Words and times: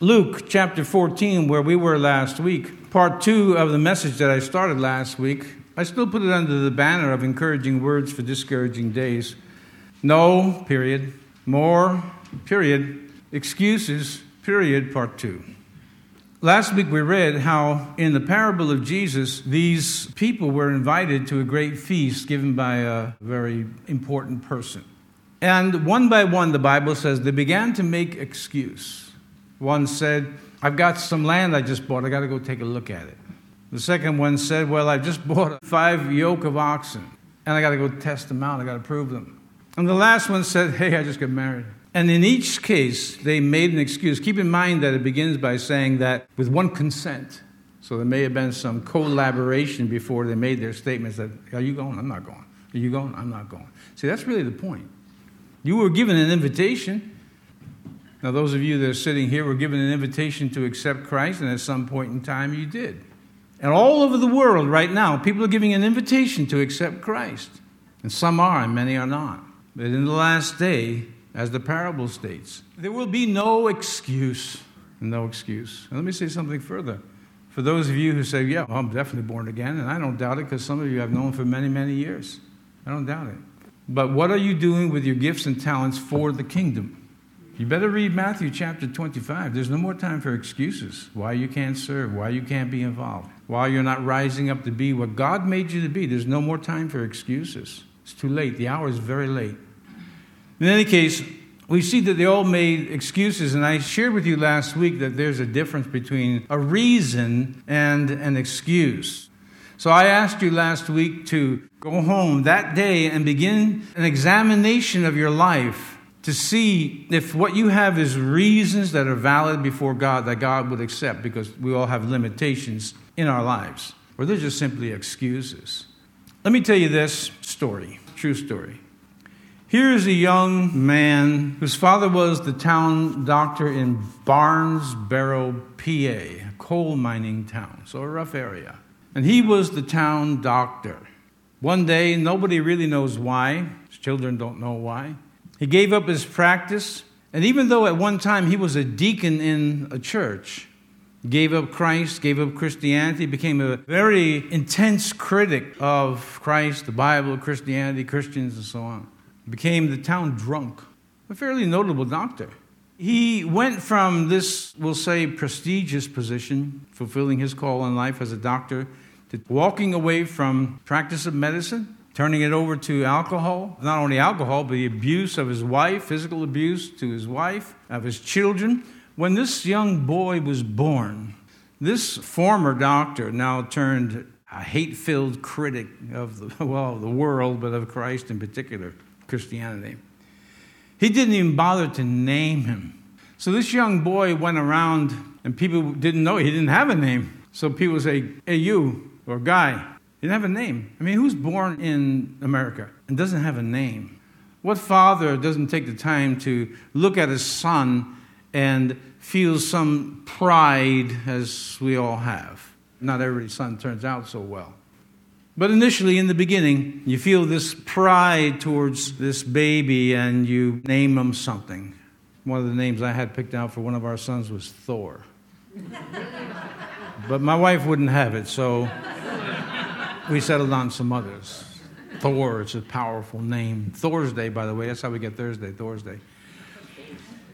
Luke 0.00 0.48
chapter 0.48 0.84
14, 0.84 1.46
where 1.46 1.62
we 1.62 1.76
were 1.76 1.96
last 1.96 2.40
week, 2.40 2.90
part 2.90 3.20
two 3.20 3.56
of 3.56 3.70
the 3.70 3.78
message 3.78 4.16
that 4.16 4.28
I 4.28 4.40
started 4.40 4.80
last 4.80 5.20
week, 5.20 5.46
I 5.76 5.84
still 5.84 6.08
put 6.08 6.22
it 6.22 6.32
under 6.32 6.58
the 6.58 6.72
banner 6.72 7.12
of 7.12 7.22
encouraging 7.22 7.80
words 7.80 8.12
for 8.12 8.22
discouraging 8.22 8.90
days. 8.90 9.36
No, 10.02 10.64
period. 10.66 11.12
More, 11.46 12.02
period. 12.44 13.08
Excuses, 13.30 14.20
period, 14.42 14.92
part 14.92 15.16
two. 15.16 15.44
Last 16.40 16.74
week 16.74 16.90
we 16.90 17.00
read 17.00 17.36
how 17.36 17.94
in 17.96 18.14
the 18.14 18.20
parable 18.20 18.72
of 18.72 18.82
Jesus, 18.82 19.42
these 19.42 20.10
people 20.14 20.50
were 20.50 20.72
invited 20.72 21.28
to 21.28 21.38
a 21.38 21.44
great 21.44 21.78
feast 21.78 22.26
given 22.26 22.56
by 22.56 22.78
a 22.78 23.12
very 23.20 23.64
important 23.86 24.42
person. 24.42 24.84
And 25.40 25.86
one 25.86 26.08
by 26.08 26.24
one, 26.24 26.50
the 26.50 26.58
Bible 26.58 26.96
says, 26.96 27.20
they 27.20 27.30
began 27.30 27.74
to 27.74 27.84
make 27.84 28.16
excuse. 28.16 29.03
One 29.58 29.86
said, 29.86 30.32
I've 30.62 30.76
got 30.76 30.98
some 30.98 31.24
land 31.24 31.54
I 31.54 31.62
just 31.62 31.86
bought. 31.86 32.04
I 32.04 32.08
got 32.08 32.20
to 32.20 32.28
go 32.28 32.38
take 32.38 32.60
a 32.60 32.64
look 32.64 32.90
at 32.90 33.06
it. 33.06 33.16
The 33.72 33.80
second 33.80 34.18
one 34.18 34.38
said, 34.38 34.70
Well, 34.70 34.88
I 34.88 34.98
just 34.98 35.26
bought 35.28 35.64
five 35.64 36.12
yoke 36.12 36.44
of 36.44 36.56
oxen 36.56 37.10
and 37.46 37.54
I 37.54 37.60
got 37.60 37.70
to 37.70 37.76
go 37.76 37.88
test 37.88 38.28
them 38.28 38.42
out. 38.42 38.60
I 38.60 38.64
got 38.64 38.74
to 38.74 38.80
prove 38.80 39.10
them. 39.10 39.40
And 39.76 39.88
the 39.88 39.94
last 39.94 40.30
one 40.30 40.44
said, 40.44 40.74
Hey, 40.76 40.96
I 40.96 41.02
just 41.02 41.20
got 41.20 41.30
married. 41.30 41.66
And 41.92 42.10
in 42.10 42.24
each 42.24 42.62
case, 42.62 43.16
they 43.16 43.38
made 43.38 43.72
an 43.72 43.78
excuse. 43.78 44.18
Keep 44.18 44.38
in 44.38 44.50
mind 44.50 44.82
that 44.82 44.94
it 44.94 45.04
begins 45.04 45.36
by 45.36 45.56
saying 45.56 45.98
that 45.98 46.26
with 46.36 46.48
one 46.48 46.70
consent. 46.70 47.42
So 47.80 47.96
there 47.96 48.06
may 48.06 48.22
have 48.22 48.34
been 48.34 48.52
some 48.52 48.82
collaboration 48.82 49.86
before 49.86 50.26
they 50.26 50.34
made 50.34 50.60
their 50.60 50.72
statements 50.72 51.18
that, 51.18 51.30
Are 51.52 51.60
you 51.60 51.74
going? 51.74 51.98
I'm 51.98 52.08
not 52.08 52.24
going. 52.24 52.44
Are 52.74 52.78
you 52.78 52.90
going? 52.90 53.14
I'm 53.14 53.30
not 53.30 53.48
going. 53.48 53.68
See, 53.94 54.08
that's 54.08 54.24
really 54.24 54.42
the 54.42 54.50
point. 54.50 54.88
You 55.62 55.76
were 55.76 55.90
given 55.90 56.16
an 56.16 56.30
invitation. 56.30 57.13
Now, 58.24 58.30
those 58.30 58.54
of 58.54 58.62
you 58.62 58.78
that 58.78 58.88
are 58.88 58.94
sitting 58.94 59.28
here 59.28 59.44
were 59.44 59.54
given 59.54 59.78
an 59.78 59.92
invitation 59.92 60.48
to 60.52 60.64
accept 60.64 61.04
Christ, 61.04 61.42
and 61.42 61.50
at 61.50 61.60
some 61.60 61.86
point 61.86 62.10
in 62.10 62.22
time 62.22 62.54
you 62.54 62.64
did. 62.64 63.04
And 63.60 63.70
all 63.70 64.00
over 64.00 64.16
the 64.16 64.26
world 64.26 64.66
right 64.66 64.90
now, 64.90 65.18
people 65.18 65.44
are 65.44 65.48
giving 65.48 65.74
an 65.74 65.84
invitation 65.84 66.46
to 66.46 66.58
accept 66.62 67.02
Christ. 67.02 67.50
And 68.02 68.10
some 68.10 68.40
are, 68.40 68.62
and 68.62 68.74
many 68.74 68.96
are 68.96 69.06
not. 69.06 69.44
But 69.76 69.86
in 69.86 70.06
the 70.06 70.12
last 70.12 70.58
day, 70.58 71.04
as 71.34 71.50
the 71.50 71.60
parable 71.60 72.08
states, 72.08 72.62
there 72.78 72.92
will 72.92 73.06
be 73.06 73.26
no 73.26 73.68
excuse. 73.68 74.62
No 75.02 75.26
excuse. 75.26 75.86
And 75.90 75.98
let 75.98 76.04
me 76.06 76.12
say 76.12 76.28
something 76.28 76.60
further. 76.60 77.02
For 77.50 77.60
those 77.60 77.90
of 77.90 77.96
you 77.96 78.14
who 78.14 78.24
say, 78.24 78.44
Yeah, 78.44 78.64
well, 78.66 78.78
I'm 78.78 78.88
definitely 78.88 79.28
born 79.28 79.48
again, 79.48 79.78
and 79.78 79.90
I 79.90 79.98
don't 79.98 80.16
doubt 80.16 80.38
it 80.38 80.44
because 80.44 80.64
some 80.64 80.80
of 80.80 80.90
you 80.90 81.02
I've 81.02 81.12
known 81.12 81.32
for 81.32 81.44
many, 81.44 81.68
many 81.68 81.92
years. 81.92 82.40
I 82.86 82.90
don't 82.90 83.04
doubt 83.04 83.26
it. 83.26 83.36
But 83.86 84.14
what 84.14 84.30
are 84.30 84.38
you 84.38 84.54
doing 84.54 84.88
with 84.88 85.04
your 85.04 85.14
gifts 85.14 85.44
and 85.44 85.60
talents 85.60 85.98
for 85.98 86.32
the 86.32 86.42
kingdom? 86.42 87.03
You 87.56 87.66
better 87.66 87.88
read 87.88 88.12
Matthew 88.12 88.50
chapter 88.50 88.88
25. 88.88 89.54
There's 89.54 89.70
no 89.70 89.76
more 89.76 89.94
time 89.94 90.20
for 90.20 90.34
excuses. 90.34 91.08
Why 91.14 91.34
you 91.34 91.46
can't 91.46 91.78
serve, 91.78 92.12
why 92.12 92.30
you 92.30 92.42
can't 92.42 92.68
be 92.68 92.82
involved, 92.82 93.30
why 93.46 93.68
you're 93.68 93.84
not 93.84 94.04
rising 94.04 94.50
up 94.50 94.64
to 94.64 94.72
be 94.72 94.92
what 94.92 95.14
God 95.14 95.46
made 95.46 95.70
you 95.70 95.80
to 95.82 95.88
be. 95.88 96.06
There's 96.06 96.26
no 96.26 96.40
more 96.40 96.58
time 96.58 96.88
for 96.88 97.04
excuses. 97.04 97.84
It's 98.02 98.12
too 98.12 98.28
late. 98.28 98.56
The 98.56 98.66
hour 98.66 98.88
is 98.88 98.98
very 98.98 99.28
late. 99.28 99.54
In 100.58 100.66
any 100.66 100.84
case, 100.84 101.22
we 101.68 101.80
see 101.80 102.00
that 102.00 102.14
they 102.14 102.24
all 102.24 102.42
made 102.42 102.90
excuses, 102.90 103.54
and 103.54 103.64
I 103.64 103.78
shared 103.78 104.14
with 104.14 104.26
you 104.26 104.36
last 104.36 104.76
week 104.76 104.98
that 104.98 105.16
there's 105.16 105.38
a 105.38 105.46
difference 105.46 105.86
between 105.86 106.46
a 106.50 106.58
reason 106.58 107.62
and 107.68 108.10
an 108.10 108.36
excuse. 108.36 109.30
So 109.76 109.90
I 109.90 110.06
asked 110.06 110.42
you 110.42 110.50
last 110.50 110.88
week 110.88 111.26
to 111.26 111.62
go 111.78 112.02
home 112.02 112.42
that 112.42 112.74
day 112.74 113.06
and 113.08 113.24
begin 113.24 113.86
an 113.94 114.04
examination 114.04 115.04
of 115.04 115.16
your 115.16 115.30
life 115.30 115.93
to 116.24 116.32
see 116.32 117.06
if 117.10 117.34
what 117.34 117.54
you 117.54 117.68
have 117.68 117.98
is 117.98 118.18
reasons 118.18 118.92
that 118.92 119.06
are 119.06 119.14
valid 119.14 119.62
before 119.62 119.92
God 119.92 120.24
that 120.24 120.36
God 120.36 120.70
would 120.70 120.80
accept 120.80 121.22
because 121.22 121.56
we 121.58 121.74
all 121.74 121.86
have 121.86 122.08
limitations 122.08 122.94
in 123.16 123.28
our 123.28 123.42
lives, 123.42 123.92
or 124.16 124.24
they're 124.24 124.38
just 124.38 124.58
simply 124.58 124.90
excuses. 124.90 125.84
Let 126.42 126.52
me 126.52 126.62
tell 126.62 126.76
you 126.76 126.88
this 126.88 127.30
story, 127.42 128.00
true 128.16 128.34
story. 128.34 128.80
Here 129.68 129.92
is 129.92 130.06
a 130.06 130.12
young 130.12 130.86
man 130.86 131.56
whose 131.60 131.74
father 131.74 132.08
was 132.08 132.40
the 132.40 132.52
town 132.52 133.26
doctor 133.26 133.66
in 133.66 134.02
Barnesboro, 134.24 135.52
PA, 135.76 135.90
a 135.90 136.52
coal 136.58 136.96
mining 136.96 137.44
town, 137.44 137.82
so 137.84 138.00
a 138.00 138.08
rough 138.08 138.34
area. 138.34 138.78
And 139.14 139.26
he 139.26 139.42
was 139.42 139.72
the 139.72 139.82
town 139.82 140.40
doctor. 140.40 140.96
One 141.60 141.84
day, 141.84 142.16
nobody 142.16 142.60
really 142.60 142.86
knows 142.86 143.18
why, 143.18 143.68
his 143.88 143.98
children 143.98 144.38
don't 144.38 144.58
know 144.58 144.72
why. 144.72 145.16
He 145.58 145.66
gave 145.66 145.92
up 145.92 146.08
his 146.08 146.24
practice, 146.24 147.04
and 147.32 147.44
even 147.44 147.68
though 147.68 147.86
at 147.86 147.96
one 147.96 148.18
time 148.18 148.48
he 148.48 148.56
was 148.56 148.76
a 148.76 148.84
deacon 148.84 149.40
in 149.40 149.88
a 149.90 149.98
church, 149.98 150.68
gave 151.28 151.52
up 151.54 151.70
Christ, 151.70 152.20
gave 152.20 152.38
up 152.38 152.54
Christianity, 152.54 153.26
became 153.26 153.60
a 153.60 153.76
very 153.76 154.50
intense 154.52 155.12
critic 155.12 155.74
of 155.80 156.40
Christ, 156.42 156.86
the 156.86 156.92
Bible, 156.92 157.38
Christianity, 157.38 158.04
Christians, 158.04 158.56
and 158.56 158.64
so 158.64 158.82
on. 158.82 159.06
Became 159.48 159.90
the 159.90 159.98
town 159.98 160.36
drunk, 160.36 160.80
a 161.30 161.34
fairly 161.34 161.66
notable 161.66 162.04
doctor. 162.04 162.50
He 162.98 163.44
went 163.44 163.82
from 163.82 164.28
this, 164.28 164.74
we'll 164.76 164.94
say, 164.94 165.26
prestigious 165.26 166.06
position, 166.06 166.86
fulfilling 166.92 167.38
his 167.38 167.54
call 167.54 167.84
in 167.86 167.96
life 167.96 168.20
as 168.20 168.32
a 168.32 168.36
doctor, 168.36 168.86
to 169.30 169.40
walking 169.48 169.94
away 169.94 170.24
from 170.24 170.80
practice 170.84 171.26
of 171.26 171.34
medicine 171.34 171.96
turning 172.14 172.42
it 172.42 172.52
over 172.52 172.76
to 172.76 173.04
alcohol. 173.04 173.76
Not 173.82 173.98
only 173.98 174.18
alcohol, 174.18 174.64
but 174.64 174.74
the 174.74 174.86
abuse 174.86 175.36
of 175.36 175.48
his 175.48 175.62
wife, 175.62 176.04
physical 176.04 176.42
abuse 176.42 176.90
to 176.98 177.10
his 177.10 177.26
wife, 177.26 177.74
of 177.90 178.04
his 178.04 178.20
children. 178.20 178.84
When 179.16 179.34
this 179.34 179.66
young 179.66 180.06
boy 180.06 180.40
was 180.40 180.62
born, 180.62 181.34
this 181.80 182.16
former 182.16 182.72
doctor 182.72 183.30
now 183.30 183.62
turned 183.62 184.32
a 184.50 184.62
hate 184.62 184.96
filled 184.96 185.42
critic 185.42 185.88
of 186.12 186.58
the, 186.58 186.64
well, 186.64 186.96
the 186.96 187.10
world, 187.10 187.60
but 187.60 187.72
of 187.74 187.88
Christ 187.88 188.30
in 188.30 188.38
particular, 188.38 188.94
Christianity. 189.26 189.96
He 190.98 191.08
didn't 191.08 191.34
even 191.34 191.56
bother 191.56 191.88
to 191.88 192.04
name 192.04 192.64
him. 192.64 193.02
So 193.36 193.50
this 193.50 193.72
young 193.72 194.00
boy 194.00 194.36
went 194.36 194.58
around, 194.58 195.12
and 195.42 195.56
people 195.56 195.92
didn't 195.92 196.22
know 196.22 196.36
he 196.36 196.50
didn't 196.50 196.68
have 196.68 196.88
a 196.88 196.94
name. 196.94 197.42
So 197.52 197.68
people 197.68 197.98
say, 198.00 198.24
Hey, 198.46 198.56
you, 198.56 199.10
or 199.26 199.38
guy, 199.38 199.93
he 200.24 200.28
didn't 200.28 200.40
have 200.40 200.50
a 200.50 200.54
name. 200.54 200.96
I 200.98 201.02
mean, 201.04 201.18
who's 201.18 201.34
born 201.34 201.82
in 201.82 202.38
America 202.40 202.88
and 203.08 203.18
doesn't 203.18 203.42
have 203.42 203.58
a 203.58 203.62
name? 203.62 204.18
What 204.62 204.78
father 204.78 205.36
doesn't 205.36 205.66
take 205.66 205.84
the 205.84 205.92
time 205.92 206.38
to 206.40 206.74
look 206.94 207.18
at 207.18 207.28
his 207.28 207.44
son 207.44 208.16
and 208.54 208.98
feel 209.18 209.58
some 209.58 210.22
pride, 210.24 211.14
as 211.26 211.76
we 211.78 211.98
all 211.98 212.16
have? 212.16 212.72
Not 213.02 213.20
every 213.20 213.50
son 213.50 213.76
turns 213.76 214.02
out 214.02 214.26
so 214.26 214.40
well. 214.40 214.72
But 215.58 215.70
initially, 215.70 216.16
in 216.16 216.26
the 216.26 216.34
beginning, 216.34 217.02
you 217.04 217.18
feel 217.18 217.44
this 217.44 217.74
pride 217.74 218.62
towards 218.62 219.18
this 219.18 219.42
baby 219.42 220.14
and 220.14 220.48
you 220.48 220.80
name 220.86 221.18
him 221.18 221.34
something. 221.34 221.92
One 222.44 222.60
of 222.60 222.66
the 222.66 222.74
names 222.74 223.02
I 223.02 223.12
had 223.12 223.34
picked 223.34 223.52
out 223.52 223.74
for 223.74 223.82
one 223.82 223.94
of 223.94 224.06
our 224.06 224.16
sons 224.16 224.50
was 224.50 224.70
Thor. 224.70 225.22
but 227.28 227.42
my 227.42 227.56
wife 227.56 227.84
wouldn't 227.84 228.08
have 228.08 228.34
it, 228.34 228.48
so 228.48 228.88
we 230.30 230.40
settled 230.40 230.72
on 230.72 230.90
some 230.90 231.12
others. 231.12 231.64
Thor, 232.20 232.62
it's 232.62 232.74
a 232.74 232.80
powerful 232.80 233.40
name. 233.40 233.92
Thursday, 233.94 234.48
by 234.48 234.66
the 234.66 234.74
way, 234.74 234.86
that's 234.86 235.02
how 235.02 235.10
we 235.10 235.18
get 235.18 235.36
Thursday, 235.36 235.72
Thursday. 235.72 236.18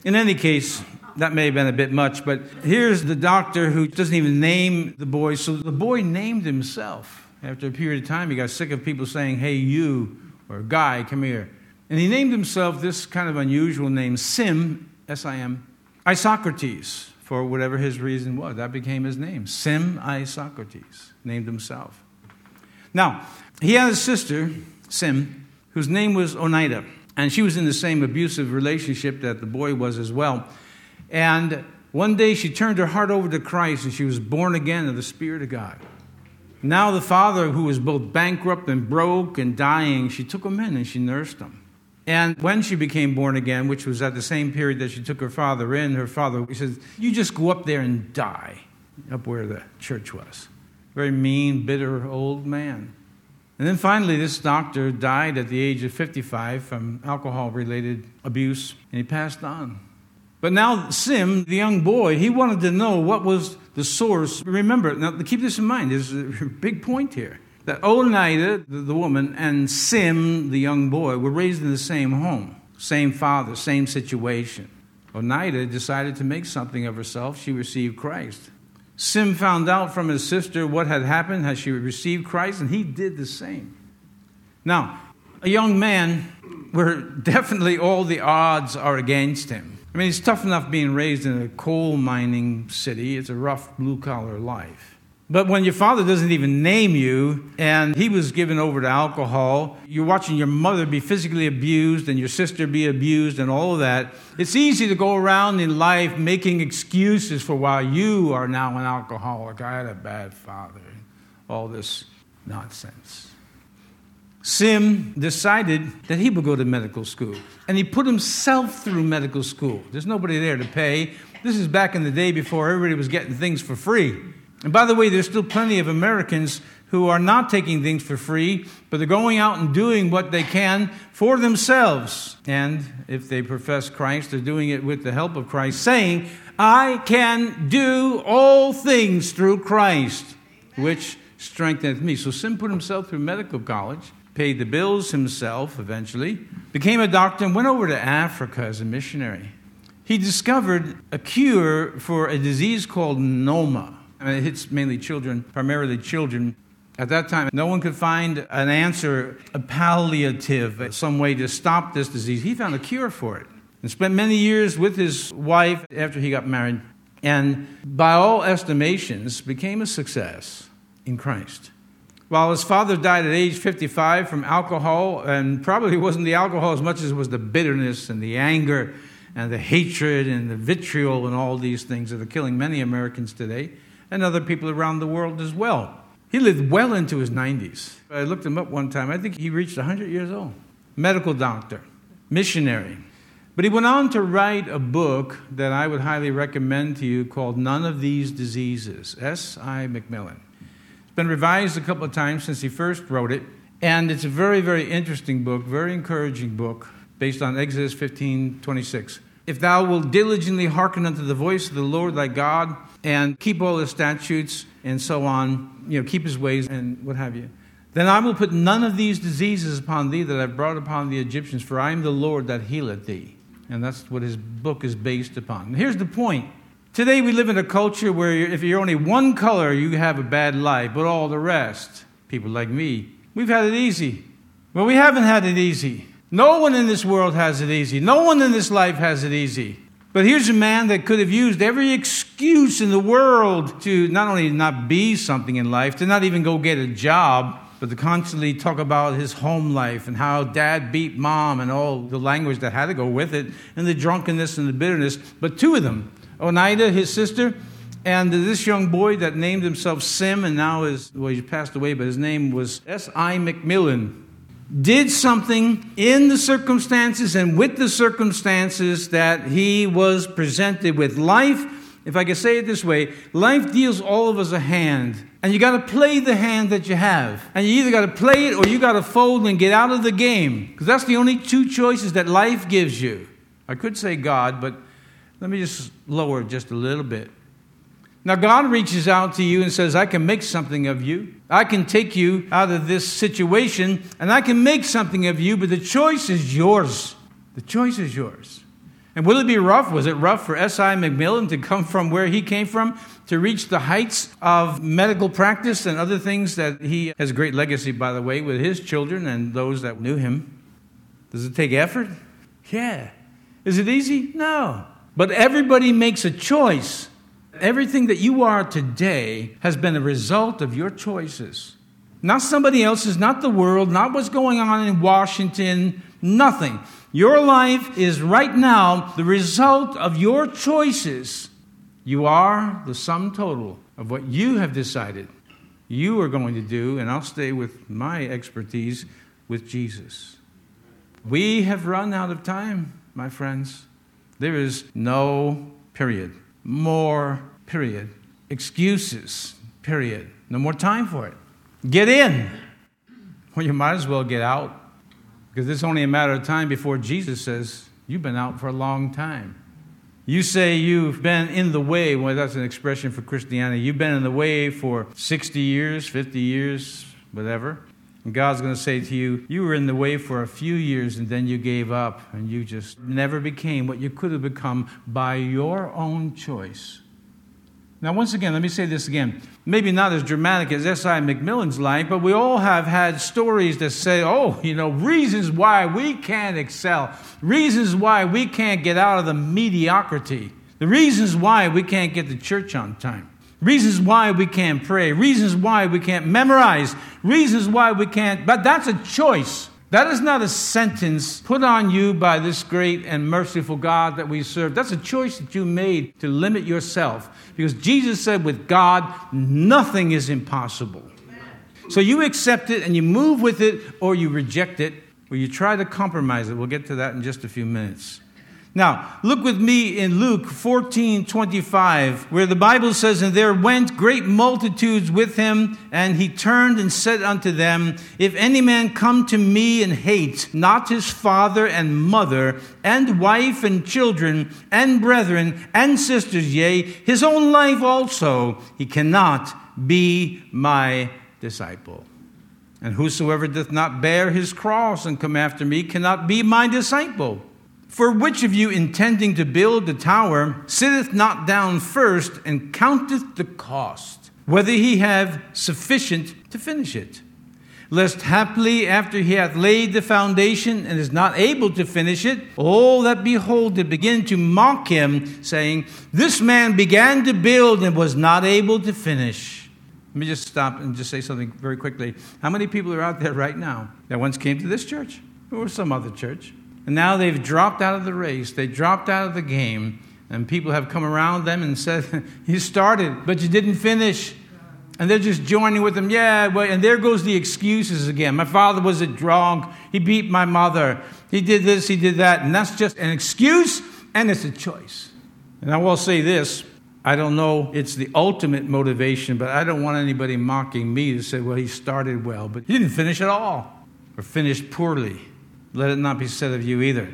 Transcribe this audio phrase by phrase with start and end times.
[0.05, 0.83] In any case,
[1.17, 4.95] that may have been a bit much, but here's the doctor who doesn't even name
[4.99, 5.35] the boy.
[5.35, 7.27] So the boy named himself.
[7.43, 11.05] After a period of time, he got sick of people saying, Hey, you, or Guy,
[11.09, 11.51] come here.
[11.89, 15.67] And he named himself this kind of unusual name, Sim, S I M,
[16.07, 18.57] Isocrates, for whatever his reason was.
[18.57, 22.00] That became his name, Sim Isocrates, named himself.
[22.93, 23.27] Now,
[23.61, 24.51] he had a sister,
[24.89, 26.85] Sim, whose name was Oneida,
[27.17, 30.47] and she was in the same abusive relationship that the boy was as well.
[31.11, 34.89] And one day she turned her heart over to Christ and she was born again
[34.89, 35.79] of the Spirit of God.
[36.63, 40.77] Now, the father, who was both bankrupt and broke and dying, she took him in
[40.77, 41.63] and she nursed him.
[42.07, 45.21] And when she became born again, which was at the same period that she took
[45.21, 48.61] her father in, her father he said, You just go up there and die,
[49.11, 50.49] up where the church was
[50.95, 52.95] very mean, bitter old man.
[53.59, 58.75] And then finally, this doctor died at the age of 55 from alcohol related abuse,
[58.91, 59.79] and he passed on.
[60.41, 64.43] But now, Sim, the young boy, he wanted to know what was the source.
[64.47, 67.39] Remember, now keep this in mind, there's a big point here.
[67.67, 72.57] That Oneida, the woman, and Sim, the young boy, were raised in the same home,
[72.79, 74.71] same father, same situation.
[75.15, 77.39] Oneida decided to make something of herself.
[77.39, 78.51] She received Christ.
[79.03, 82.83] Sim found out from his sister what had happened, how she received Christ, and he
[82.83, 83.75] did the same.
[84.63, 85.01] Now,
[85.41, 89.79] a young man where definitely all the odds are against him.
[89.95, 93.75] I mean, it's tough enough being raised in a coal mining city, it's a rough
[93.79, 95.00] blue collar life.
[95.33, 99.79] But when your father doesn't even name you and he was given over to alcohol,
[99.87, 103.79] you're watching your mother be physically abused and your sister be abused and all of
[103.79, 108.77] that, it's easy to go around in life making excuses for why you are now
[108.77, 109.61] an alcoholic.
[109.61, 110.81] I had a bad father.
[111.49, 112.07] All this
[112.45, 113.31] nonsense.
[114.43, 117.37] Sim decided that he would go to medical school.
[117.69, 119.81] And he put himself through medical school.
[119.93, 121.13] There's nobody there to pay.
[121.45, 124.19] This is back in the day before everybody was getting things for free.
[124.63, 128.17] And by the way, there's still plenty of Americans who are not taking things for
[128.17, 132.37] free, but they're going out and doing what they can for themselves.
[132.47, 136.29] And if they profess Christ, they're doing it with the help of Christ, saying,
[136.59, 140.25] I can do all things through Christ,
[140.77, 142.17] which strengtheneth me.
[142.17, 146.39] So Sim put himself through medical college paid the bills himself eventually,
[146.73, 149.51] became a doctor, and went over to Africa as a missionary.
[150.05, 154.00] He discovered a cure for a disease called pneuma.
[154.21, 156.55] I mean, it hits mainly children, primarily children.
[156.99, 161.95] At that time, no one could find an answer, a palliative, some way to stop
[161.95, 162.43] this disease.
[162.43, 163.47] He found a cure for it
[163.81, 166.83] and spent many years with his wife after he got married,
[167.23, 170.69] and by all estimations, became a success
[171.07, 171.71] in Christ.
[172.29, 176.83] While his father died at age 55 from alcohol, and probably wasn't the alcohol as
[176.83, 178.93] much as it was the bitterness and the anger
[179.35, 183.33] and the hatred and the vitriol and all these things that are killing many Americans
[183.33, 183.71] today
[184.11, 186.01] and other people around the world as well.
[186.31, 187.97] He lived well into his 90s.
[188.11, 189.11] I looked him up one time.
[189.11, 190.55] I think he reached 100 years old.
[190.97, 191.83] Medical doctor,
[192.29, 192.99] missionary.
[193.57, 197.25] But he went on to write a book that I would highly recommend to you
[197.25, 199.89] called None of These Diseases, S.I.
[199.89, 200.39] McMillen
[201.03, 203.43] It's been revised a couple of times since he first wrote it,
[203.83, 209.21] and it's a very, very interesting book, very encouraging book, based on Exodus 15 26.
[209.47, 213.61] If thou wilt diligently hearken unto the voice of the Lord thy God, and keep
[213.61, 217.51] all his statutes, and so on, you know, keep his ways, and what have you,
[217.93, 221.19] then I will put none of these diseases upon thee that I've brought upon the
[221.19, 223.37] Egyptians, for I am the Lord that healeth thee.
[223.69, 225.75] And that's what his book is based upon.
[225.75, 226.51] Here's the point
[226.93, 230.25] Today we live in a culture where if you're only one color, you have a
[230.25, 234.25] bad life, but all the rest, people like me, we've had it easy.
[234.75, 236.09] Well, we haven't had it easy.
[236.33, 238.01] No one in this world has it easy.
[238.01, 239.79] No one in this life has it easy.
[240.13, 244.27] But here's a man that could have used every excuse in the world to not
[244.27, 247.97] only not be something in life, to not even go get a job, but to
[247.97, 252.59] constantly talk about his home life and how dad beat mom and all the language
[252.59, 253.47] that had to go with it,
[253.77, 255.17] and the drunkenness and the bitterness.
[255.17, 256.11] But two of them
[256.41, 257.55] Oneida, his sister,
[258.05, 261.95] and this young boy that named himself Sim and now is, well, he passed away,
[261.95, 263.37] but his name was S.I.
[263.37, 264.25] McMillen,
[264.81, 271.19] did something in the circumstances and with the circumstances that he was presented with.
[271.19, 271.65] Life,
[272.05, 275.27] if I can say it this way, life deals all of us a hand.
[275.43, 277.43] And you got to play the hand that you have.
[277.55, 279.91] And you either got to play it or you got to fold and get out
[279.91, 280.67] of the game.
[280.67, 283.27] Because that's the only two choices that life gives you.
[283.67, 284.75] I could say God, but
[285.41, 287.31] let me just lower just a little bit.
[288.23, 291.35] Now, God reaches out to you and says, I can make something of you.
[291.49, 295.57] I can take you out of this situation and I can make something of you,
[295.57, 297.15] but the choice is yours.
[297.55, 298.63] The choice is yours.
[299.17, 299.91] And will it be rough?
[299.91, 300.95] Was it rough for S.I.
[300.95, 305.85] McMillen to come from where he came from to reach the heights of medical practice
[305.85, 309.27] and other things that he has a great legacy, by the way, with his children
[309.27, 310.63] and those that knew him?
[311.33, 312.09] Does it take effort?
[312.71, 313.11] Yeah.
[313.65, 314.31] Is it easy?
[314.35, 314.87] No.
[315.17, 317.10] But everybody makes a choice.
[317.61, 321.77] Everything that you are today has been a result of your choices.
[322.23, 326.81] Not somebody else's, not the world, not what's going on in Washington, nothing.
[327.13, 331.49] Your life is right now the result of your choices.
[332.05, 335.29] You are the sum total of what you have decided
[335.91, 339.07] you are going to do, and I'll stay with my expertise
[339.49, 340.37] with Jesus.
[341.29, 343.87] We have run out of time, my friends.
[344.39, 346.33] There is no period.
[346.63, 348.11] More period.
[348.51, 350.29] Excuses, period.
[350.49, 351.35] No more time for it.
[351.89, 352.51] Get in.
[353.55, 354.77] Well, you might as well get out
[355.55, 358.73] because it's only a matter of time before Jesus says, You've been out for a
[358.73, 359.55] long time.
[360.27, 362.17] You say you've been in the way.
[362.17, 363.81] Well, that's an expression for Christianity.
[363.81, 367.79] You've been in the way for 60 years, 50 years, whatever.
[368.25, 370.75] And God's going to say to you, You were in the way for a few
[370.75, 374.43] years and then you gave up and you just never became what you could have
[374.43, 377.01] become by your own choice.
[378.03, 379.43] Now, once again, let me say this again.
[379.67, 381.21] Maybe not as dramatic as S.I.
[381.21, 385.85] McMillen's life, but we all have had stories that say, oh, you know, reasons why
[385.85, 391.69] we can't excel, reasons why we can't get out of the mediocrity, the reasons why
[391.69, 393.29] we can't get to church on time,
[393.61, 398.47] reasons why we can't pray, reasons why we can't memorize, reasons why we can't.
[398.47, 399.70] But that's a choice.
[399.91, 404.29] That is not a sentence put on you by this great and merciful God that
[404.29, 404.75] we serve.
[404.75, 407.29] That's a choice that you made to limit yourself.
[407.57, 411.03] Because Jesus said, with God, nothing is impossible.
[411.89, 414.95] So you accept it and you move with it, or you reject it,
[415.29, 416.55] or you try to compromise it.
[416.55, 418.21] We'll get to that in just a few minutes.
[418.73, 423.97] Now, look with me in Luke 14 25, where the Bible says, And there went
[423.97, 429.27] great multitudes with him, and he turned and said unto them, If any man come
[429.27, 435.67] to me and hate not his father and mother, and wife and children, and brethren
[435.75, 439.53] and sisters, yea, his own life also, he cannot
[439.89, 441.11] be my
[441.41, 442.05] disciple.
[442.81, 447.43] And whosoever doth not bear his cross and come after me cannot be my disciple.
[447.91, 453.35] For which of you intending to build a tower sitteth not down first and counteth
[453.35, 457.21] the cost, whether he have sufficient to finish it?
[457.91, 462.39] Lest haply after he hath laid the foundation and is not able to finish it,
[462.57, 467.97] all that behold it begin to mock him, saying, This man began to build and
[467.97, 469.69] was not able to finish.
[470.11, 472.15] Let me just stop and just say something very quickly.
[472.41, 475.21] How many people are out there right now that once came to this church
[475.51, 476.55] or some other church?
[476.87, 480.47] And now they've dropped out of the race, they dropped out of the game, and
[480.49, 484.35] people have come around them and said, You started, but you didn't finish.
[484.99, 486.11] And they're just joining with them.
[486.11, 488.37] Yeah, and there goes the excuses again.
[488.37, 489.65] My father was a drunk.
[489.93, 491.01] He beat my mother.
[491.31, 492.43] He did this, he did that.
[492.43, 493.81] And that's just an excuse,
[494.15, 495.11] and it's a choice.
[495.63, 496.65] And I will say this
[497.05, 501.23] I don't know it's the ultimate motivation, but I don't want anybody mocking me to
[501.23, 505.19] say, well, he started well, but he didn't finish at all or finished poorly.
[505.73, 507.09] Let it not be said of you either.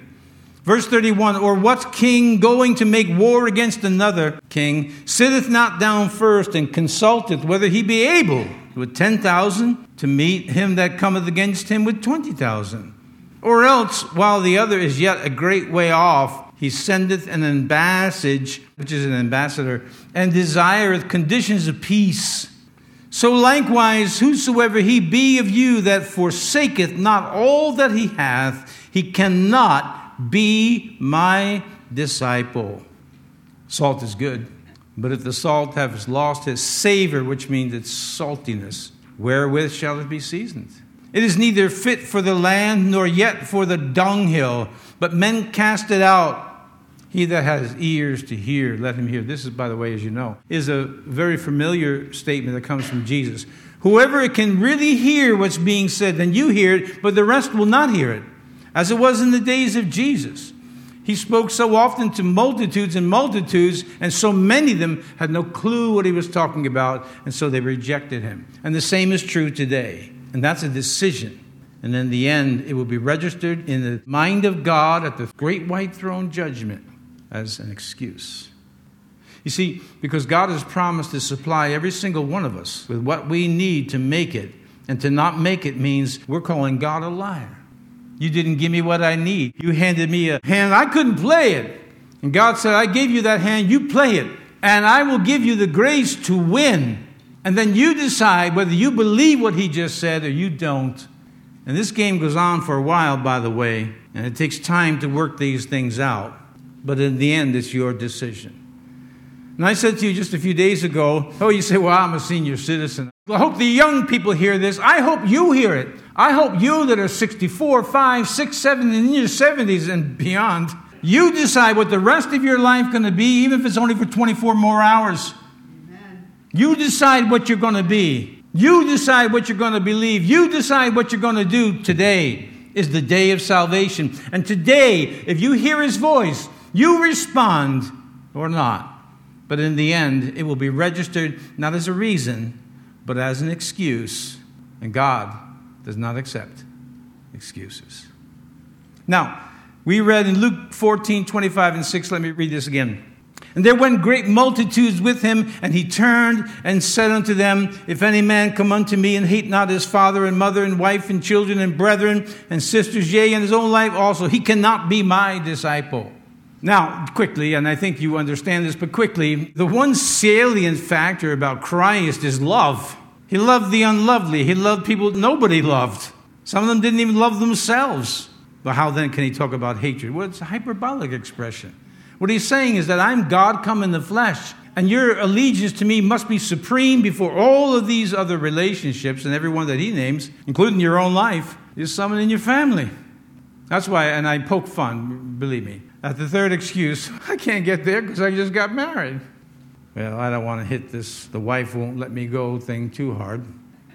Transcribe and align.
Verse 0.63 0.87
31 0.87 1.37
Or 1.37 1.55
what 1.55 1.93
king 1.93 2.41
going 2.41 2.75
to 2.77 2.85
make 2.85 3.09
war 3.09 3.47
against 3.47 3.85
another 3.85 4.41
king 4.49 4.93
sitteth 5.05 5.49
not 5.49 5.79
down 5.79 6.09
first 6.09 6.55
and 6.55 6.73
consulteth 6.73 7.45
whether 7.45 7.69
he 7.69 7.83
be 7.83 8.07
able 8.07 8.47
with 8.75 8.95
10,000 8.95 9.97
to 9.99 10.07
meet 10.07 10.51
him 10.51 10.75
that 10.75 10.99
cometh 10.99 11.29
against 11.29 11.69
him 11.69 11.85
with 11.85 12.03
20,000? 12.03 12.95
Or 13.43 13.65
else, 13.65 14.03
while 14.15 14.41
the 14.41 14.59
other 14.59 14.79
is 14.79 15.01
yet 15.01 15.25
a 15.25 15.31
great 15.31 15.71
way 15.71 15.93
off, 15.93 16.47
he 16.57 16.71
sendeth 16.71 17.29
an 17.29 17.43
ambassage, 17.43 18.61
which 18.77 18.91
is 18.91 19.05
an 19.05 19.13
ambassador, 19.13 19.85
and 20.15 20.33
desireth 20.33 21.09
conditions 21.09 21.69
of 21.69 21.81
peace. 21.81 22.49
So 23.17 23.33
likewise, 23.33 24.19
whosoever 24.19 24.79
he 24.79 25.01
be 25.01 25.39
of 25.39 25.49
you 25.49 25.81
that 25.81 26.03
forsaketh 26.03 26.99
not 26.99 27.33
all 27.33 27.73
that 27.73 27.93
he 27.93 28.09
hath, 28.09 28.71
he 28.91 29.11
cannot 29.11 30.31
be 30.31 30.99
my 31.01 31.65
disciple. 31.91 32.83
Salt 33.69 34.03
is 34.03 34.15
good, 34.15 34.53
but 34.99 35.13
if 35.13 35.25
the 35.25 35.33
salt 35.33 35.77
have 35.77 36.07
lost 36.07 36.47
its 36.47 36.61
savor, 36.61 37.25
which 37.25 37.49
means 37.49 37.73
its 37.73 37.91
saltiness, 37.91 38.91
wherewith 39.17 39.73
shall 39.73 39.99
it 39.99 40.11
be 40.11 40.21
seasoned? 40.21 40.69
It 41.15 41.23
is 41.23 41.39
neither 41.39 41.71
fit 41.71 42.01
for 42.01 42.21
the 42.21 42.35
land 42.35 42.91
nor 42.91 43.07
yet 43.07 43.47
for 43.47 43.65
the 43.65 43.79
dunghill, 43.79 44.69
but 45.01 45.15
men 45.15 45.53
cast 45.53 45.91
it 45.91 46.03
out. 46.03 46.46
He 47.09 47.25
that 47.27 47.45
has 47.45 47.75
ears 47.77 48.23
to 48.25 48.37
hear, 48.37 48.77
let 48.77 48.97
him 48.97 49.09
hear. 49.09 49.23
This 49.23 49.45
is, 49.45 49.51
by 49.51 49.69
the 49.69 49.77
way, 49.77 49.95
as 49.95 50.05
you 50.05 50.11
know, 50.11 50.37
is 50.49 50.69
a 50.69 50.85
very 50.85 51.37
familiar 51.37 52.13
statement 52.13 52.55
that 52.55 52.67
comes 52.67 52.87
from 52.87 53.05
Jesus. 53.05 53.47
Whoever 53.81 54.29
can 54.29 54.61
really 54.61 54.97
hear 54.97 55.37
what's 55.37 55.59
being 55.59 55.89
said, 55.89 56.17
then 56.17 56.35
you 56.35 56.49
hear 56.49 56.77
it, 56.77 57.03
but 57.03 57.15
the 57.15 57.25
rest 57.25 57.55
will 57.55 57.67
not 57.67 57.91
hear 57.91 58.13
it. 58.13 58.23
As 58.75 58.91
it 58.91 58.99
was 58.99 59.21
in 59.21 59.31
the 59.31 59.41
days 59.41 59.77
of 59.77 59.89
Jesus. 59.89 60.53
He 61.05 61.15
spoke 61.15 61.51
so 61.51 61.77
often 61.77 62.11
to 62.15 62.25
multitudes 62.25 62.97
and 62.97 63.09
multitudes, 63.09 63.85
and 64.01 64.13
so 64.13 64.33
many 64.33 64.73
of 64.73 64.81
them 64.81 65.05
had 65.19 65.31
no 65.31 65.45
clue 65.45 65.95
what 65.95 66.05
he 66.05 66.11
was 66.11 66.29
talking 66.29 66.67
about, 66.67 67.07
and 67.25 67.33
so 67.33 67.49
they 67.49 67.61
rejected 67.61 68.23
him. 68.25 68.47
And 68.65 68.75
the 68.75 68.81
same 68.81 69.13
is 69.13 69.23
true 69.23 69.53
today. 69.53 70.13
And 70.33 70.43
that's 70.43 70.65
a 70.65 70.69
decision. 70.69 71.43
And 71.83 71.95
in 71.95 72.11
the 72.11 72.29
end, 72.29 72.63
it 72.63 72.75
will 72.75 72.85
be 72.85 72.99
registered 72.99 73.71
in 73.71 73.83
the 73.83 74.03
mind 74.05 74.45
of 74.45 74.65
God 74.65 75.05
at 75.05 75.17
the 75.17 75.27
great 75.37 75.69
white 75.69 75.95
throne 75.95 76.33
judgment 76.33 76.85
as 77.31 77.59
an 77.59 77.71
excuse. 77.71 78.51
You 79.45 79.51
see, 79.51 79.81
because 80.01 80.27
God 80.27 80.49
has 80.49 80.65
promised 80.65 81.13
to 81.13 81.21
supply 81.21 81.71
every 81.71 81.93
single 81.93 82.25
one 82.25 82.45
of 82.45 82.57
us 82.57 82.89
with 82.89 82.99
what 82.99 83.29
we 83.29 83.47
need 83.47 83.89
to 83.91 83.99
make 83.99 84.35
it, 84.35 84.53
and 84.89 85.01
to 85.01 85.11
not 85.11 85.39
make 85.39 85.65
it 85.67 85.77
means 85.77 86.19
we're 86.29 86.41
calling 86.41 86.79
God 86.79 87.03
a 87.03 87.09
liar. 87.09 87.57
You 88.19 88.31
didn't 88.31 88.57
give 88.57 88.73
me 88.73 88.83
what 88.83 89.03
I 89.03 89.15
need. 89.15 89.53
You 89.57 89.73
handed 89.73 90.11
me 90.11 90.31
a 90.31 90.41
hand, 90.43 90.75
I 90.75 90.87
couldn't 90.87 91.17
play 91.17 91.55
it. 91.55 91.81
And 92.23 92.33
God 92.33 92.59
said, 92.59 92.75
I 92.75 92.87
gave 92.87 93.11
you 93.11 93.23
that 93.23 93.41
hand, 93.41 93.71
you 93.71 93.89
play 93.89 94.17
it, 94.17 94.27
and 94.63 94.87
I 94.87 95.03
will 95.03 95.19
give 95.19 95.45
you 95.45 95.55
the 95.55 95.67
grace 95.67 96.17
to 96.27 96.37
win. 96.37 97.07
And 97.45 97.57
then 97.57 97.77
you 97.77 97.95
decide 97.95 98.57
whether 98.57 98.73
you 98.73 98.91
believe 98.91 99.41
what 99.41 99.55
He 99.55 99.69
just 99.69 99.99
said 99.99 100.25
or 100.25 100.31
you 100.31 100.51
don't. 100.51 101.07
And 101.67 101.77
this 101.77 101.93
game 101.93 102.19
goes 102.19 102.35
on 102.35 102.63
for 102.63 102.77
a 102.77 102.83
while, 102.83 103.17
by 103.17 103.39
the 103.39 103.51
way, 103.51 103.93
and 104.15 104.27
it 104.27 104.35
takes 104.35 104.59
time 104.59 104.99
to 105.01 105.07
work 105.07 105.39
these 105.39 105.67
things 105.67 106.01
out 106.01 106.37
but 106.87 107.01
in 107.01 107.19
the 107.19 107.35
end, 107.35 107.57
it's 107.57 107.75
your 107.75 107.93
decision. 107.93 108.63
And 109.57 109.67
I 109.67 109.75
said 109.75 109.99
to 109.99 110.07
you 110.07 110.15
just 110.15 110.33
a 110.35 110.39
few 110.39 110.55
days 110.55 110.85
ago, 110.85 111.33
oh, 111.41 111.49
you 111.49 111.61
say, 111.61 111.77
well, 111.77 111.97
I'm 111.97 112.15
a 112.15 112.21
senior 112.21 112.57
citizen. 112.57 113.11
I 113.29 113.39
hope 113.39 113.59
the 113.59 113.65
young 113.65 114.07
people 114.07 114.33
hear 114.33 114.57
this. 114.57 114.79
I 114.79 115.01
hope 115.01 115.27
you 115.27 115.51
hear 115.51 115.75
it. 115.75 115.89
I 116.15 116.31
hope 116.31 116.61
you 116.61 116.87
that 116.87 116.99
are 117.01 117.09
64, 117.09 117.83
5, 117.83 118.29
6, 118.29 118.57
7, 118.57 118.95
in 118.95 119.13
your 119.13 119.25
70s 119.25 119.93
and 119.93 120.17
beyond, 120.17 120.71
you 121.03 121.33
decide 121.33 121.77
what 121.77 121.91
the 121.91 121.99
rest 121.99 122.29
of 122.29 122.45
your 122.45 122.59
life 122.59 122.87
is 122.87 122.93
going 122.93 123.03
to 123.03 123.11
be, 123.11 123.43
even 123.45 123.61
if 123.61 123.67
it's 123.67 123.77
only 123.77 123.95
for 123.95 124.05
24 124.05 124.55
more 124.55 124.81
hours. 124.81 125.35
Amen. 125.89 126.33
You 126.53 126.77
decide 126.77 127.31
what 127.31 127.49
you're 127.49 127.59
going 127.59 127.75
to 127.75 127.83
be. 127.83 128.45
You 128.55 128.87
decide 128.87 129.33
what 129.33 129.49
you're 129.49 129.59
going 129.59 129.73
to 129.73 129.81
believe. 129.81 130.25
You 130.25 130.49
decide 130.49 130.95
what 130.95 131.11
you're 131.11 131.21
going 131.21 131.37
to 131.37 131.45
do 131.45 131.83
today 131.83 132.49
is 132.75 132.91
the 132.91 133.03
day 133.03 133.33
of 133.33 133.43
salvation. 133.43 134.17
And 134.33 134.47
today, 134.47 135.03
if 135.03 135.41
you 135.41 135.53
hear 135.53 135.83
his 135.83 135.97
voice, 135.97 136.49
you 136.77 137.03
respond 137.03 137.85
or 138.35 138.49
not. 138.49 138.93
But 139.49 139.61
in 139.61 139.77
the 139.77 139.93
end, 139.93 140.37
it 140.37 140.43
will 140.43 140.57
be 140.57 140.71
registered 140.71 141.41
not 141.57 141.75
as 141.75 141.87
a 141.87 141.93
reason, 141.93 142.59
but 143.05 143.17
as 143.17 143.43
an 143.43 143.51
excuse. 143.51 144.39
And 144.81 144.93
God 144.93 145.37
does 145.85 145.97
not 145.97 146.17
accept 146.17 146.65
excuses. 147.33 148.07
Now, 149.07 149.43
We 149.87 150.01
read 150.01 150.27
in 150.27 150.41
Luke 150.41 150.75
14, 150.75 151.25
25 151.27 151.75
and 151.77 151.87
6. 151.87 152.11
Let 152.11 152.21
me 152.21 152.33
read 152.33 152.51
this 152.51 152.67
again. 152.67 153.05
And 153.55 153.65
there 153.65 153.77
went 153.77 154.03
great 154.03 154.27
multitudes 154.27 155.01
with 155.01 155.23
him, 155.23 155.53
and 155.63 155.73
he 155.73 155.89
turned 155.89 156.51
and 156.65 156.83
said 156.83 157.13
unto 157.13 157.35
them, 157.35 157.79
If 157.87 158.03
any 158.03 158.21
man 158.21 158.53
come 158.53 158.73
unto 158.73 158.97
me 158.97 159.15
and 159.15 159.25
hate 159.25 159.47
not 159.47 159.71
his 159.71 159.87
father 159.87 160.27
and 160.27 160.37
mother 160.37 160.65
and 160.65 160.81
wife 160.81 161.09
and 161.09 161.23
children 161.23 161.61
and 161.61 161.79
brethren 161.79 162.29
and 162.51 162.61
sisters, 162.61 163.13
yea, 163.13 163.33
and 163.33 163.43
his 163.43 163.53
own 163.53 163.71
life 163.71 163.93
also, 163.93 164.27
he 164.27 164.41
cannot 164.41 164.89
be 164.89 165.05
my 165.05 165.39
disciple. 165.39 166.11
Now, 166.67 167.07
quickly, 167.15 167.55
and 167.55 167.69
I 167.69 167.77
think 167.77 168.01
you 168.01 168.19
understand 168.19 168.67
this, 168.67 168.75
but 168.75 168.91
quickly, 168.91 169.53
the 169.55 169.65
one 169.65 169.95
salient 169.95 170.81
factor 170.81 171.31
about 171.31 171.61
Christ 171.61 172.25
is 172.25 172.41
love. 172.41 172.97
He 173.29 173.39
loved 173.39 173.71
the 173.71 173.85
unlovely. 173.85 174.43
He 174.43 174.57
loved 174.57 174.85
people 174.85 175.13
nobody 175.13 175.63
loved. 175.63 176.13
Some 176.43 176.65
of 176.65 176.69
them 176.69 176.81
didn't 176.81 176.99
even 176.99 177.15
love 177.15 177.39
themselves. 177.39 178.31
But 178.65 178.75
how 178.75 178.91
then 178.91 179.11
can 179.11 179.23
he 179.23 179.31
talk 179.31 179.53
about 179.53 179.79
hatred? 179.79 180.13
Well, 180.13 180.29
it's 180.29 180.41
a 180.41 180.47
hyperbolic 180.47 181.13
expression. 181.13 181.73
What 182.19 182.31
he's 182.31 182.49
saying 182.49 182.75
is 182.75 182.89
that 182.89 182.99
I'm 182.99 183.29
God 183.29 183.63
come 183.63 183.85
in 183.85 183.93
the 183.93 184.01
flesh, 184.01 184.53
and 184.75 184.91
your 184.91 185.21
allegiance 185.21 185.73
to 185.75 185.85
me 185.85 186.01
must 186.01 186.29
be 186.29 186.37
supreme 186.37 187.01
before 187.01 187.31
all 187.31 187.77
of 187.77 187.87
these 187.87 188.13
other 188.13 188.39
relationships 188.39 189.25
and 189.25 189.33
every 189.33 189.51
one 189.51 189.69
that 189.69 189.79
he 189.79 189.93
names, 189.93 190.33
including 190.49 190.81
your 190.81 190.99
own 190.99 191.15
life, 191.15 191.57
is 191.77 191.95
someone 191.95 192.19
in 192.19 192.29
your 192.29 192.41
family. 192.41 192.91
That's 193.69 193.87
why, 193.89 194.07
and 194.07 194.27
I 194.27 194.41
poke 194.41 194.67
fun, 194.67 195.37
believe 195.39 195.65
me. 195.65 195.83
At 196.07 196.19
the 196.19 196.29
third 196.29 196.53
excuse, 196.53 197.11
I 197.29 197.37
can't 197.37 197.65
get 197.65 197.85
there 197.85 198.01
because 198.01 198.21
I 198.21 198.31
just 198.31 198.53
got 198.53 198.73
married. 198.73 199.21
Well, 199.97 200.21
I 200.21 200.31
don't 200.31 200.45
want 200.45 200.61
to 200.61 200.65
hit 200.65 200.93
this, 200.93 201.27
the 201.27 201.41
wife 201.41 201.75
won't 201.75 201.99
let 201.99 202.13
me 202.13 202.27
go 202.27 202.61
thing 202.61 202.91
too 202.91 203.15
hard. 203.15 203.45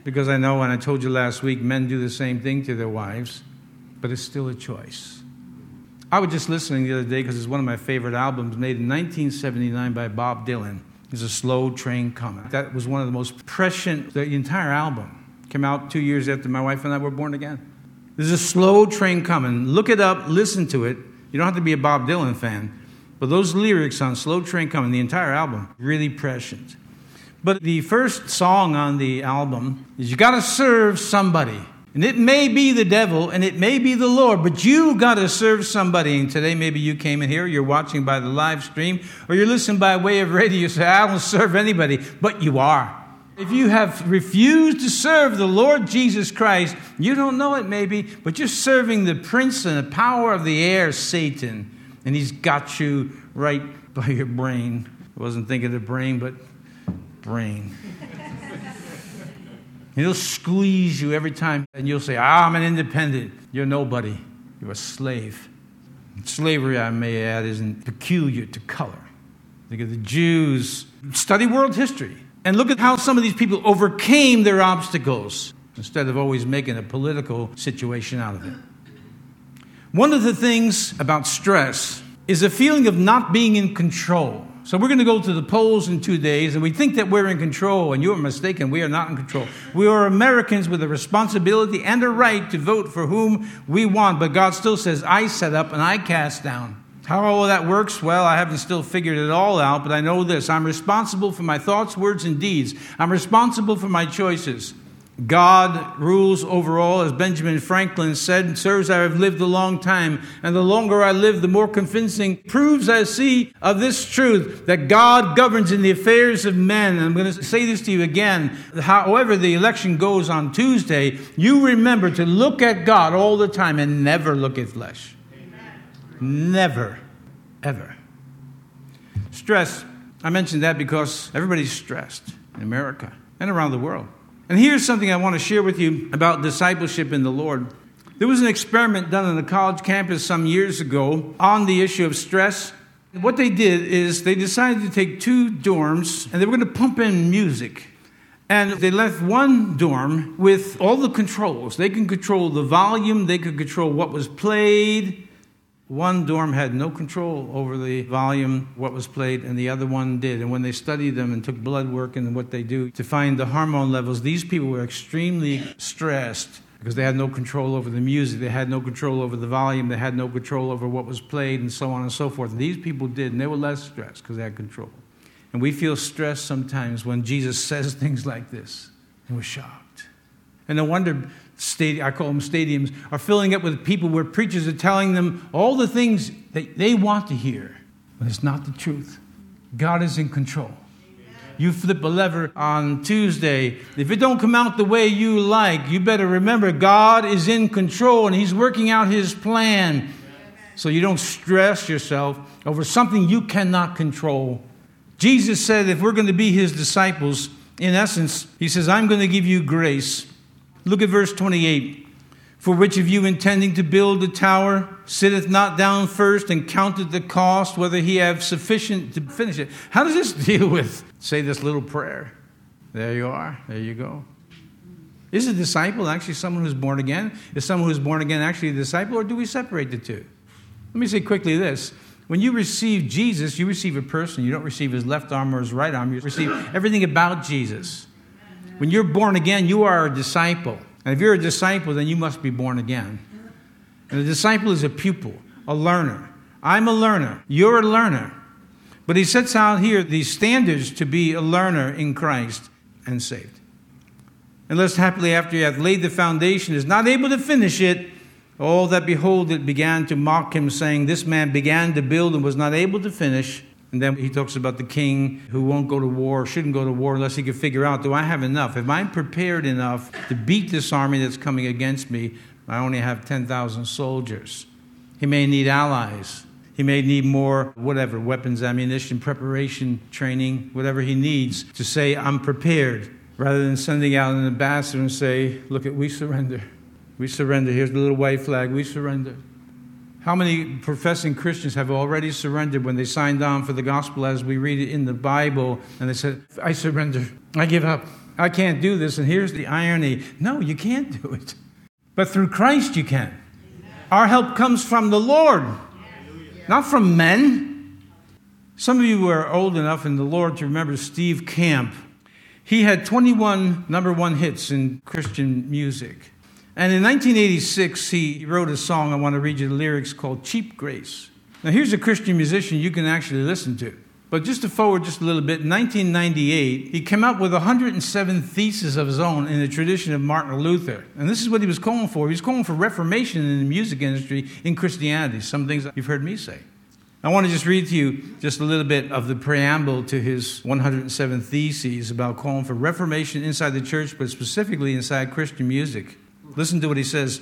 Because 0.03 0.27
I 0.27 0.35
know, 0.35 0.61
and 0.61 0.73
I 0.73 0.77
told 0.77 1.03
you 1.03 1.09
last 1.09 1.41
week, 1.41 1.61
men 1.61 1.87
do 1.87 2.01
the 2.01 2.09
same 2.09 2.41
thing 2.41 2.63
to 2.63 2.75
their 2.75 2.89
wives, 2.89 3.43
but 4.01 4.11
it's 4.11 4.21
still 4.21 4.49
a 4.49 4.55
choice. 4.55 5.21
I 6.11 6.19
was 6.19 6.31
just 6.31 6.49
listening 6.49 6.83
the 6.83 6.93
other 6.93 7.03
day 7.03 7.21
because 7.21 7.37
it's 7.37 7.47
one 7.47 7.61
of 7.61 7.65
my 7.65 7.77
favorite 7.77 8.15
albums 8.15 8.57
made 8.57 8.75
in 8.75 8.89
1979 8.89 9.93
by 9.93 10.09
Bob 10.09 10.45
Dylan. 10.45 10.79
It's 11.13 11.21
a 11.21 11.29
slow 11.29 11.69
train 11.69 12.11
coming. 12.11 12.49
That 12.49 12.73
was 12.73 12.89
one 12.89 12.99
of 12.99 13.07
the 13.07 13.13
most 13.13 13.45
prescient, 13.45 14.13
the 14.13 14.23
entire 14.23 14.71
album 14.71 15.17
came 15.49 15.63
out 15.63 15.91
two 15.91 15.99
years 15.99 16.27
after 16.27 16.49
my 16.49 16.61
wife 16.61 16.83
and 16.83 16.93
I 16.93 16.97
were 16.97 17.11
born 17.11 17.33
again. 17.33 17.71
There's 18.17 18.31
a 18.31 18.37
slow 18.37 18.85
train 18.85 19.23
coming. 19.23 19.67
Look 19.67 19.87
it 19.87 20.01
up, 20.01 20.27
listen 20.27 20.67
to 20.69 20.85
it. 20.85 20.97
You 21.31 21.37
don't 21.37 21.45
have 21.45 21.55
to 21.55 21.61
be 21.61 21.73
a 21.73 21.77
Bob 21.77 22.07
Dylan 22.07 22.35
fan, 22.35 22.77
but 23.19 23.29
those 23.29 23.55
lyrics 23.55 24.01
on 24.01 24.15
Slow 24.15 24.41
Train 24.41 24.69
Coming, 24.69 24.91
the 24.91 24.99
entire 24.99 25.31
album, 25.31 25.73
really 25.77 26.09
prescient. 26.09 26.75
But 27.43 27.61
the 27.61 27.81
first 27.81 28.29
song 28.29 28.75
on 28.75 28.97
the 28.97 29.23
album 29.23 29.85
is 29.97 30.11
You 30.11 30.17
Gotta 30.17 30.41
Serve 30.41 30.99
Somebody. 30.99 31.59
And 31.93 32.05
it 32.05 32.17
may 32.17 32.47
be 32.47 32.71
the 32.71 32.85
devil 32.85 33.29
and 33.29 33.43
it 33.43 33.55
may 33.55 33.77
be 33.77 33.95
the 33.95 34.07
Lord, 34.07 34.43
but 34.43 34.63
you 34.63 34.95
got 34.95 35.15
to 35.15 35.27
serve 35.27 35.65
somebody. 35.65 36.19
And 36.19 36.31
today, 36.31 36.55
maybe 36.55 36.79
you 36.79 36.95
came 36.95 37.21
in 37.21 37.29
here, 37.29 37.45
you're 37.45 37.63
watching 37.63 38.05
by 38.05 38.21
the 38.21 38.29
live 38.29 38.63
stream, 38.63 39.01
or 39.27 39.35
you're 39.35 39.45
listening 39.45 39.77
by 39.77 39.97
way 39.97 40.21
of 40.21 40.31
radio. 40.31 40.57
You 40.57 40.69
say, 40.69 40.85
I 40.85 41.05
don't 41.07 41.19
serve 41.19 41.53
anybody, 41.55 41.99
but 42.21 42.41
you 42.41 42.59
are. 42.59 43.00
If 43.41 43.51
you 43.51 43.69
have 43.69 44.07
refused 44.07 44.81
to 44.81 44.89
serve 44.91 45.35
the 45.35 45.47
Lord 45.47 45.87
Jesus 45.87 46.29
Christ, 46.29 46.75
you 46.99 47.15
don't 47.15 47.39
know 47.39 47.55
it 47.55 47.65
maybe, 47.65 48.03
but 48.03 48.37
you're 48.37 48.47
serving 48.47 49.05
the 49.05 49.15
prince 49.15 49.65
and 49.65 49.79
the 49.79 49.89
power 49.89 50.31
of 50.31 50.45
the 50.45 50.63
air, 50.63 50.91
Satan. 50.91 51.75
And 52.05 52.15
he's 52.15 52.31
got 52.31 52.79
you 52.79 53.19
right 53.33 53.63
by 53.95 54.05
your 54.05 54.27
brain. 54.27 54.87
I 55.17 55.23
wasn't 55.23 55.47
thinking 55.47 55.73
of 55.73 55.85
brain, 55.87 56.19
but 56.19 56.35
brain. 57.23 57.75
He'll 59.95 60.13
squeeze 60.13 61.01
you 61.01 61.13
every 61.13 61.31
time, 61.31 61.65
and 61.73 61.87
you'll 61.87 61.99
say, 61.99 62.17
ah, 62.17 62.45
I'm 62.45 62.55
an 62.55 62.61
independent. 62.61 63.33
You're 63.51 63.65
nobody. 63.65 64.19
You're 64.61 64.71
a 64.71 64.75
slave. 64.75 65.49
Slavery, 66.25 66.77
I 66.77 66.91
may 66.91 67.23
add, 67.23 67.45
isn't 67.45 67.85
peculiar 67.85 68.45
to 68.45 68.59
color. 68.59 68.99
Think 69.67 69.81
of 69.81 69.89
the 69.89 69.97
Jews. 69.97 70.85
Study 71.11 71.47
world 71.47 71.75
history 71.75 72.17
and 72.43 72.57
look 72.57 72.71
at 72.71 72.79
how 72.79 72.95
some 72.95 73.17
of 73.17 73.23
these 73.23 73.33
people 73.33 73.61
overcame 73.65 74.43
their 74.43 74.61
obstacles 74.61 75.53
instead 75.77 76.07
of 76.07 76.17
always 76.17 76.45
making 76.45 76.77
a 76.77 76.83
political 76.83 77.49
situation 77.55 78.19
out 78.19 78.35
of 78.35 78.45
it. 78.45 78.53
One 79.91 80.13
of 80.13 80.23
the 80.23 80.33
things 80.33 80.99
about 80.99 81.27
stress 81.27 82.01
is 82.27 82.43
a 82.43 82.49
feeling 82.49 82.87
of 82.87 82.97
not 82.97 83.33
being 83.33 83.55
in 83.55 83.75
control. 83.75 84.47
So 84.63 84.77
we're 84.77 84.87
going 84.87 84.99
to 84.99 85.05
go 85.05 85.21
to 85.21 85.33
the 85.33 85.43
polls 85.43 85.87
in 85.87 86.01
two 86.01 86.17
days, 86.17 86.53
and 86.53 86.61
we 86.61 86.71
think 86.71 86.95
that 86.95 87.09
we're 87.09 87.27
in 87.27 87.39
control, 87.39 87.93
and 87.93 88.03
you 88.03 88.13
are 88.13 88.17
mistaken. 88.17 88.69
We 88.69 88.83
are 88.83 88.89
not 88.89 89.09
in 89.09 89.17
control. 89.17 89.47
We 89.73 89.87
are 89.87 90.05
Americans 90.05 90.69
with 90.69 90.83
a 90.83 90.87
responsibility 90.87 91.83
and 91.83 92.03
a 92.03 92.09
right 92.09 92.49
to 92.51 92.57
vote 92.59 92.89
for 92.89 93.07
whom 93.07 93.49
we 93.67 93.85
want, 93.85 94.19
but 94.19 94.33
God 94.33 94.51
still 94.51 94.77
says, 94.77 95.03
I 95.03 95.27
set 95.27 95.53
up 95.53 95.73
and 95.73 95.81
I 95.81 95.97
cast 95.97 96.43
down. 96.43 96.80
How 97.11 97.25
all 97.25 97.47
that 97.47 97.67
works? 97.67 98.01
Well, 98.01 98.23
I 98.23 98.37
haven't 98.37 98.59
still 98.59 98.83
figured 98.83 99.17
it 99.17 99.29
all 99.29 99.59
out, 99.59 99.83
but 99.83 99.91
I 99.91 99.99
know 99.99 100.23
this. 100.23 100.49
I'm 100.49 100.65
responsible 100.65 101.33
for 101.33 101.43
my 101.43 101.57
thoughts, 101.57 101.97
words, 101.97 102.23
and 102.23 102.39
deeds. 102.39 102.73
I'm 102.97 103.11
responsible 103.11 103.75
for 103.75 103.89
my 103.89 104.05
choices. 104.05 104.73
God 105.27 105.99
rules 105.99 106.45
over 106.45 106.79
all, 106.79 107.01
as 107.01 107.11
Benjamin 107.11 107.59
Franklin 107.59 108.15
said, 108.15 108.45
And 108.45 108.57
Sirs, 108.57 108.89
I 108.89 108.99
have 108.99 109.19
lived 109.19 109.41
a 109.41 109.45
long 109.45 109.77
time, 109.77 110.21
and 110.41 110.55
the 110.55 110.63
longer 110.63 111.03
I 111.03 111.11
live, 111.11 111.41
the 111.41 111.49
more 111.49 111.67
convincing 111.67 112.37
proves 112.47 112.87
I 112.87 113.03
see 113.03 113.51
of 113.61 113.81
this 113.81 114.09
truth 114.09 114.65
that 114.67 114.87
God 114.87 115.35
governs 115.35 115.73
in 115.73 115.81
the 115.81 115.91
affairs 115.91 116.45
of 116.45 116.55
men. 116.55 116.95
And 116.95 117.03
I'm 117.03 117.13
going 117.13 117.33
to 117.33 117.43
say 117.43 117.65
this 117.65 117.81
to 117.81 117.91
you 117.91 118.03
again. 118.03 118.57
However, 118.79 119.35
the 119.35 119.53
election 119.53 119.97
goes 119.97 120.29
on 120.29 120.53
Tuesday, 120.53 121.19
you 121.35 121.67
remember 121.67 122.09
to 122.11 122.25
look 122.25 122.61
at 122.61 122.85
God 122.85 123.11
all 123.11 123.35
the 123.35 123.49
time 123.49 123.79
and 123.79 124.01
never 124.01 124.33
look 124.33 124.57
at 124.57 124.69
flesh. 124.69 125.17
Never, 126.21 126.99
ever. 127.63 127.95
Stress. 129.31 129.83
I 130.23 130.29
mentioned 130.29 130.61
that 130.61 130.77
because 130.77 131.31
everybody's 131.33 131.71
stressed 131.71 132.35
in 132.55 132.61
America 132.61 133.11
and 133.39 133.49
around 133.49 133.71
the 133.71 133.79
world. 133.79 134.07
And 134.47 134.59
here's 134.59 134.85
something 134.85 135.11
I 135.11 135.15
want 135.15 135.33
to 135.33 135.39
share 135.39 135.63
with 135.63 135.79
you 135.79 136.09
about 136.13 136.43
discipleship 136.43 137.11
in 137.11 137.23
the 137.23 137.31
Lord. 137.31 137.73
There 138.19 138.27
was 138.27 138.39
an 138.39 138.47
experiment 138.47 139.09
done 139.09 139.25
on 139.25 139.35
a 139.39 139.43
college 139.43 139.81
campus 139.81 140.23
some 140.23 140.45
years 140.45 140.79
ago 140.79 141.33
on 141.39 141.65
the 141.65 141.81
issue 141.81 142.05
of 142.05 142.15
stress. 142.15 142.71
What 143.19 143.35
they 143.35 143.49
did 143.49 143.81
is 143.81 144.23
they 144.23 144.35
decided 144.35 144.83
to 144.83 144.89
take 144.91 145.19
two 145.19 145.49
dorms 145.49 146.31
and 146.31 146.39
they 146.39 146.45
were 146.45 146.55
going 146.55 146.67
to 146.67 146.79
pump 146.79 146.99
in 146.99 147.31
music. 147.31 147.87
And 148.47 148.73
they 148.73 148.91
left 148.91 149.23
one 149.23 149.75
dorm 149.75 150.37
with 150.37 150.79
all 150.79 150.97
the 150.97 151.09
controls. 151.09 151.77
They 151.77 151.89
can 151.89 152.07
control 152.07 152.49
the 152.49 152.63
volume, 152.63 153.25
they 153.25 153.39
could 153.39 153.57
control 153.57 153.89
what 153.89 154.11
was 154.11 154.27
played, 154.27 155.27
one 155.91 156.25
dorm 156.25 156.53
had 156.53 156.73
no 156.73 156.89
control 156.89 157.51
over 157.53 157.77
the 157.77 158.03
volume, 158.03 158.69
what 158.77 158.93
was 158.93 159.07
played, 159.07 159.43
and 159.43 159.59
the 159.59 159.67
other 159.67 159.85
one 159.85 160.21
did. 160.21 160.39
And 160.39 160.49
when 160.49 160.61
they 160.61 160.71
studied 160.71 161.15
them 161.15 161.33
and 161.33 161.43
took 161.43 161.57
blood 161.57 161.91
work 161.91 162.15
and 162.15 162.33
what 162.33 162.49
they 162.49 162.63
do 162.63 162.89
to 162.91 163.03
find 163.03 163.37
the 163.37 163.47
hormone 163.47 163.91
levels, 163.91 164.21
these 164.21 164.45
people 164.45 164.69
were 164.69 164.85
extremely 164.85 165.61
stressed 165.77 166.61
because 166.79 166.95
they 166.95 167.03
had 167.03 167.17
no 167.17 167.27
control 167.27 167.75
over 167.75 167.89
the 167.89 167.99
music, 167.99 168.39
they 168.39 168.47
had 168.47 168.69
no 168.69 168.79
control 168.79 169.21
over 169.21 169.35
the 169.35 169.47
volume, 169.47 169.89
they 169.89 169.97
had 169.97 170.15
no 170.15 170.29
control 170.29 170.71
over 170.71 170.87
what 170.87 171.05
was 171.05 171.19
played, 171.19 171.59
and 171.59 171.69
so 171.69 171.91
on 171.91 172.03
and 172.03 172.11
so 172.11 172.29
forth. 172.29 172.51
And 172.51 172.59
these 172.59 172.77
people 172.77 173.07
did, 173.07 173.33
and 173.33 173.41
they 173.41 173.47
were 173.47 173.57
less 173.57 173.83
stressed 173.83 174.23
because 174.23 174.37
they 174.37 174.43
had 174.43 174.55
control. 174.55 174.89
And 175.51 175.61
we 175.61 175.73
feel 175.73 175.97
stressed 175.97 176.45
sometimes 176.45 177.05
when 177.05 177.25
Jesus 177.25 177.61
says 177.61 177.93
things 177.95 178.25
like 178.25 178.49
this, 178.49 178.91
and 179.27 179.35
we're 179.35 179.43
shocked. 179.43 180.07
And 180.69 180.77
no 180.77 180.85
wonder 180.85 181.29
stadi- 181.61 182.03
I 182.03 182.11
call 182.11 182.27
them 182.27 182.41
stadiums, 182.41 182.91
are 183.11 183.19
filling 183.19 183.53
up 183.53 183.61
with 183.63 183.85
people 183.85 184.09
where 184.09 184.25
preachers 184.25 184.67
are 184.67 184.73
telling 184.73 185.13
them 185.13 185.47
all 185.53 185.77
the 185.77 185.87
things 185.87 186.31
that 186.53 186.77
they 186.77 186.95
want 186.95 187.27
to 187.27 187.35
hear, 187.35 187.77
but 188.19 188.27
it's 188.27 188.43
not 188.43 188.65
the 188.65 188.71
truth. 188.71 189.19
God 189.77 190.01
is 190.03 190.17
in 190.17 190.27
control. 190.29 190.71
You 191.57 191.71
flip 191.71 192.03
a 192.03 192.07
lever 192.07 192.51
on 192.55 193.03
Tuesday. 193.03 193.77
If 193.95 194.09
it 194.09 194.15
don't 194.15 194.39
come 194.39 194.55
out 194.55 194.77
the 194.77 194.85
way 194.85 195.05
you 195.05 195.39
like, 195.39 195.87
you 195.89 195.99
better 195.99 196.25
remember 196.25 196.71
God 196.71 197.25
is 197.25 197.47
in 197.47 197.69
control 197.69 198.25
and 198.25 198.35
He's 198.35 198.53
working 198.53 198.89
out 198.89 199.09
His 199.09 199.35
plan. 199.35 200.11
So 200.75 200.89
you 200.89 201.01
don't 201.01 201.19
stress 201.19 201.87
yourself 201.87 202.39
over 202.65 202.83
something 202.83 203.29
you 203.29 203.43
cannot 203.43 203.95
control. 203.95 204.63
Jesus 205.19 205.63
said, 205.63 205.87
if 205.87 206.01
we're 206.01 206.13
going 206.13 206.27
to 206.27 206.33
be 206.33 206.51
His 206.51 206.71
disciples, 206.71 207.49
in 207.79 207.93
essence, 207.93 208.47
He 208.57 208.67
says, 208.67 208.89
I'm 208.89 209.07
going 209.07 209.19
to 209.19 209.27
give 209.27 209.45
you 209.45 209.61
grace 209.61 210.30
Look 210.85 211.01
at 211.01 211.09
verse 211.09 211.33
28. 211.33 212.07
For 212.57 212.75
which 212.75 212.97
of 212.97 213.07
you 213.07 213.25
intending 213.25 213.73
to 213.73 213.83
build 213.83 214.21
a 214.23 214.27
tower 214.27 214.87
sitteth 215.05 215.49
not 215.49 215.79
down 215.79 216.07
first 216.07 216.51
and 216.51 216.67
counteth 216.67 217.09
the 217.09 217.19
cost, 217.19 217.75
whether 217.75 217.97
he 217.97 218.17
have 218.17 218.43
sufficient 218.43 219.15
to 219.15 219.21
finish 219.21 219.57
it? 219.57 219.69
How 219.89 220.03
does 220.03 220.13
this 220.13 220.31
deal 220.45 220.67
with, 220.67 221.03
say, 221.17 221.41
this 221.41 221.63
little 221.63 221.81
prayer? 221.81 222.33
There 222.93 223.13
you 223.13 223.27
are. 223.27 223.57
There 223.67 223.79
you 223.79 223.95
go. 223.95 224.23
Is 225.31 225.47
a 225.47 225.53
disciple 225.53 226.07
actually 226.09 226.33
someone 226.35 226.63
who's 226.63 226.73
born 226.73 226.99
again? 226.99 227.37
Is 227.55 227.65
someone 227.65 227.89
who's 227.89 227.99
born 227.99 228.21
again 228.21 228.41
actually 228.41 228.69
a 228.69 228.73
disciple, 228.73 229.17
or 229.17 229.23
do 229.23 229.35
we 229.35 229.45
separate 229.45 229.89
the 229.89 229.97
two? 229.97 230.23
Let 230.93 230.99
me 230.99 231.07
say 231.07 231.21
quickly 231.21 231.57
this. 231.57 231.93
When 232.27 232.41
you 232.41 232.51
receive 232.51 233.09
Jesus, 233.09 233.57
you 233.57 233.65
receive 233.65 233.97
a 233.97 234.01
person. 234.01 234.43
You 234.43 234.51
don't 234.51 234.63
receive 234.63 234.91
his 234.91 235.05
left 235.05 235.31
arm 235.31 235.55
or 235.55 235.59
his 235.59 235.73
right 235.73 235.93
arm. 235.95 236.13
You 236.13 236.19
receive 236.19 236.51
everything 236.75 237.03
about 237.03 237.43
Jesus. 237.43 238.07
When 238.81 238.89
you're 238.89 239.03
born 239.03 239.35
again, 239.35 239.67
you 239.67 239.83
are 239.83 240.07
a 240.07 240.09
disciple. 240.09 240.79
And 241.05 241.13
if 241.13 241.19
you're 241.19 241.35
a 241.35 241.37
disciple, 241.37 241.93
then 241.93 242.07
you 242.07 242.15
must 242.15 242.41
be 242.41 242.49
born 242.49 242.79
again. 242.79 243.19
And 244.09 244.19
a 244.19 244.23
disciple 244.23 244.71
is 244.71 244.83
a 244.83 244.89
pupil. 244.89 245.35
a 245.67 245.75
learner. 245.75 246.33
I'm 246.63 246.87
a 246.87 246.91
learner. 246.91 247.43
You're 247.47 247.77
a 247.77 247.83
learner. 247.83 248.33
But 249.05 249.17
he 249.17 249.23
sets 249.23 249.55
out 249.55 249.81
here 249.81 250.01
these 250.01 250.33
standards 250.33 250.89
to 250.93 251.05
be 251.05 251.33
a 251.33 251.41
learner 251.41 251.93
in 251.93 252.15
Christ 252.15 252.71
and 253.05 253.21
saved. 253.21 253.59
Unless 254.67 254.95
happily 254.95 255.31
after 255.31 255.57
he 255.57 255.61
hath 255.61 255.77
laid 255.77 256.01
the 256.01 256.09
foundation 256.09 256.73
is 256.73 256.83
not 256.83 257.07
able 257.07 257.29
to 257.29 257.37
finish 257.37 257.81
it, 257.81 258.09
all 258.59 258.87
that 258.87 259.05
behold 259.05 259.51
it 259.51 259.63
began 259.63 260.07
to 260.07 260.15
mock 260.15 260.55
him, 260.55 260.71
saying, 260.71 261.05
This 261.05 261.23
man 261.23 261.51
began 261.51 261.93
to 261.93 262.01
build 262.01 262.33
and 262.33 262.43
was 262.43 262.55
not 262.55 262.73
able 262.73 262.99
to 263.01 263.11
finish. 263.11 263.63
And 263.91 264.01
then 264.01 264.15
he 264.15 264.29
talks 264.29 264.55
about 264.55 264.77
the 264.77 264.85
king 264.85 265.39
who 265.49 265.61
won't 265.63 265.89
go 265.89 265.99
to 265.99 266.07
war, 266.07 266.45
shouldn't 266.45 266.73
go 266.73 266.85
to 266.85 266.91
war 266.91 267.15
unless 267.15 267.35
he 267.35 267.43
can 267.43 267.53
figure 267.53 267.83
out, 267.83 268.03
do 268.03 268.13
I 268.13 268.23
have 268.23 268.41
enough? 268.41 268.77
If 268.77 268.89
I'm 268.89 269.11
prepared 269.11 269.65
enough 269.65 270.11
to 270.29 270.35
beat 270.35 270.71
this 270.71 270.93
army 270.93 271.19
that's 271.19 271.37
coming 271.37 271.67
against 271.67 272.09
me, 272.09 272.35
I 272.67 272.77
only 272.77 272.99
have 272.99 273.25
10,000 273.25 273.85
soldiers. 273.85 274.65
He 275.19 275.25
may 275.25 275.45
need 275.45 275.67
allies. 275.67 276.45
He 276.73 276.83
may 276.83 277.01
need 277.01 277.25
more, 277.25 277.73
whatever, 277.75 278.17
weapons, 278.17 278.63
ammunition, 278.63 279.19
preparation, 279.19 279.99
training, 280.09 280.69
whatever 280.71 281.01
he 281.01 281.13
needs 281.13 281.63
to 281.73 281.83
say, 281.83 282.15
I'm 282.15 282.39
prepared, 282.39 283.13
rather 283.37 283.59
than 283.59 283.75
sending 283.75 284.15
out 284.15 284.33
an 284.33 284.47
ambassador 284.47 284.99
and 284.99 285.11
say, 285.11 285.61
Look 285.69 285.85
at, 285.85 285.93
we 285.93 286.07
surrender. 286.07 286.63
We 287.17 287.27
surrender. 287.27 287.71
Here's 287.71 287.91
the 287.91 287.99
little 287.99 288.15
white 288.15 288.41
flag. 288.41 288.71
We 288.71 288.83
surrender. 288.83 289.35
How 290.21 290.35
many 290.35 290.75
professing 290.77 291.33
Christians 291.33 291.73
have 291.73 291.89
already 291.89 292.31
surrendered 292.31 292.85
when 292.85 292.95
they 292.95 293.05
signed 293.05 293.41
on 293.41 293.63
for 293.63 293.73
the 293.73 293.81
gospel 293.81 294.23
as 294.25 294.43
we 294.43 294.57
read 294.57 294.79
it 294.79 294.91
in 294.91 295.05
the 295.05 295.15
Bible 295.15 295.79
and 295.99 296.07
they 296.07 296.13
said, 296.13 296.45
I 296.61 296.73
surrender. 296.73 297.25
I 297.55 297.65
give 297.65 297.83
up. 297.83 298.05
I 298.37 298.49
can't 298.49 298.81
do 298.81 298.99
this. 298.99 299.17
And 299.17 299.25
here's 299.25 299.53
the 299.53 299.65
irony 299.65 300.23
no, 300.39 300.59
you 300.59 300.75
can't 300.75 301.21
do 301.23 301.33
it. 301.33 301.55
But 302.13 302.27
through 302.27 302.49
Christ 302.49 302.95
you 302.95 303.03
can. 303.03 303.35
Our 304.11 304.27
help 304.27 304.55
comes 304.55 304.85
from 304.85 305.09
the 305.09 305.19
Lord, 305.19 305.63
not 306.67 306.85
from 306.85 307.17
men. 307.17 307.99
Some 308.75 308.99
of 308.99 309.05
you 309.05 309.27
are 309.29 309.51
old 309.51 309.75
enough 309.75 310.05
in 310.05 310.17
the 310.17 310.23
Lord 310.23 310.57
to 310.57 310.65
remember 310.65 310.97
Steve 310.97 311.47
Camp. 311.47 311.95
He 312.63 312.83
had 312.83 313.05
21 313.05 313.85
number 313.89 314.13
one 314.13 314.35
hits 314.35 314.69
in 314.69 315.01
Christian 315.03 315.69
music. 315.69 316.31
And 316.75 316.93
in 316.93 317.03
1986, 317.03 318.09
he 318.11 318.45
wrote 318.45 318.69
a 318.69 318.77
song, 318.77 319.11
I 319.11 319.17
want 319.17 319.33
to 319.33 319.39
read 319.39 319.59
you 319.59 319.67
the 319.67 319.75
lyrics, 319.75 320.13
called 320.13 320.43
Cheap 320.43 320.77
Grace. 320.77 321.29
Now, 321.63 321.71
here's 321.71 321.93
a 321.93 321.97
Christian 321.97 322.37
musician 322.37 322.77
you 322.77 322.91
can 322.91 323.05
actually 323.05 323.43
listen 323.43 323.77
to. 323.77 323.97
But 324.31 324.45
just 324.45 324.61
to 324.61 324.69
forward 324.69 325.03
just 325.03 325.19
a 325.19 325.25
little 325.25 325.41
bit, 325.41 325.59
in 325.59 325.69
1998, 325.69 326.87
he 326.87 327.01
came 327.01 327.25
up 327.25 327.41
with 327.41 327.51
107 327.51 328.41
theses 328.41 328.95
of 328.95 329.07
his 329.07 329.19
own 329.19 329.45
in 329.45 329.59
the 329.59 329.67
tradition 329.67 330.13
of 330.13 330.21
Martin 330.21 330.57
Luther. 330.57 331.03
And 331.17 331.29
this 331.29 331.41
is 331.41 331.49
what 331.49 331.59
he 331.59 331.67
was 331.67 331.77
calling 331.77 332.07
for. 332.07 332.29
He 332.29 332.33
was 332.33 332.39
calling 332.39 332.63
for 332.63 332.71
reformation 332.71 333.41
in 333.41 333.59
the 333.59 333.65
music 333.65 334.01
industry 334.01 334.49
in 334.63 334.77
Christianity, 334.77 335.41
some 335.41 335.67
things 335.67 335.85
you've 335.95 336.05
heard 336.05 336.23
me 336.23 336.37
say. 336.37 336.59
I 337.23 337.29
want 337.29 337.45
to 337.45 337.51
just 337.51 337.65
read 337.65 337.87
to 337.87 337.95
you 337.95 338.23
just 338.39 338.61
a 338.61 338.63
little 338.63 338.85
bit 338.85 339.11
of 339.11 339.27
the 339.27 339.35
preamble 339.35 340.05
to 340.05 340.19
his 340.19 340.63
107 340.63 341.41
theses 341.41 342.09
about 342.09 342.37
calling 342.37 342.63
for 342.63 342.73
reformation 342.73 343.43
inside 343.43 343.71
the 343.71 343.81
church, 343.81 344.17
but 344.17 344.29
specifically 344.29 344.95
inside 344.95 345.31
Christian 345.31 345.67
music. 345.67 346.17
Listen 346.55 346.81
to 346.81 346.87
what 346.87 346.97
he 346.97 347.03
says. 347.03 347.41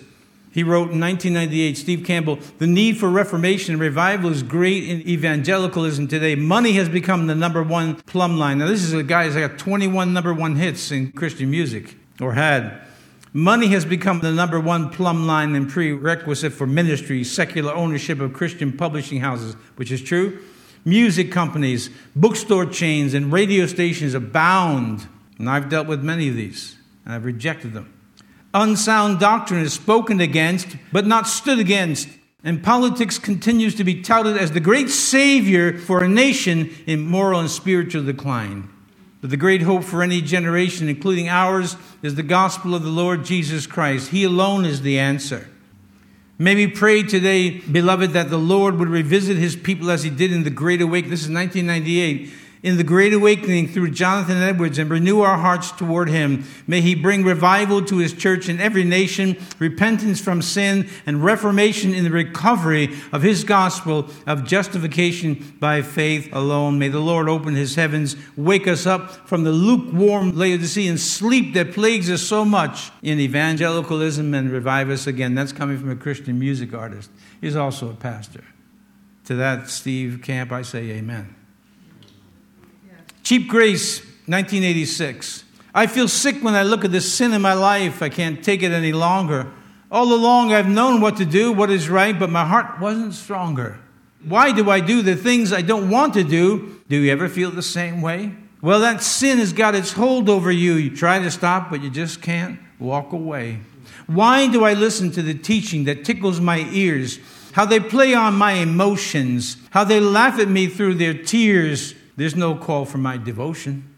He 0.52 0.64
wrote 0.64 0.92
in 0.92 1.00
1998, 1.00 1.78
Steve 1.78 2.06
Campbell, 2.06 2.40
the 2.58 2.66
need 2.66 2.98
for 2.98 3.08
reformation 3.10 3.74
and 3.74 3.82
revival 3.82 4.32
is 4.32 4.42
great 4.42 4.84
in 4.84 5.08
evangelicalism 5.08 6.08
today. 6.08 6.34
Money 6.34 6.72
has 6.74 6.90
become 6.90 7.28
the 7.28 7.36
number 7.36 7.62
one 7.62 7.96
plumb 7.96 8.38
line. 8.38 8.58
Now, 8.58 8.68
this 8.68 8.84
is 8.84 8.94
a 8.94 9.04
guy 9.04 9.26
who's 9.26 9.36
got 9.36 9.60
21 9.60 10.12
number 10.12 10.34
one 10.34 10.56
hits 10.56 10.92
in 10.92 11.12
Christian 11.12 11.52
music, 11.52 11.96
or 12.20 12.34
had. 12.34 12.82
Money 13.32 13.68
has 13.68 13.86
become 13.86 14.22
the 14.22 14.32
number 14.32 14.60
one 14.60 14.90
plumb 14.90 15.28
line 15.28 15.54
and 15.56 15.70
prerequisite 15.70 16.52
for 16.52 16.66
ministry, 16.66 17.24
secular 17.24 17.72
ownership 17.74 18.20
of 18.20 18.34
Christian 18.34 18.76
publishing 18.76 19.20
houses, 19.20 19.54
which 19.76 19.92
is 19.92 20.02
true. 20.02 20.40
Music 20.84 21.32
companies, 21.32 21.92
bookstore 22.16 22.66
chains, 22.66 23.14
and 23.14 23.32
radio 23.32 23.68
stations 23.68 24.16
abound. 24.16 25.08
And 25.38 25.48
I've 25.48 25.70
dealt 25.70 25.86
with 25.86 26.04
many 26.04 26.28
of 26.28 26.36
these, 26.36 26.76
and 27.06 27.14
I've 27.14 27.26
rejected 27.26 27.74
them. 27.74 27.94
Unsound 28.54 29.20
doctrine 29.20 29.62
is 29.62 29.74
spoken 29.74 30.20
against, 30.20 30.76
but 30.92 31.06
not 31.06 31.28
stood 31.28 31.60
against. 31.60 32.10
And 32.44 32.64
politics 32.64 33.20
continues 33.20 33.76
to 33.76 33.84
be 33.84 34.02
touted 34.02 34.38
as 34.38 34.52
the 34.52 34.60
great 34.60 34.90
savior 34.90 35.78
for 35.78 36.04
a 36.04 36.08
nation 36.08 36.74
in 36.88 37.02
moral 37.02 37.42
and 37.42 37.50
spiritual 37.50 38.04
decline. 38.04 38.70
But 39.22 39.30
the 39.30 39.38
great 39.38 39.62
hope 39.62 39.84
for 39.84 40.02
any 40.02 40.22
generation, 40.22 40.88
including 40.88 41.28
ours, 41.28 41.76
is 42.02 42.16
the 42.16 42.24
gospel 42.24 42.74
of 42.74 42.84
the 42.84 42.90
Lord 42.90 43.26
Jesus 43.26 43.68
Christ. 43.68 44.12
He 44.12 44.24
alone 44.24 44.64
is 44.64 44.82
the 44.82 44.98
answer. 44.98 45.50
May 46.38 46.56
we 46.56 46.68
pray 46.68 47.04
today, 47.04 47.60
beloved, 47.60 48.12
that 48.12 48.30
the 48.30 48.38
Lord 48.38 48.80
would 48.80 48.88
revisit 48.88 49.36
his 49.36 49.58
people 49.58 49.92
as 49.92 50.04
he 50.04 50.10
did 50.10 50.32
in 50.32 50.44
the 50.44 50.50
Great 50.50 50.82
Awakening. 50.82 51.12
This 51.12 51.24
is 51.24 51.30
1998 51.30 52.32
in 52.62 52.78
the 52.78 52.84
Great 52.84 53.14
Awakening 53.14 53.70
through 53.70 53.92
Jonathan 53.92 54.38
Edwards 54.38 54.78
and 54.78 54.90
renew 54.90 55.22
our 55.22 55.38
hearts 55.38 55.72
toward 55.72 56.10
him. 56.10 56.46
May 56.68 56.82
he 56.82 56.94
bring 56.94 57.24
revival 57.24 57.84
to 57.86 57.98
his 57.98 58.14
church 58.14 58.50
in 58.50 58.60
every 58.60 58.84
nation, 58.84 59.38
repentance 59.60 60.20
from 60.20 60.42
sin, 60.42 60.90
and 61.06 61.24
reformation 61.24 61.94
in 61.94 62.04
the 62.04 62.10
recovery 62.10 62.96
of 63.14 63.22
his 63.22 63.44
gospel 63.44 64.10
of 64.28 64.44
justification 64.44 65.56
by 65.60 65.82
faith 65.82 66.30
alone. 66.34 66.78
May 66.80 66.90
the 66.90 67.00
Lord 67.00 67.30
open 67.30 67.56
his 67.56 67.76
heavens, 67.76 68.18
wake 68.36 68.68
us 68.68 68.86
up 68.86 69.28
from 69.28 69.44
the 69.44 69.52
lukewarm 69.52 70.36
Laodicean 70.36 70.98
sleep 70.98 71.54
that 71.54 71.74
plagues 71.74 72.10
us 72.10 72.22
so 72.22 72.44
much 72.44 72.92
in 73.02 73.20
evangelicalism 73.20 74.34
and 74.34 74.52
revive 74.52 74.90
us 74.90 75.08
again. 75.08 75.34
That's 75.34 75.54
coming 75.54 75.78
from 75.78 75.92
a 75.92 75.96
Christian 75.96 76.38
music 76.38 76.74
artist. 76.74 77.10
He's 77.40 77.56
also 77.56 77.90
a 77.90 77.96
pastor. 77.96 78.44
To 79.26 79.36
that, 79.36 79.70
Steve 79.70 80.22
Camp, 80.24 80.52
I 80.52 80.64
say 80.64 80.90
amen. 80.92 81.39
Cheap 83.30 83.48
Grace, 83.48 84.00
1986. 84.26 85.44
I 85.76 85.86
feel 85.86 86.08
sick 86.08 86.38
when 86.42 86.56
I 86.56 86.64
look 86.64 86.84
at 86.84 86.92
this 86.92 87.14
sin 87.14 87.32
in 87.32 87.44
my 87.44 87.54
life. 87.54 88.02
I 88.02 88.10
can't 88.10 88.44
take 88.44 88.64
it 88.64 88.72
any 88.72 88.92
longer. 88.92 89.52
All 89.92 90.12
along, 90.12 90.52
I've 90.52 90.68
known 90.68 91.00
what 91.00 91.18
to 91.18 91.26
do, 91.26 91.52
what 91.52 91.70
is 91.70 91.90
right, 91.90 92.18
but 92.18 92.32
my 92.32 92.44
heart 92.44 92.80
wasn't 92.80 93.14
stronger. 93.14 93.80
Why 94.24 94.52
do 94.52 94.72
I 94.72 94.80
do 94.80 95.04
the 95.04 95.16
things 95.16 95.54
I 95.54 95.62
don't 95.62 95.92
want 95.92 96.16
to 96.16 96.24
do? 96.24 96.82
Do 96.90 96.98
you 96.98 97.12
ever 97.12 97.30
feel 97.30 97.52
the 97.52 97.62
same 97.62 98.02
way? 98.02 98.34
Well, 98.64 98.80
that 98.80 99.04
sin 99.04 99.38
has 99.38 99.54
got 99.54 99.76
its 99.76 99.92
hold 99.94 100.28
over 100.28 100.52
you. 100.52 100.74
You 100.74 100.96
try 100.96 101.20
to 101.20 101.30
stop, 101.30 101.70
but 101.70 101.84
you 101.84 101.92
just 101.92 102.24
can't 102.24 102.60
walk 102.80 103.14
away. 103.14 103.60
Why 104.08 104.48
do 104.48 104.64
I 104.64 104.74
listen 104.74 105.12
to 105.12 105.22
the 105.22 105.36
teaching 105.36 105.84
that 105.84 106.04
tickles 106.04 106.42
my 106.42 106.68
ears? 106.72 107.20
How 107.52 107.66
they 107.66 107.80
play 107.80 108.16
on 108.16 108.34
my 108.34 108.54
emotions, 108.54 109.58
how 109.70 109.84
they 109.84 110.00
laugh 110.00 110.40
at 110.40 110.50
me 110.50 110.66
through 110.66 110.96
their 110.96 111.14
tears, 111.14 111.94
there's 112.20 112.36
no 112.36 112.54
call 112.54 112.84
for 112.84 112.98
my 112.98 113.16
devotion. 113.16 113.96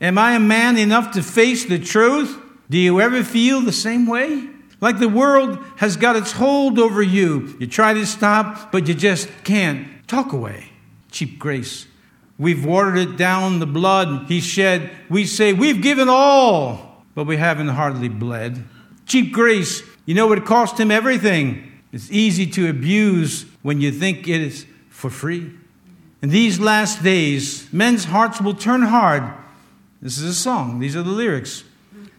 Am 0.00 0.18
I 0.18 0.34
a 0.34 0.40
man 0.40 0.76
enough 0.76 1.12
to 1.12 1.22
face 1.22 1.64
the 1.64 1.78
truth? 1.78 2.36
Do 2.68 2.76
you 2.76 3.00
ever 3.00 3.22
feel 3.22 3.60
the 3.60 3.70
same 3.70 4.08
way? 4.08 4.48
Like 4.80 4.98
the 4.98 5.08
world 5.08 5.56
has 5.76 5.96
got 5.96 6.16
its 6.16 6.32
hold 6.32 6.80
over 6.80 7.00
you. 7.00 7.54
You 7.60 7.68
try 7.68 7.94
to 7.94 8.04
stop, 8.04 8.72
but 8.72 8.88
you 8.88 8.94
just 8.94 9.28
can't. 9.44 9.86
Talk 10.08 10.32
away. 10.32 10.72
Cheap 11.12 11.38
grace. 11.38 11.86
We've 12.38 12.64
watered 12.64 12.96
it 12.96 13.16
down, 13.16 13.60
the 13.60 13.66
blood 13.66 14.26
he 14.26 14.40
shed. 14.40 14.90
We 15.08 15.24
say, 15.24 15.52
We've 15.52 15.80
given 15.80 16.08
all, 16.08 17.04
but 17.14 17.24
we 17.28 17.36
haven't 17.36 17.68
hardly 17.68 18.08
bled. 18.08 18.64
Cheap 19.06 19.32
grace. 19.32 19.84
You 20.06 20.14
know, 20.14 20.32
it 20.32 20.44
cost 20.44 20.80
him 20.80 20.90
everything. 20.90 21.70
It's 21.92 22.10
easy 22.10 22.46
to 22.48 22.68
abuse 22.68 23.46
when 23.62 23.80
you 23.80 23.92
think 23.92 24.26
it 24.26 24.40
is 24.40 24.66
for 24.88 25.08
free. 25.08 25.52
In 26.22 26.28
these 26.28 26.60
last 26.60 27.02
days, 27.02 27.72
men's 27.72 28.04
hearts 28.04 28.40
will 28.40 28.54
turn 28.54 28.82
hard. 28.82 29.22
This 30.02 30.18
is 30.18 30.24
a 30.24 30.34
song, 30.34 30.78
these 30.78 30.96
are 30.96 31.02
the 31.02 31.10
lyrics. 31.10 31.64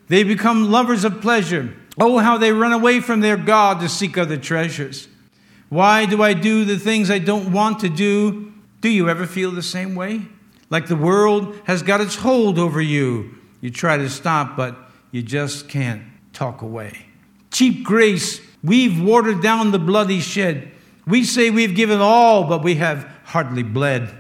They 0.07 0.23
become 0.23 0.71
lovers 0.71 1.03
of 1.03 1.21
pleasure. 1.21 1.75
Oh, 1.99 2.17
how 2.17 2.37
they 2.37 2.51
run 2.51 2.73
away 2.73 2.99
from 2.99 3.21
their 3.21 3.37
God 3.37 3.79
to 3.81 3.89
seek 3.89 4.17
other 4.17 4.37
treasures. 4.37 5.07
Why 5.69 6.05
do 6.05 6.21
I 6.21 6.33
do 6.33 6.65
the 6.65 6.77
things 6.77 7.09
I 7.09 7.19
don't 7.19 7.51
want 7.51 7.79
to 7.79 7.89
do? 7.89 8.51
Do 8.81 8.89
you 8.89 9.09
ever 9.09 9.25
feel 9.25 9.51
the 9.51 9.61
same 9.61 9.95
way? 9.95 10.21
Like 10.69 10.87
the 10.87 10.95
world 10.95 11.59
has 11.65 11.83
got 11.83 12.01
its 12.01 12.15
hold 12.15 12.57
over 12.57 12.81
you. 12.81 13.35
You 13.61 13.69
try 13.69 13.97
to 13.97 14.09
stop, 14.09 14.57
but 14.57 14.75
you 15.11 15.21
just 15.21 15.69
can't 15.69 16.03
talk 16.33 16.61
away. 16.61 17.05
Cheap 17.51 17.83
grace, 17.83 18.41
we've 18.63 19.01
watered 19.01 19.41
down 19.41 19.71
the 19.71 19.79
bloody 19.79 20.19
shed. 20.19 20.71
We 21.05 21.23
say 21.23 21.49
we've 21.49 21.75
given 21.75 21.99
all, 21.99 22.45
but 22.45 22.63
we 22.63 22.75
have 22.75 23.07
hardly 23.31 23.63
bled. 23.63 24.13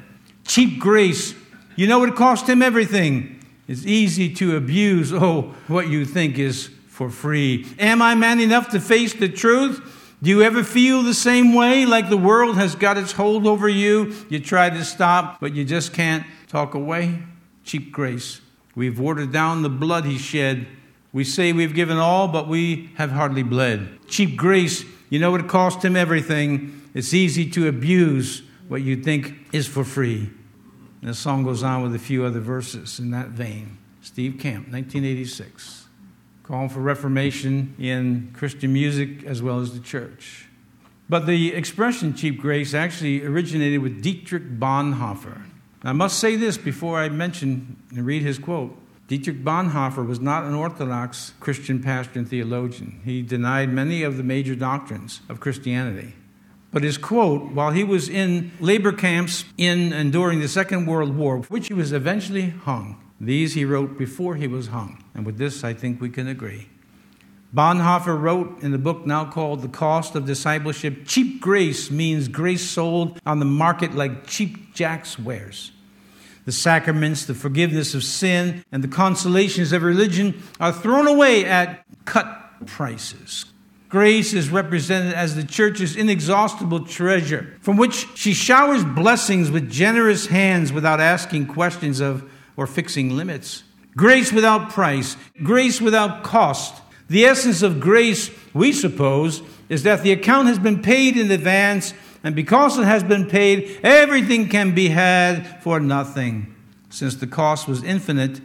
Cheap 0.45 0.79
grace, 0.79 1.35
you 1.75 1.85
know 1.85 2.01
it 2.05 2.15
cost 2.15 2.47
him 2.47 2.61
everything. 2.61 3.43
It's 3.67 3.85
easy 3.85 4.33
to 4.35 4.55
abuse, 4.55 5.11
oh, 5.11 5.53
what 5.67 5.89
you 5.89 6.05
think 6.05 6.39
is 6.39 6.69
for 6.87 7.09
free. 7.09 7.67
Am 7.77 8.01
I 8.01 8.15
man 8.15 8.39
enough 8.39 8.69
to 8.69 8.79
face 8.79 9.13
the 9.13 9.27
truth? 9.27 10.15
Do 10.23 10.29
you 10.29 10.41
ever 10.43 10.63
feel 10.63 11.03
the 11.03 11.13
same 11.13 11.53
way, 11.53 11.85
like 11.85 12.09
the 12.09 12.15
world 12.15 12.55
has 12.55 12.73
got 12.75 12.97
its 12.97 13.11
hold 13.11 13.45
over 13.45 13.67
you? 13.67 14.15
You 14.29 14.39
try 14.39 14.69
to 14.69 14.85
stop, 14.85 15.41
but 15.41 15.53
you 15.53 15.65
just 15.65 15.93
can't 15.93 16.25
talk 16.47 16.73
away? 16.73 17.19
Cheap 17.65 17.91
grace. 17.91 18.39
We've 18.75 18.97
watered 18.97 19.33
down 19.33 19.61
the 19.61 19.69
blood 19.69 20.05
he 20.05 20.17
shed. 20.17 20.67
We 21.11 21.25
say 21.25 21.51
we've 21.51 21.75
given 21.75 21.97
all, 21.97 22.29
but 22.29 22.47
we 22.47 22.91
have 22.95 23.11
hardly 23.11 23.43
bled. 23.43 24.07
Cheap 24.07 24.37
grace, 24.37 24.85
you 25.09 25.19
know 25.19 25.35
it 25.35 25.49
cost 25.49 25.83
him 25.83 25.97
everything. 25.97 26.81
it's 26.93 27.13
easy 27.13 27.49
to 27.51 27.67
abuse 27.67 28.43
what 28.71 28.83
you 28.83 28.95
think 28.95 29.33
is 29.51 29.67
for 29.67 29.83
free. 29.83 30.29
And 31.01 31.09
the 31.09 31.13
song 31.13 31.43
goes 31.43 31.61
on 31.61 31.83
with 31.83 31.93
a 31.93 31.99
few 31.99 32.23
other 32.23 32.39
verses 32.39 32.99
in 32.99 33.11
that 33.11 33.27
vein. 33.27 33.77
Steve 34.01 34.39
Camp, 34.39 34.71
1986, 34.71 35.87
calling 36.43 36.69
for 36.69 36.79
reformation 36.79 37.75
in 37.77 38.31
Christian 38.33 38.71
music 38.71 39.25
as 39.25 39.41
well 39.41 39.59
as 39.59 39.73
the 39.73 39.81
church. 39.81 40.47
But 41.09 41.25
the 41.25 41.53
expression 41.53 42.15
cheap 42.15 42.39
grace 42.39 42.73
actually 42.73 43.25
originated 43.25 43.81
with 43.81 44.01
Dietrich 44.01 44.57
Bonhoeffer. 44.57 45.41
I 45.83 45.91
must 45.91 46.17
say 46.17 46.37
this 46.37 46.57
before 46.57 46.97
I 46.97 47.09
mention 47.09 47.75
and 47.93 48.05
read 48.05 48.21
his 48.21 48.39
quote. 48.39 48.73
Dietrich 49.09 49.43
Bonhoeffer 49.43 50.07
was 50.07 50.21
not 50.21 50.45
an 50.45 50.53
Orthodox 50.53 51.33
Christian 51.41 51.83
pastor 51.83 52.19
and 52.19 52.29
theologian. 52.29 53.01
He 53.03 53.21
denied 53.21 53.67
many 53.67 54.03
of 54.03 54.15
the 54.15 54.23
major 54.23 54.55
doctrines 54.55 55.19
of 55.27 55.41
Christianity. 55.41 56.13
But 56.71 56.83
his 56.83 56.97
quote, 56.97 57.51
while 57.51 57.71
he 57.71 57.83
was 57.83 58.07
in 58.07 58.51
labor 58.59 58.93
camps 58.93 59.43
in 59.57 59.91
and 59.91 60.11
during 60.11 60.39
the 60.39 60.47
Second 60.47 60.85
World 60.85 61.15
War, 61.17 61.39
which 61.49 61.67
he 61.67 61.73
was 61.73 61.91
eventually 61.91 62.49
hung, 62.49 63.01
these 63.19 63.53
he 63.53 63.65
wrote 63.65 63.97
before 63.97 64.35
he 64.35 64.47
was 64.47 64.67
hung. 64.67 65.03
And 65.13 65.25
with 65.25 65.37
this, 65.37 65.63
I 65.63 65.73
think 65.73 65.99
we 65.99 66.09
can 66.09 66.27
agree. 66.27 66.69
Bonhoeffer 67.53 68.19
wrote 68.19 68.63
in 68.63 68.71
the 68.71 68.77
book 68.77 69.05
now 69.05 69.25
called 69.25 69.61
The 69.61 69.67
Cost 69.67 70.15
of 70.15 70.25
Discipleship 70.25 71.05
cheap 71.05 71.41
grace 71.41 71.91
means 71.91 72.29
grace 72.29 72.69
sold 72.69 73.19
on 73.25 73.39
the 73.39 73.45
market 73.45 73.93
like 73.93 74.25
cheap 74.25 74.73
Jack's 74.73 75.19
wares. 75.19 75.73
The 76.45 76.53
sacraments, 76.53 77.25
the 77.25 77.35
forgiveness 77.35 77.93
of 77.93 78.05
sin, 78.05 78.63
and 78.71 78.81
the 78.81 78.87
consolations 78.87 79.73
of 79.73 79.83
religion 79.83 80.41
are 80.61 80.71
thrown 80.71 81.07
away 81.07 81.43
at 81.43 81.83
cut 82.05 82.65
prices. 82.65 83.45
Grace 83.91 84.33
is 84.33 84.49
represented 84.49 85.13
as 85.13 85.35
the 85.35 85.43
church's 85.43 85.97
inexhaustible 85.97 86.85
treasure, 86.85 87.57
from 87.59 87.75
which 87.75 88.07
she 88.15 88.33
showers 88.33 88.85
blessings 88.85 89.51
with 89.51 89.69
generous 89.69 90.27
hands 90.27 90.71
without 90.71 91.01
asking 91.01 91.45
questions 91.45 91.99
of 91.99 92.23
or 92.55 92.65
fixing 92.65 93.09
limits. 93.17 93.63
Grace 93.97 94.31
without 94.31 94.69
price, 94.69 95.17
grace 95.43 95.81
without 95.81 96.23
cost, 96.23 96.81
the 97.09 97.25
essence 97.25 97.61
of 97.61 97.81
grace, 97.81 98.31
we 98.53 98.71
suppose, 98.71 99.41
is 99.67 99.83
that 99.83 100.03
the 100.03 100.13
account 100.13 100.47
has 100.47 100.57
been 100.57 100.81
paid 100.81 101.17
in 101.17 101.29
advance, 101.29 101.93
and 102.23 102.33
because 102.33 102.77
it 102.77 102.85
has 102.85 103.03
been 103.03 103.27
paid, 103.27 103.81
everything 103.83 104.47
can 104.47 104.73
be 104.73 104.87
had 104.87 105.61
for 105.61 105.81
nothing. 105.81 106.55
Since 106.89 107.15
the 107.15 107.27
cost 107.27 107.67
was 107.67 107.83
infinite, 107.83 108.39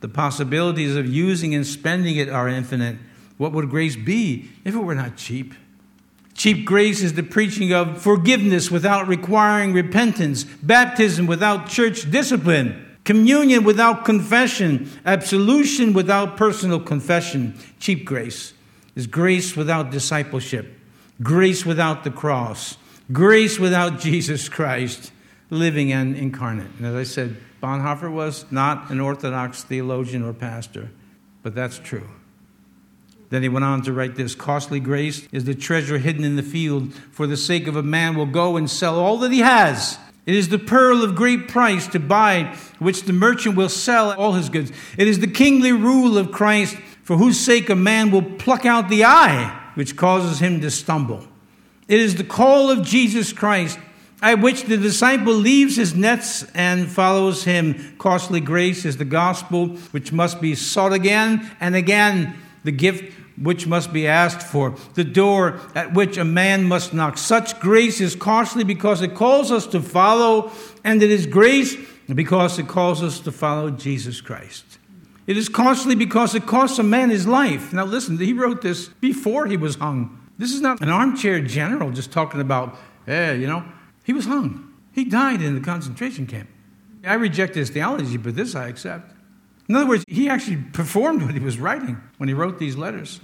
the 0.00 0.08
possibilities 0.08 0.94
of 0.94 1.08
using 1.08 1.52
and 1.56 1.66
spending 1.66 2.14
it 2.14 2.28
are 2.28 2.48
infinite. 2.48 2.98
What 3.42 3.50
would 3.54 3.70
grace 3.70 3.96
be 3.96 4.52
if 4.64 4.72
it 4.72 4.78
were 4.78 4.94
not 4.94 5.16
cheap? 5.16 5.52
Cheap 6.34 6.64
grace 6.64 7.02
is 7.02 7.14
the 7.14 7.24
preaching 7.24 7.72
of 7.72 8.00
forgiveness 8.00 8.70
without 8.70 9.08
requiring 9.08 9.72
repentance, 9.72 10.44
baptism 10.44 11.26
without 11.26 11.68
church 11.68 12.08
discipline 12.08 12.86
communion 13.02 13.64
without 13.64 14.04
confession, 14.04 14.88
absolution 15.04 15.92
without 15.92 16.36
personal 16.36 16.78
confession. 16.78 17.58
Cheap 17.80 18.04
grace 18.04 18.52
is 18.94 19.08
grace 19.08 19.56
without 19.56 19.90
discipleship, 19.90 20.78
grace 21.20 21.66
without 21.66 22.04
the 22.04 22.12
cross, 22.12 22.76
grace 23.10 23.58
without 23.58 23.98
Jesus 23.98 24.48
Christ, 24.48 25.10
living 25.50 25.90
and 25.90 26.14
incarnate. 26.14 26.70
And 26.78 26.86
as 26.86 26.94
I 26.94 27.02
said, 27.02 27.36
Bonhoeffer 27.60 28.12
was 28.12 28.44
not 28.52 28.88
an 28.90 29.00
Orthodox 29.00 29.64
theologian 29.64 30.22
or 30.22 30.32
pastor, 30.32 30.92
but 31.42 31.56
that's 31.56 31.80
true. 31.80 32.08
Then 33.32 33.42
he 33.42 33.48
went 33.48 33.64
on 33.64 33.80
to 33.82 33.92
write 33.94 34.14
this 34.14 34.34
Costly 34.34 34.78
grace 34.78 35.26
is 35.32 35.44
the 35.44 35.54
treasure 35.54 35.96
hidden 35.96 36.22
in 36.22 36.36
the 36.36 36.42
field. 36.42 36.92
For 37.12 37.26
the 37.26 37.36
sake 37.36 37.66
of 37.66 37.76
a 37.76 37.82
man 37.82 38.14
will 38.14 38.26
go 38.26 38.58
and 38.58 38.70
sell 38.70 39.00
all 39.00 39.16
that 39.18 39.32
he 39.32 39.38
has 39.40 39.98
it 40.24 40.36
is 40.36 40.50
the 40.50 40.58
pearl 40.58 41.02
of 41.02 41.16
great 41.16 41.48
price 41.48 41.88
to 41.88 41.98
buy, 41.98 42.56
which 42.78 43.02
the 43.02 43.12
merchant 43.12 43.56
will 43.56 43.68
sell 43.68 44.12
all 44.12 44.34
his 44.34 44.48
goods. 44.48 44.70
It 44.96 45.08
is 45.08 45.18
the 45.18 45.26
kingly 45.26 45.72
rule 45.72 46.16
of 46.16 46.30
Christ, 46.30 46.76
for 47.02 47.16
whose 47.16 47.40
sake 47.40 47.68
a 47.68 47.74
man 47.74 48.12
will 48.12 48.22
pluck 48.22 48.64
out 48.64 48.88
the 48.88 49.04
eye, 49.04 49.70
which 49.74 49.96
causes 49.96 50.38
him 50.38 50.60
to 50.60 50.70
stumble. 50.70 51.26
It 51.88 51.98
is 51.98 52.14
the 52.14 52.24
call 52.24 52.70
of 52.70 52.86
Jesus 52.86 53.32
Christ, 53.32 53.80
at 54.22 54.40
which 54.40 54.62
the 54.64 54.76
disciple 54.76 55.34
leaves 55.34 55.74
his 55.74 55.96
nets 55.96 56.44
and 56.54 56.88
follows 56.88 57.42
him. 57.42 57.96
Costly 57.98 58.40
grace 58.40 58.84
is 58.84 58.98
the 58.98 59.04
gospel, 59.04 59.70
which 59.90 60.12
must 60.12 60.40
be 60.40 60.54
sought 60.54 60.92
again 60.92 61.50
and 61.58 61.74
again. 61.74 62.38
The 62.62 62.70
gift 62.70 63.12
which 63.40 63.66
must 63.66 63.92
be 63.92 64.06
asked 64.06 64.46
for, 64.46 64.74
the 64.94 65.04
door 65.04 65.60
at 65.74 65.94
which 65.94 66.16
a 66.16 66.24
man 66.24 66.64
must 66.64 66.92
knock. 66.92 67.18
Such 67.18 67.58
grace 67.60 68.00
is 68.00 68.14
costly 68.14 68.64
because 68.64 69.02
it 69.02 69.14
calls 69.14 69.50
us 69.50 69.66
to 69.68 69.80
follow, 69.80 70.50
and 70.84 71.02
it 71.02 71.10
is 71.10 71.26
grace 71.26 71.76
because 72.12 72.58
it 72.58 72.68
calls 72.68 73.02
us 73.02 73.20
to 73.20 73.32
follow 73.32 73.70
Jesus 73.70 74.20
Christ. 74.20 74.78
It 75.26 75.36
is 75.36 75.48
costly 75.48 75.94
because 75.94 76.34
it 76.34 76.46
costs 76.46 76.78
a 76.78 76.82
man 76.82 77.10
his 77.10 77.26
life. 77.26 77.72
Now, 77.72 77.84
listen, 77.84 78.18
he 78.18 78.32
wrote 78.32 78.62
this 78.62 78.88
before 78.88 79.46
he 79.46 79.56
was 79.56 79.76
hung. 79.76 80.18
This 80.36 80.52
is 80.52 80.60
not 80.60 80.80
an 80.80 80.88
armchair 80.88 81.40
general 81.40 81.90
just 81.90 82.10
talking 82.10 82.40
about, 82.40 82.76
eh, 83.06 83.32
you 83.32 83.46
know, 83.46 83.64
he 84.04 84.12
was 84.12 84.26
hung. 84.26 84.72
He 84.92 85.04
died 85.04 85.40
in 85.40 85.54
the 85.54 85.60
concentration 85.60 86.26
camp. 86.26 86.48
I 87.04 87.14
reject 87.14 87.54
his 87.54 87.70
theology, 87.70 88.16
but 88.16 88.34
this 88.34 88.54
I 88.54 88.68
accept. 88.68 89.14
In 89.68 89.76
other 89.76 89.88
words, 89.88 90.04
he 90.08 90.28
actually 90.28 90.58
performed 90.72 91.22
what 91.22 91.34
he 91.34 91.40
was 91.40 91.58
writing 91.58 92.00
when 92.18 92.28
he 92.28 92.34
wrote 92.34 92.58
these 92.58 92.76
letters. 92.76 93.20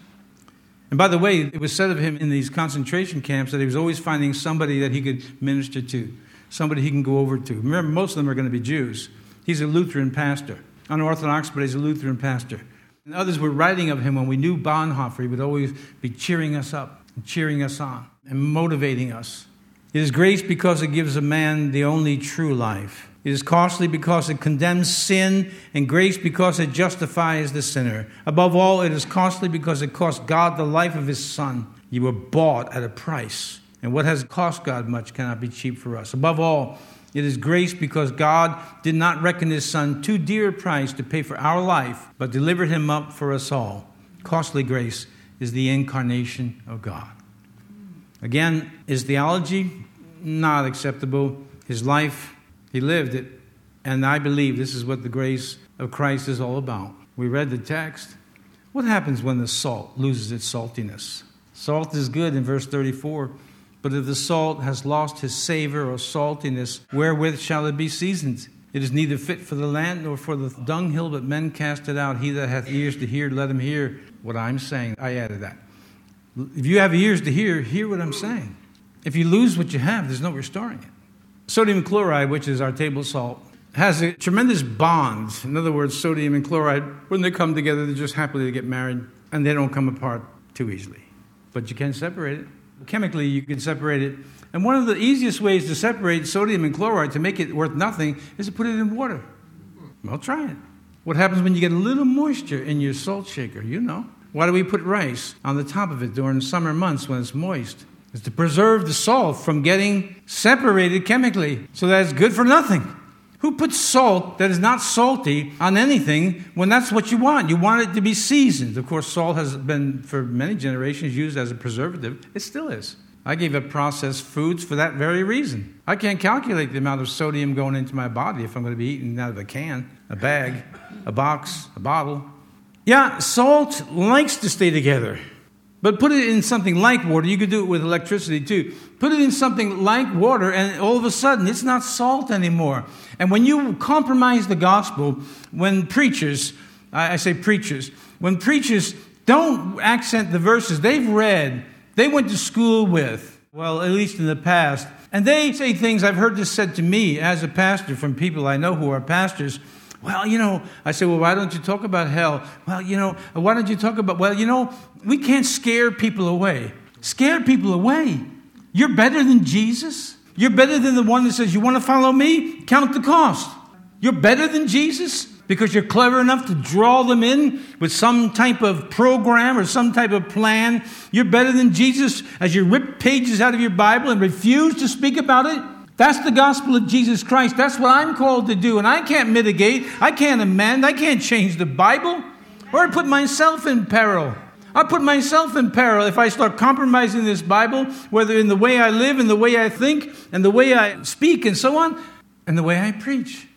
And 0.91 0.97
by 0.97 1.09
the 1.09 1.19
way, 1.19 1.41
it 1.41 1.61
was 1.61 1.75
said 1.75 1.91
of 1.91 1.99
him 1.99 2.17
in 2.17 2.31
these 2.31 2.49
concentration 2.49 3.21
camps 3.21 3.53
that 3.53 3.59
he 3.59 3.67
was 3.67 3.77
always 3.77 3.99
finding 3.99 4.33
somebody 4.33 4.81
that 4.81 4.93
he 4.93 5.03
could 5.03 5.43
minister 5.43 5.83
to, 5.83 6.15
somebody 6.49 6.81
he 6.81 6.91
can 6.91 7.03
go 7.03 7.19
over 7.19 7.39
to. 7.39 7.55
Remember, 7.55 7.91
most 7.91 8.13
of 8.13 8.17
them 8.17 8.29
are 8.29 8.35
going 8.35 8.47
to 8.47 8.51
be 8.51 8.61
Jews. 8.61 9.11
He's 9.45 9.61
a 9.61 9.67
Lutheran 9.67 10.11
pastor, 10.11 10.59
unorthodox, 10.89 11.51
but 11.51 11.61
he's 11.61 11.75
a 11.75 11.79
Lutheran 11.79 12.17
pastor. 12.17 12.63
And 13.05 13.15
others 13.15 13.39
were 13.39 13.51
writing 13.51 13.91
of 13.91 14.03
him 14.03 14.15
when 14.15 14.27
we 14.27 14.37
knew 14.37 14.57
Bonhoeffer, 14.57 15.23
he 15.23 15.27
would 15.27 15.41
always 15.41 15.73
be 16.01 16.11
cheering 16.11 16.55
us 16.55 16.73
up, 16.73 17.03
and 17.17 17.25
cheering 17.25 17.63
us 17.63 17.81
on, 17.81 18.07
and 18.29 18.41
motivating 18.41 19.13
us. 19.13 19.47
It 19.93 20.01
is 20.01 20.11
grace 20.11 20.43
because 20.43 20.83
it 20.83 20.89
gives 20.89 21.17
a 21.17 21.23
man 21.23 21.73
the 21.73 21.85
only 21.85 22.19
true 22.19 22.55
life. 22.55 23.09
It 23.29 23.33
is 23.33 23.43
costly 23.43 23.89
because 23.89 24.31
it 24.31 24.41
condemns 24.41 24.97
sin, 24.97 25.53
and 25.75 25.87
grace 25.87 26.17
because 26.17 26.59
it 26.59 26.73
justifies 26.73 27.53
the 27.53 27.61
sinner. 27.61 28.07
Above 28.25 28.57
all, 28.57 28.81
it 28.81 28.91
is 28.91 29.05
costly 29.05 29.51
because 29.51 29.83
it 29.83 29.93
cost 29.93 30.25
God 30.25 30.57
the 30.57 30.65
life 30.65 30.95
of 30.95 31.07
his 31.07 31.23
Son. 31.23 31.67
You 31.91 32.05
were 32.05 32.13
bought 32.13 32.75
at 32.75 32.83
a 32.83 32.89
price, 32.89 33.61
and 33.83 33.93
what 33.93 34.07
has 34.07 34.25
cost 34.25 34.65
God 34.65 34.89
much 34.89 35.13
cannot 35.13 35.43
be 35.43 35.49
cheap 35.49 35.77
for 35.77 35.95
us. 35.99 36.15
Above 36.15 36.41
all, 36.41 36.79
it 37.13 37.23
is 37.23 37.37
grace 37.37 37.75
because 37.75 38.13
God 38.13 38.59
did 38.83 38.95
not 38.95 39.21
reckon 39.21 39.51
his 39.51 39.67
Son 39.67 40.01
too 40.01 40.17
dear 40.17 40.49
a 40.49 40.53
price 40.55 40.95
to 40.95 41.03
pay 41.03 41.21
for 41.21 41.37
our 41.37 41.61
life, 41.61 42.07
but 42.17 42.31
delivered 42.31 42.71
him 42.71 42.89
up 42.89 43.13
for 43.13 43.35
us 43.35 43.53
all. 43.53 43.93
Costly 44.23 44.63
grace 44.63 45.07
is 45.39 45.53
the 45.53 45.69
incarnation 45.69 46.63
of 46.67 46.81
God. 46.81 47.11
Again, 48.23 48.73
his 48.87 49.03
theology, 49.03 49.71
not 50.23 50.65
acceptable. 50.65 51.37
His 51.67 51.87
life, 51.87 52.35
he 52.73 52.81
lived 52.81 53.15
it. 53.15 53.27
And 53.85 54.05
I 54.05 54.19
believe 54.19 54.57
this 54.57 54.75
is 54.75 54.85
what 54.85 55.03
the 55.03 55.09
grace 55.09 55.57
of 55.79 55.91
Christ 55.91 56.29
is 56.29 56.41
all 56.41 56.59
about. 56.59 56.95
We 57.17 57.29
read 57.29 57.51
the 57.51 57.59
text. 57.59 58.17
What 58.73 58.85
happens 58.85 59.23
when 59.23 59.39
the 59.39 59.49
salt 59.49 59.93
loses 59.97 60.31
its 60.31 60.53
saltiness? 60.53 61.23
Salt 61.55 61.95
is 61.95 62.09
good 62.09 62.35
in 62.35 62.45
verse 62.45 62.67
34, 62.67 63.31
but 63.83 63.93
if 63.93 64.07
the 64.07 64.15
salt 64.15 64.63
has 64.63 64.85
lost 64.85 65.21
his 65.21 65.35
savor 65.35 65.91
or 65.91 65.97
saltiness, 65.97 66.81
wherewith 66.93 67.41
shall 67.41 67.67
it 67.67 67.77
be 67.77 67.89
seasoned? 67.89 68.49
It 68.73 68.83
is 68.83 68.93
neither 68.93 69.17
fit 69.17 69.41
for 69.41 69.55
the 69.55 69.67
land 69.67 70.05
nor 70.05 70.17
for 70.17 70.37
the 70.37 70.51
dunghill, 70.65 71.11
but 71.11 71.25
men 71.25 71.51
cast 71.51 71.89
it 71.89 71.97
out. 71.97 72.19
He 72.19 72.31
that 72.33 72.49
hath 72.49 72.71
ears 72.71 72.97
to 72.99 73.07
hear, 73.07 73.31
let 73.31 73.51
him 73.51 73.59
hear 73.59 74.01
what 74.23 74.37
I'm 74.37 74.59
saying. 74.59 74.95
I 74.99 75.17
added 75.17 75.41
that. 75.41 75.57
If 76.57 76.67
you 76.67 76.79
have 76.79 76.95
ears 76.95 77.23
to 77.23 77.33
hear, 77.33 77.63
hear 77.63 77.89
what 77.89 78.01
I'm 78.01 78.13
saying. 78.13 78.57
If 79.05 79.17
you 79.17 79.25
lose 79.25 79.57
what 79.57 79.73
you 79.73 79.79
have, 79.79 80.07
there's 80.07 80.21
no 80.21 80.31
restoring 80.31 80.79
it. 80.79 80.89
Sodium 81.49 81.83
chloride, 81.83 82.29
which 82.29 82.47
is 82.47 82.61
our 82.61 82.71
table 82.71 83.03
salt, 83.03 83.43
has 83.73 84.03
a 84.03 84.13
tremendous 84.13 84.63
bond. 84.63 85.33
In 85.45 85.57
other 85.57 85.73
words, 85.73 85.99
sodium 85.99 86.35
and 86.35 86.45
chloride, 86.45 86.83
when 87.09 87.23
they 87.23 87.31
come 87.31 87.55
together, 87.55 87.87
they're 87.87 87.95
just 87.95 88.15
happily 88.15 88.45
to 88.45 88.53
get 88.53 88.65
married 88.65 89.01
and 89.33 89.47
they 89.47 89.55
don't 89.55 89.71
come 89.71 89.89
apart 89.89 90.23
too 90.55 90.71
easily. 90.71 91.01
But 91.55 91.71
you 91.71 91.75
can 91.75 91.95
separate 91.95 92.41
it. 92.41 92.47
Chemically, 92.87 93.27
you 93.27 93.41
can 93.41 93.61
separate 93.61 94.03
it. 94.03 94.19
And 94.53 94.63
one 94.63 94.77
of 94.77 94.85
the 94.87 94.97
easiest 94.97 95.41
ways 95.41 95.67
to 95.69 95.75
separate 95.75 96.27
sodium 96.27 96.65
and 96.65 96.75
chloride 96.75 97.13
to 97.13 97.19
make 97.19 97.41
it 97.41 97.55
worth 97.55 97.73
nothing 97.73 98.21
is 98.37 98.45
to 98.47 98.53
put 98.53 98.67
it 98.67 98.79
in 98.79 98.95
water. 98.95 99.23
Well, 100.05 100.19
try 100.19 100.51
it. 100.51 100.57
What 101.05 101.17
happens 101.17 101.41
when 101.41 101.55
you 101.55 101.61
get 101.63 101.73
a 101.73 101.77
little 101.77 102.05
moisture 102.05 102.63
in 102.63 102.83
your 102.83 102.93
salt 102.93 103.27
shaker? 103.27 103.63
You 103.63 103.81
know. 103.81 104.07
Why 104.33 104.45
do 104.45 104.53
we 104.53 104.63
put 104.63 104.83
rice 104.83 105.35
on 105.45 105.57
the 105.57 105.65
top 105.65 105.91
of 105.91 106.03
it 106.03 106.15
during 106.15 106.43
summer 106.43 106.75
months 106.75 107.09
when 107.09 107.21
it's 107.21 107.35
moist? 107.35 107.87
Is 108.13 108.21
to 108.23 108.31
preserve 108.31 108.87
the 108.87 108.95
salt 108.95 109.37
from 109.37 109.63
getting 109.63 110.17
separated 110.27 111.05
chemically 111.05 111.67
so 111.73 111.87
that 111.87 112.03
it's 112.03 112.13
good 112.13 112.33
for 112.33 112.45
nothing. 112.45 112.95
Who 113.41 113.57
puts 113.57 113.79
salt 113.79 114.39
that 114.39 114.51
is 114.51 114.59
not 114.59 114.81
salty 114.81 115.53
on 115.61 115.77
anything 115.77 116.45
when 116.55 116.69
that's 116.69 116.91
what 116.91 117.13
you 117.13 117.19
want? 117.19 117.49
You 117.49 117.57
want 117.57 117.89
it 117.89 117.95
to 117.95 118.01
be 118.01 118.13
seasoned. 118.13 118.77
Of 118.77 118.87
course, 118.87 119.07
salt 119.07 119.37
has 119.37 119.57
been 119.57 120.03
for 120.03 120.23
many 120.23 120.57
generations 120.57 121.17
used 121.17 121.37
as 121.37 121.53
a 121.53 121.55
preservative. 121.55 122.27
It 122.35 122.41
still 122.41 122.69
is. 122.69 122.97
I 123.25 123.35
gave 123.35 123.55
up 123.55 123.69
processed 123.69 124.25
foods 124.25 124.65
for 124.65 124.75
that 124.77 124.95
very 124.95 125.23
reason. 125.23 125.81
I 125.87 125.97
can't 125.97 126.19
calculate 126.19 126.73
the 126.73 126.79
amount 126.79 127.01
of 127.01 127.09
sodium 127.09 127.55
going 127.55 127.77
into 127.77 127.95
my 127.95 128.09
body 128.09 128.43
if 128.43 128.57
I'm 128.57 128.63
going 128.63 128.75
to 128.75 128.79
be 128.79 128.87
eating 128.87 129.19
out 129.21 129.31
of 129.31 129.39
a 129.39 129.45
can, 129.45 129.89
a 130.09 130.17
bag, 130.17 130.65
a 131.07 131.13
box, 131.13 131.69
a 131.77 131.81
bottle. 131.81 132.25
Yeah, 132.87 133.19
salt 133.19 133.85
likes 133.93 134.37
to 134.39 134.49
stay 134.49 134.71
together. 134.71 135.21
But 135.81 136.01
put 136.01 136.11
it 136.11 136.29
in 136.29 136.43
something 136.43 136.77
like 136.77 137.05
water. 137.05 137.29
You 137.29 137.39
could 137.39 137.51
do 137.51 137.61
it 137.61 137.67
with 137.67 137.83
electricity 137.83 138.41
too. 138.41 138.75
Put 138.99 139.13
it 139.13 139.21
in 139.21 139.31
something 139.31 139.85
like 139.85 140.13
water, 140.13 140.53
and 140.53 140.81
all 140.81 140.97
of 140.97 141.05
a 141.05 141.11
sudden 141.11 141.47
it's 141.47 141.63
not 141.63 141.85
salt 141.85 142.31
anymore. 142.31 142.85
And 143.19 143.31
when 143.31 143.47
you 143.47 143.75
compromise 143.75 144.49
the 144.49 144.57
gospel, 144.57 145.13
when 145.53 145.87
preachers, 145.87 146.53
I 146.93 147.17
say 147.17 147.35
preachers, 147.35 147.91
when 148.19 148.39
preachers 148.39 148.95
don't 149.25 149.81
accent 149.81 150.33
the 150.33 150.39
verses 150.41 150.81
they've 150.81 151.09
read, 151.09 151.65
they 151.95 152.09
went 152.09 152.29
to 152.31 152.37
school 152.37 152.87
with, 152.87 153.39
well, 153.53 153.83
at 153.83 153.91
least 153.91 154.19
in 154.19 154.27
the 154.27 154.37
past, 154.37 154.89
and 155.13 155.25
they 155.25 155.53
say 155.53 155.73
things 155.73 156.03
I've 156.03 156.17
heard 156.17 156.37
this 156.37 156.51
said 156.51 156.75
to 156.77 156.83
me 156.83 157.21
as 157.21 157.43
a 157.43 157.49
pastor 157.49 157.95
from 157.95 158.15
people 158.15 158.47
I 158.47 158.57
know 158.57 158.75
who 158.75 158.91
are 158.91 159.01
pastors. 159.01 159.61
Well, 160.03 160.27
you 160.27 160.39
know, 160.39 160.63
I 160.85 160.93
say, 160.93 161.07
well, 161.07 161.19
why 161.19 161.35
don't 161.35 161.53
you 161.53 161.61
talk 161.61 161.83
about 161.83 162.09
hell? 162.09 162.43
Well, 162.67 162.81
you 162.81 162.97
know, 162.97 163.17
why 163.35 163.55
don't 163.55 163.69
you 163.69 163.77
talk 163.77 163.99
about, 163.99 164.19
well, 164.19 164.33
you 164.33 164.47
know, 164.47 164.73
we 165.05 165.19
can't 165.19 165.45
scare 165.45 165.91
people 165.91 166.29
away. 166.29 166.73
Scare 167.01 167.41
people 167.41 167.73
away. 167.73 168.21
You're 168.73 168.95
better 168.95 169.25
than 169.25 169.45
Jesus. 169.45 170.17
You're 170.37 170.51
better 170.51 170.79
than 170.79 170.95
the 170.95 171.03
one 171.03 171.25
that 171.25 171.33
says, 171.33 171.53
you 171.53 171.61
want 171.61 171.77
to 171.77 171.81
follow 171.81 172.13
me? 172.13 172.63
Count 172.63 172.93
the 172.93 173.01
cost. 173.01 173.51
You're 174.01 174.13
better 174.13 174.47
than 174.47 174.69
Jesus 174.69 175.25
because 175.25 175.75
you're 175.75 175.83
clever 175.83 176.21
enough 176.21 176.47
to 176.47 176.55
draw 176.55 177.03
them 177.03 177.25
in 177.25 177.65
with 177.81 177.91
some 177.91 178.33
type 178.33 178.63
of 178.63 178.91
program 178.91 179.59
or 179.59 179.65
some 179.65 179.93
type 179.93 180.13
of 180.13 180.29
plan. 180.29 180.85
You're 181.11 181.25
better 181.25 181.51
than 181.51 181.73
Jesus 181.73 182.23
as 182.39 182.55
you 182.55 182.65
rip 182.65 183.01
pages 183.01 183.41
out 183.41 183.55
of 183.55 183.61
your 183.61 183.71
Bible 183.71 184.11
and 184.11 184.21
refuse 184.21 184.77
to 184.77 184.87
speak 184.87 185.17
about 185.17 185.47
it. 185.47 185.61
That's 185.99 186.21
the 186.21 186.31
gospel 186.31 186.77
of 186.77 186.87
Jesus 186.87 187.25
Christ. 187.25 187.57
That's 187.57 187.77
what 187.77 187.91
I'm 187.91 188.15
called 188.15 188.47
to 188.47 188.55
do. 188.55 188.79
And 188.79 188.87
I 188.87 189.03
can't 189.03 189.31
mitigate, 189.31 189.85
I 190.01 190.13
can't 190.13 190.41
amend, 190.41 190.87
I 190.87 190.93
can't 190.93 191.21
change 191.21 191.57
the 191.57 191.67
Bible, 191.67 192.23
or 192.73 192.89
put 192.89 193.05
myself 193.05 193.67
in 193.67 193.85
peril. 193.85 194.35
I 194.77 194.85
put 194.85 195.03
myself 195.03 195.57
in 195.57 195.73
peril 195.73 196.07
if 196.07 196.17
I 196.17 196.29
start 196.29 196.57
compromising 196.57 197.25
this 197.25 197.43
Bible, 197.43 197.87
whether 198.11 198.39
in 198.39 198.47
the 198.47 198.55
way 198.55 198.81
I 198.81 198.91
live, 198.91 199.19
in 199.19 199.27
the 199.27 199.35
way 199.35 199.61
I 199.61 199.69
think, 199.69 200.15
and 200.31 200.45
the 200.45 200.53
way 200.53 200.73
I 200.73 201.03
speak, 201.03 201.45
and 201.45 201.57
so 201.57 201.77
on, 201.77 202.01
and 202.47 202.57
the 202.57 202.63
way 202.63 202.79
I 202.79 202.93
preach. 202.93 203.49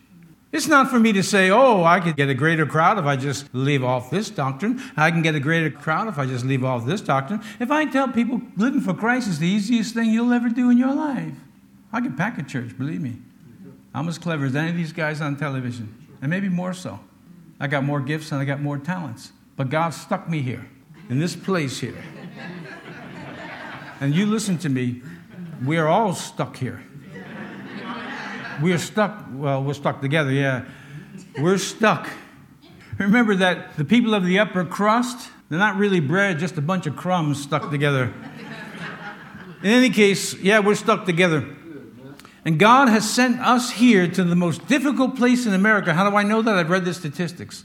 It's 0.52 0.68
not 0.68 0.90
for 0.90 1.00
me 1.00 1.14
to 1.14 1.22
say, 1.22 1.52
oh, 1.52 1.84
I 1.84 2.00
could 2.00 2.16
get 2.16 2.30
a 2.30 2.34
greater 2.34 2.66
crowd 2.66 2.98
if 2.98 3.06
I 3.06 3.18
just 3.18 3.54
leave 3.54 3.84
off 3.84 4.10
this 4.10 4.32
doctrine. 4.32 4.82
I 4.98 5.12
can 5.12 5.22
get 5.22 5.36
a 5.36 5.40
greater 5.40 5.70
crowd 5.70 6.08
if 6.08 6.18
I 6.18 6.26
just 6.26 6.44
leave 6.44 6.66
off 6.66 6.88
this 6.88 7.02
doctrine. 7.02 7.44
If 7.60 7.70
I 7.70 7.86
tell 7.86 8.08
people 8.08 8.42
living 8.58 8.82
for 8.82 8.96
Christ 8.96 9.28
is 9.28 9.38
the 9.38 9.48
easiest 9.48 9.94
thing 9.94 10.10
you'll 10.10 10.34
ever 10.34 10.50
do 10.50 10.72
in 10.72 10.80
your 10.80 10.96
life. 10.96 11.36
I 11.94 12.02
can 12.02 12.16
pack 12.16 12.38
a 12.38 12.44
church, 12.44 12.78
believe 12.78 13.02
me. 13.02 13.18
I'm 13.94 14.08
as 14.08 14.18
clever 14.18 14.46
as 14.46 14.56
any 14.56 14.70
of 14.70 14.78
these 14.78 14.94
guys 14.94 15.20
on 15.20 15.36
television, 15.36 15.94
and 16.22 16.30
maybe 16.30 16.48
more 16.48 16.74
so. 16.74 17.00
I 17.60 17.68
got 17.68 17.84
more 17.84 18.00
gifts 18.00 18.32
and 18.32 18.42
I 18.42 18.46
got 18.46 18.62
more 18.62 18.78
talents. 18.78 19.34
But 19.58 19.70
God 19.70 19.90
stuck 19.90 20.30
me 20.30 20.42
here, 20.42 20.66
in 21.10 21.20
this 21.20 21.36
place 21.36 21.80
here. 21.80 22.02
And 24.00 24.16
you 24.16 24.26
listen 24.26 24.58
to 24.60 24.70
me, 24.70 25.02
we 25.66 25.78
are 25.78 25.88
all 25.88 26.14
stuck 26.14 26.58
here. 26.58 26.82
We 28.64 28.74
are 28.74 28.78
stuck, 28.78 29.26
well, 29.34 29.64
we're 29.64 29.74
stuck 29.74 30.02
together, 30.02 30.32
yeah. 30.32 30.66
We're 31.40 31.58
stuck. 31.58 32.10
Remember 32.98 33.36
that 33.36 33.78
the 33.78 33.86
people 33.86 34.14
of 34.14 34.26
the 34.26 34.40
upper 34.40 34.64
crust, 34.64 35.30
they're 35.50 35.60
not 35.60 35.78
really 35.78 36.00
bread, 36.00 36.40
just 36.40 36.58
a 36.58 36.62
bunch 36.62 36.88
of 36.88 36.96
crumbs 36.96 37.42
stuck 37.42 37.70
together. 37.70 38.14
In 39.62 39.70
any 39.70 39.90
case, 39.90 40.34
yeah, 40.36 40.60
we're 40.60 40.76
stuck 40.76 41.06
together. 41.06 41.48
And 42.44 42.58
God 42.58 42.90
has 42.90 43.10
sent 43.10 43.40
us 43.40 43.72
here 43.72 44.08
to 44.08 44.24
the 44.24 44.36
most 44.36 44.68
difficult 44.68 45.16
place 45.16 45.46
in 45.46 45.54
America. 45.54 45.94
How 45.94 46.10
do 46.10 46.16
I 46.16 46.24
know 46.24 46.42
that? 46.42 46.56
I've 46.56 46.70
read 46.70 46.86
the 46.86 46.94
statistics. 46.94 47.64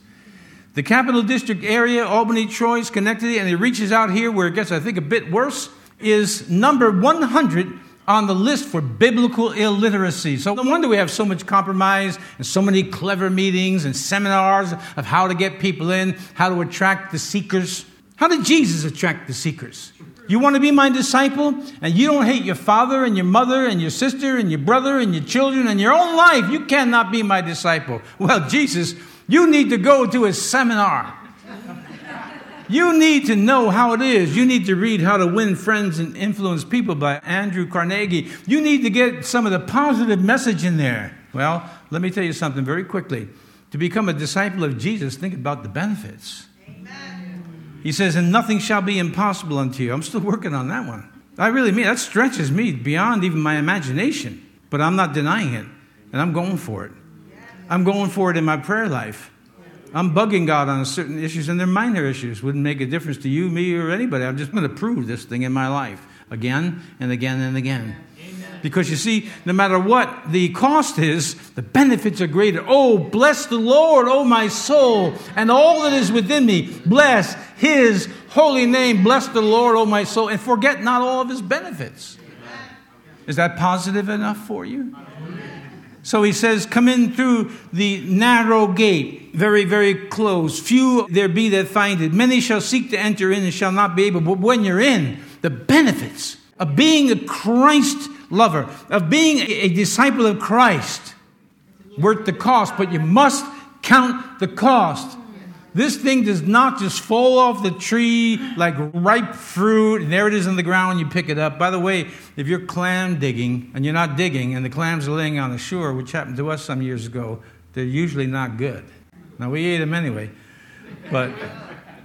The 0.75 0.83
capital 0.83 1.23
district 1.23 1.65
area, 1.65 2.05
Albany, 2.05 2.47
Troy, 2.47 2.83
Schenectady, 2.83 3.39
and 3.39 3.49
it 3.49 3.57
reaches 3.57 3.91
out 3.91 4.11
here 4.11 4.31
where 4.31 4.49
it 4.49 4.55
gets, 4.55 4.71
I 4.71 4.79
think, 4.79 4.99
a 4.99 5.03
bit 5.03 5.31
worse, 5.31 5.71
is 5.99 6.51
number 6.51 6.91
100 6.91 7.81
on 8.07 8.27
the 8.27 8.35
list 8.35 8.67
for 8.67 8.83
biblical 8.83 9.53
illiteracy. 9.53 10.37
So 10.37 10.55
no 10.55 10.63
wonder 10.63 10.89
we 10.89 10.99
have 10.99 11.11
so 11.11 11.25
much 11.25 11.47
compromise 11.47 12.19
and 12.37 12.47
so 12.47 12.61
many 12.63 12.83
clever 12.83 13.31
meetings 13.31 13.87
and 13.87 13.97
seminars 13.97 14.73
of 14.73 15.07
how 15.07 15.27
to 15.27 15.35
get 15.35 15.59
people 15.59 15.91
in, 15.91 16.13
how 16.35 16.51
to 16.51 16.61
attract 16.61 17.11
the 17.13 17.19
seekers. 17.19 17.87
How 18.17 18.29
did 18.29 18.45
Jesus 18.45 18.85
attract 18.85 19.27
the 19.27 19.35
seekers? 19.35 19.93
You 20.29 20.39
want 20.39 20.57
to 20.57 20.61
be 20.61 20.71
my 20.71 20.89
disciple 20.89 21.55
and 21.81 21.95
you 21.95 22.09
don't 22.09 22.27
hate 22.27 22.45
your 22.45 22.55
father 22.55 23.05
and 23.05 23.17
your 23.17 23.27
mother 23.27 23.67
and 23.67 23.81
your 23.81 23.91
sister 23.91 24.37
and 24.37 24.51
your 24.51 24.59
brother 24.59 24.99
and 24.99 25.15
your 25.15 25.25
children 25.25 25.69
and 25.69 25.81
your 25.81 25.93
own 25.93 26.17
life, 26.17 26.51
you 26.51 26.67
cannot 26.67 27.13
be 27.13 27.23
my 27.23 27.41
disciple. 27.41 28.03
Well, 28.19 28.49
Jesus, 28.49 28.95
you 29.29 29.49
need 29.49 29.71
to 29.71 29.77
go 29.77 30.07
to 30.07 30.25
a 30.27 30.33
seminar. 30.33 31.17
You 32.69 32.99
need 32.99 33.27
to 33.27 33.37
know 33.37 33.71
how 33.71 33.93
it 33.93 34.03
is. 34.03 34.37
You 34.37 34.45
need 34.45 34.67
to 34.67 34.75
read 34.75 35.01
How 35.01 35.17
to 35.19 35.27
Win 35.27 35.55
Friends 35.55 36.01
and 36.01 36.17
Influence 36.17 36.65
People 36.65 36.97
by 36.97 37.19
Andrew 37.19 37.69
Carnegie. 37.69 38.29
You 38.47 38.61
need 38.61 38.83
to 38.83 38.91
get 38.91 39.25
some 39.25 39.47
of 39.47 39.53
the 39.53 39.61
positive 39.61 40.21
message 40.21 40.65
in 40.65 40.77
there. 40.77 41.17
Well, 41.33 41.69
let 41.91 42.03
me 42.03 42.11
tell 42.11 42.25
you 42.25 42.33
something 42.33 42.65
very 42.65 42.83
quickly. 42.83 43.29
To 43.71 43.79
become 43.79 44.09
a 44.09 44.13
disciple 44.13 44.65
of 44.65 44.79
Jesus, 44.79 45.17
think 45.17 45.35
about 45.35 45.63
the 45.63 45.69
benefits. 45.69 46.46
He 47.87 47.93
says, 47.93 48.17
and 48.17 48.33
nothing 48.33 48.59
shall 48.59 48.83
be 48.83 48.99
impossible 48.99 49.59
unto 49.59 49.85
you. 49.85 49.93
I'm 49.93 50.03
still 50.03 50.19
working 50.19 50.55
on 50.55 50.67
that 50.67 50.89
one. 50.89 51.09
I 51.39 51.47
really 51.47 51.71
mean 51.71 51.85
that 51.85 52.01
stretches 52.01 52.51
me 52.51 52.73
beyond 52.73 53.23
even 53.23 53.39
my 53.39 53.59
imagination, 53.59 54.45
but 54.71 54.81
I'm 54.81 54.97
not 54.97 55.15
denying 55.15 55.55
it, 55.55 55.67
and 56.13 56.21
I'm 56.21 56.33
going 56.33 56.57
for 56.57 56.85
it. 56.85 56.91
I'm 57.71 57.85
going 57.85 58.11
for 58.11 58.33
it 58.33 58.37
in 58.37 58.45
my 58.45 58.57
prayer 58.57 58.89
life. 58.89 59.31
I'm 59.95 60.13
bugging 60.13 60.49
God 60.49 60.69
on 60.69 60.85
certain 60.85 61.23
issues, 61.23 61.49
and 61.49 61.61
they're 61.61 61.67
minor 61.69 62.05
issues. 62.05 62.43
Wouldn't 62.43 62.65
make 62.65 62.81
a 62.81 62.87
difference 62.87 63.19
to 63.19 63.29
you, 63.29 63.49
me, 63.49 63.77
or 63.77 63.93
anybody. 63.93 64.25
I'm 64.25 64.37
just 64.37 64.51
going 64.51 64.65
to 64.65 64.75
prove 64.75 65.07
this 65.07 65.25
thing 65.25 65.43
in 65.43 65.53
my 65.53 65.69
life 65.69 66.05
again 66.29 66.83
and 66.99 67.13
again 67.13 67.41
and 67.41 67.57
again. 67.57 67.95
Because 68.67 68.91
you 68.91 68.97
see, 68.97 69.31
no 69.45 69.53
matter 69.53 69.79
what 69.79 70.33
the 70.33 70.49
cost 70.49 70.99
is, 70.99 71.37
the 71.51 71.63
benefits 71.63 72.21
are 72.21 72.27
greater. 72.27 72.65
Oh, 72.67 72.99
bless 72.99 73.47
the 73.47 73.59
Lord, 73.59 74.09
oh 74.09 74.25
my 74.25 74.49
soul, 74.49 75.15
and 75.37 75.53
all 75.53 75.83
that 75.83 75.93
is 75.93 76.11
within 76.11 76.45
me. 76.45 76.77
Bless 76.85 77.37
his 77.59 78.09
holy 78.31 78.67
name. 78.67 79.05
Bless 79.05 79.29
the 79.29 79.41
Lord, 79.41 79.77
oh 79.77 79.87
my 79.87 80.03
soul, 80.03 80.29
and 80.31 80.41
forget 80.41 80.83
not 80.83 81.01
all 81.01 81.21
of 81.21 81.29
his 81.29 81.41
benefits. 81.41 82.19
Is 83.29 83.37
that 83.37 83.57
positive 83.57 84.09
enough 84.09 84.49
for 84.49 84.65
you? 84.65 84.97
So 86.03 86.25
he 86.25 86.33
says, 86.33 86.67
Come 86.67 86.89
in 86.89 87.13
through 87.13 87.53
the 87.73 88.01
narrow 88.01 88.67
gate, 88.67 89.31
very, 89.33 89.65
very 89.65 89.95
close. 89.95 90.59
Few 90.59 91.07
there 91.09 91.29
be 91.29 91.51
that 91.51 91.69
find 91.69 92.03
it. 92.03 92.13
Many 92.13 92.41
shall 92.41 92.61
seek 92.61 92.91
to 92.91 92.99
enter 92.99 93.31
in 93.31 93.45
and 93.45 93.55
shall 93.55 93.71
not 93.71 93.95
be 93.95 94.07
able. 94.07 94.23
But 94.23 94.41
when 94.41 94.65
you're 94.65 94.81
in, 94.81 95.21
the 95.43 95.51
benefits 95.51 96.39
of 96.59 96.75
being 96.75 97.13
a 97.13 97.25
Christ 97.27 98.11
lover, 98.31 98.69
of 98.91 99.09
being 99.11 99.39
a 99.49 99.69
disciple 99.69 100.27
of 100.27 100.39
Christ, 100.39 101.15
worth 101.99 102.27
the 102.27 102.33
cost, 102.33 102.75
but 102.77 102.93
you 102.93 103.01
must 103.01 103.45
count 103.83 104.39
the 104.39 104.49
cost. 104.49 105.17
This 105.75 105.97
thing 105.97 106.25
does 106.25 106.41
not 106.41 106.79
just 106.79 107.01
fall 107.01 107.39
off 107.39 107.63
the 107.63 107.71
tree 107.71 108.39
like 108.57 108.75
ripe 108.95 109.35
fruit, 109.35 110.03
and 110.03 110.13
there 110.13 110.27
it 110.27 110.35
is 110.35 110.47
in 110.47 110.57
the 110.57 110.63
ground, 110.63 110.99
you 110.99 111.07
pick 111.07 111.29
it 111.29 111.39
up. 111.39 111.59
By 111.59 111.71
the 111.71 111.79
way, 111.79 112.09
if 112.37 112.49
you're 112.49 112.65
clam 112.65 113.19
digging 113.19 113.71
and 113.75 113.85
you're 113.85 113.95
not 113.95 114.17
digging, 114.17 114.55
and 114.55 114.65
the 114.65 114.71
clams 114.71 115.07
are 115.07 115.13
laying 115.13 115.39
on 115.39 115.51
the 115.51 115.59
shore, 115.59 115.93
which 115.93 116.13
happened 116.13 116.39
to 116.39 116.51
us 116.51 116.65
some 116.65 116.81
years 116.81 117.07
ago, 117.07 117.43
they're 117.75 117.85
usually 117.85 118.27
not 118.27 118.57
good. 118.57 118.85
Now, 119.39 119.51
we 119.51 119.67
ate 119.67 119.79
them 119.79 119.93
anyway, 119.93 120.31
but 121.11 121.31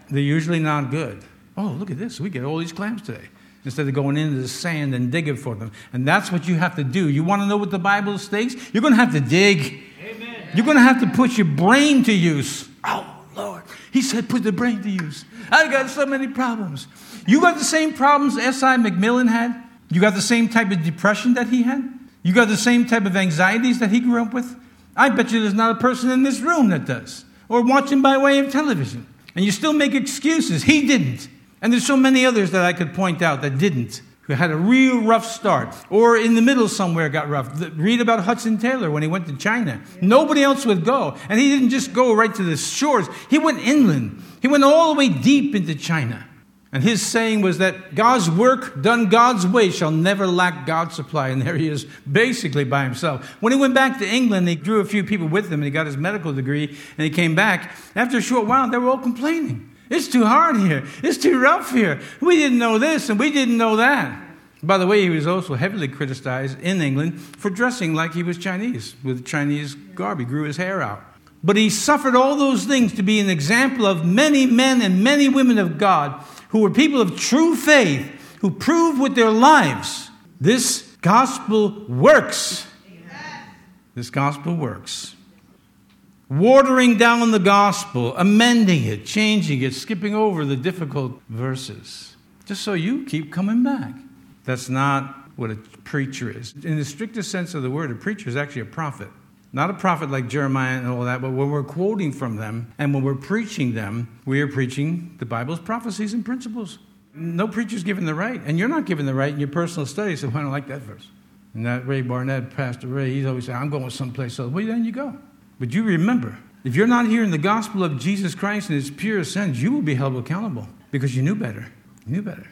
they're 0.10 0.19
usually 0.19 0.60
not 0.60 0.91
good. 0.91 1.23
Oh, 1.55 1.67
look 1.67 1.89
at 1.89 1.97
this. 1.97 2.19
We 2.19 2.29
get 2.29 2.43
all 2.43 2.57
these 2.57 2.73
clams 2.73 3.01
today 3.01 3.29
instead 3.63 3.88
of 3.88 3.93
going 3.93 4.17
into 4.17 4.41
the 4.41 4.47
sand 4.47 4.95
and 4.95 5.12
digging 5.12 5.36
for 5.36 5.56
them. 5.56 5.72
And 5.93 6.07
that's 6.07 6.32
what 6.32 6.47
you 6.47 6.55
have 6.55 6.76
to 6.76 6.84
do. 6.84 7.09
You 7.09 7.24
want 7.24 7.41
to 7.41 7.45
know 7.47 7.57
what 7.57 7.72
the 7.72 7.80
Bible 7.80 8.18
states? 8.18 8.55
You're 8.74 8.82
going 8.82 8.93
to 8.93 8.99
have 8.99 9.14
to 9.14 9.20
dig. 9.20 9.84
Amen. 10.03 10.49
You're 10.55 10.66
going 10.66 10.78
to 10.78 10.84
have 10.84 10.99
to 11.01 11.07
put 11.07 11.38
your 11.38 11.45
brain 11.45 12.03
to 12.05 12.14
use. 12.14 12.68
Oh, 12.84 13.26
Lord. 13.36 13.64
He 13.91 14.01
said, 14.01 14.30
put 14.30 14.43
the 14.43 14.51
brain 14.51 14.82
to 14.82 14.89
use. 14.89 15.26
I've 15.51 15.72
got 15.72 15.89
so 15.89 16.05
many 16.05 16.28
problems. 16.28 16.88
You 17.28 17.41
got 17.41 17.57
the 17.57 17.64
same 17.64 17.93
problems 17.93 18.38
S.I. 18.38 18.78
McMillen 18.78 19.30
had? 19.30 19.64
You 19.89 19.99
got 20.01 20.16
the 20.16 20.22
same 20.22 20.47
type 20.49 20.72
of 20.72 20.84
depression 20.84 21.34
that 21.36 21.47
he 21.47 21.64
had? 21.64 21.99
You 22.24 22.34
got 22.34 22.47
the 22.47 22.57
same 22.57 22.86
type 22.86 23.05
of 23.05 23.16
anxieties 23.16 23.80
that 23.80 23.91
he 23.91 23.99
grew 23.99 24.22
up 24.22 24.34
with? 24.34 24.55
I 24.95 25.09
bet 25.09 25.32
you 25.32 25.41
there's 25.41 25.53
not 25.53 25.78
a 25.78 25.80
person 25.80 26.09
in 26.12 26.24
this 26.24 26.39
room 26.39 26.70
that 26.70 26.86
does, 26.86 27.26
or 27.49 27.64
watching 27.64 28.01
by 28.01 28.18
way 28.18 28.39
of 28.39 28.51
television. 28.51 29.07
And 29.36 29.45
you 29.45 29.51
still 29.51 29.74
make 29.74 29.93
excuses. 29.93 30.64
He 30.64 30.86
didn't. 30.86 31.28
And 31.62 31.72
there's 31.72 31.86
so 31.86 31.97
many 31.97 32.26
others 32.26 32.51
that 32.51 32.66
I 32.66 32.74
could 32.74 32.93
point 32.93 33.22
out 33.22 33.41
that 33.41 33.57
didn't, 33.57 34.01
who 34.24 34.34
had 34.34 34.51
a 34.51 34.55
real 34.55 35.01
rough 35.01 35.26
start, 35.26 35.76
or 35.89 36.18
in 36.18 36.36
the 36.36 36.41
middle 36.41 36.68
somewhere 36.68 37.07
got 37.09 37.30
rough. 37.30 37.62
Read 37.76 38.01
about 38.01 38.24
Hudson 38.24 38.57
Taylor 38.57 38.89
when 38.89 39.03
he 39.03 39.07
went 39.07 39.28
to 39.28 39.38
China. 39.38 39.82
Nobody 40.01 40.41
else 40.41 40.66
would 40.66 40.84
go. 40.84 41.18
And 41.30 41.39
he 41.39 41.49
didn't 41.49 41.70
just 41.70 41.93
go 41.93 42.14
right 42.14 42.34
to 42.34 42.43
the 42.43 42.57
shores, 42.57 43.07
he 43.30 43.38
went 43.38 43.59
inland. 43.59 44.24
He 44.41 44.47
went 44.47 44.64
all 44.64 44.93
the 44.93 44.97
way 44.97 45.09
deep 45.09 45.55
into 45.55 45.76
China. 45.76 46.28
And 46.74 46.84
his 46.84 47.05
saying 47.05 47.41
was 47.41 47.57
that 47.57 47.95
God's 47.95 48.32
work 48.32 48.82
done 48.82 49.09
God's 49.09 49.45
way 49.45 49.72
shall 49.72 49.91
never 49.91 50.26
lack 50.26 50.66
God's 50.66 50.95
supply. 50.95 51.28
And 51.28 51.41
there 51.41 51.57
he 51.57 51.68
is, 51.68 51.86
basically 52.09 52.64
by 52.64 52.86
himself. 52.86 53.28
When 53.41 53.51
he 53.51 53.59
went 53.59 53.74
back 53.74 53.99
to 53.99 54.07
England, 54.07 54.47
he 54.47 54.55
drew 54.55 54.80
a 54.80 54.86
few 54.86 55.03
people 55.03 55.28
with 55.28 55.47
him 55.47 55.55
and 55.55 55.66
he 55.66 55.70
got 55.70 55.86
his 55.86 55.97
medical 55.97 56.32
degree 56.32 56.70
and 56.70 57.03
he 57.03 57.09
came 57.09 57.36
back. 57.36 57.76
After 57.93 58.18
a 58.18 58.22
short 58.22 58.47
while, 58.47 58.70
they 58.70 58.78
were 58.78 58.89
all 58.89 58.97
complaining. 58.97 59.70
It's 59.92 60.08
too 60.08 60.26
hard 60.26 60.56
here. 60.56 60.86
It's 61.04 61.18
too 61.18 61.39
rough 61.39 61.72
here. 61.72 62.00
We 62.22 62.38
didn't 62.38 62.58
know 62.58 62.80
this 62.80 63.10
and 63.10 63.20
we 63.20 63.30
didn't 63.30 63.58
know 63.58 63.76
that. 63.76 64.20
By 64.64 64.78
the 64.78 64.88
way, 64.88 65.02
he 65.02 65.10
was 65.10 65.28
also 65.28 65.56
heavily 65.56 65.89
criticized 65.89 66.60
in 66.62 66.82
England 66.82 67.20
for 67.20 67.50
dressing 67.50 67.94
like 67.94 68.14
he 68.14 68.24
was 68.24 68.38
Chinese, 68.38 68.96
with 69.04 69.26
Chinese 69.26 69.76
garb. 69.76 70.20
He 70.20 70.26
grew 70.26 70.44
his 70.44 70.56
hair 70.58 70.82
out. 70.82 71.04
But 71.44 71.58
he 71.58 71.70
suffered 71.70 72.16
all 72.16 72.38
those 72.38 72.64
things 72.66 72.94
to 72.94 73.04
be 73.04 73.20
an 73.20 73.30
example 73.30 73.86
of 73.86 74.06
many 74.06 74.46
men 74.46 74.82
and 74.82 75.04
many 75.04 75.28
women 75.28 75.58
of 75.58 75.78
God 75.78 76.24
who 76.50 76.60
were 76.60 76.70
people 76.70 77.02
of 77.02 77.20
true 77.20 77.56
faith, 77.56 78.38
who 78.39 78.52
proved 78.52 79.02
with 79.02 79.16
their 79.16 79.32
lives 79.32 80.10
this 80.39 80.84
gospel 81.02 81.86
works. 81.88 82.66
This 83.94 84.10
gospel 84.10 84.56
works. 84.56 85.16
Watering 86.32 86.97
down 86.97 87.29
the 87.32 87.39
gospel, 87.39 88.15
amending 88.15 88.86
it, 88.86 89.05
changing 89.05 89.63
it, 89.63 89.73
skipping 89.73 90.15
over 90.15 90.45
the 90.45 90.55
difficult 90.55 91.19
verses, 91.27 92.15
just 92.45 92.61
so 92.61 92.71
you 92.71 93.03
keep 93.03 93.34
coming 93.34 93.63
back. 93.63 93.93
That's 94.45 94.69
not 94.69 95.29
what 95.36 95.51
a 95.51 95.55
preacher 95.55 96.32
is. 96.32 96.53
In 96.63 96.77
the 96.77 96.86
strictest 96.86 97.32
sense 97.32 97.53
of 97.53 97.63
the 97.63 97.69
word, 97.69 97.91
a 97.91 97.95
preacher 97.95 98.29
is 98.29 98.38
actually 98.38 98.61
a 98.61 98.65
prophet. 98.65 99.09
Not 99.51 99.71
a 99.71 99.73
prophet 99.73 100.09
like 100.09 100.29
Jeremiah 100.29 100.77
and 100.77 100.88
all 100.88 101.03
that, 101.03 101.21
but 101.21 101.32
when 101.32 101.51
we're 101.51 101.63
quoting 101.63 102.13
from 102.13 102.38
them 102.38 102.71
and 102.77 102.93
when 102.93 103.03
we're 103.03 103.15
preaching 103.15 103.73
them, 103.73 104.17
we 104.25 104.39
are 104.39 104.47
preaching 104.47 105.17
the 105.19 105.25
Bible's 105.25 105.59
prophecies 105.59 106.13
and 106.13 106.23
principles. 106.23 106.79
No 107.13 107.45
preacher's 107.45 107.84
given 107.84 108.05
the 108.05 108.15
right, 108.15 108.39
and 108.45 108.57
you're 108.57 108.69
not 108.69 108.86
given 108.86 109.05
the 109.05 109.13
right 109.13 109.34
in 109.34 109.39
your 109.41 109.49
personal 109.49 109.86
study, 109.86 110.15
so 110.15 110.29
I 110.29 110.32
don't 110.32 110.51
like 110.51 110.67
that 110.67 110.79
verse. 110.79 111.09
And 111.55 111.65
that 111.65 111.86
Ray 111.86 112.03
Barnett, 112.03 112.55
Pastor 112.55 112.88
Ray, 112.88 113.11
he's 113.11 113.25
always 113.25 113.47
saying, 113.47 113.57
I'm 113.57 113.69
going 113.69 113.89
someplace 113.89 114.39
else. 114.39 114.49
Well, 114.49 114.65
then 114.65 114.86
you 114.86 114.93
go. 114.93 115.17
But 115.62 115.76
you 115.76 115.84
remember, 115.84 116.39
if 116.64 116.76
you're 116.76 116.88
not 116.88 117.05
hearing 117.05 117.30
the 117.30 117.38
gospel 117.38 117.84
of 117.84 117.99
Jesus 117.99 118.34
Christ 118.34 118.72
in 118.72 118.78
its 118.78 118.89
purest 118.89 119.32
sense, 119.32 119.59
you 119.59 119.72
will 119.72 119.84
be 119.84 119.93
held 119.93 120.18
accountable 120.18 120.68
because 120.89 121.16
you 121.16 121.22
knew 121.22 121.36
better. 121.36 121.72
You 122.07 122.14
knew 122.16 122.22
better. 122.24 122.47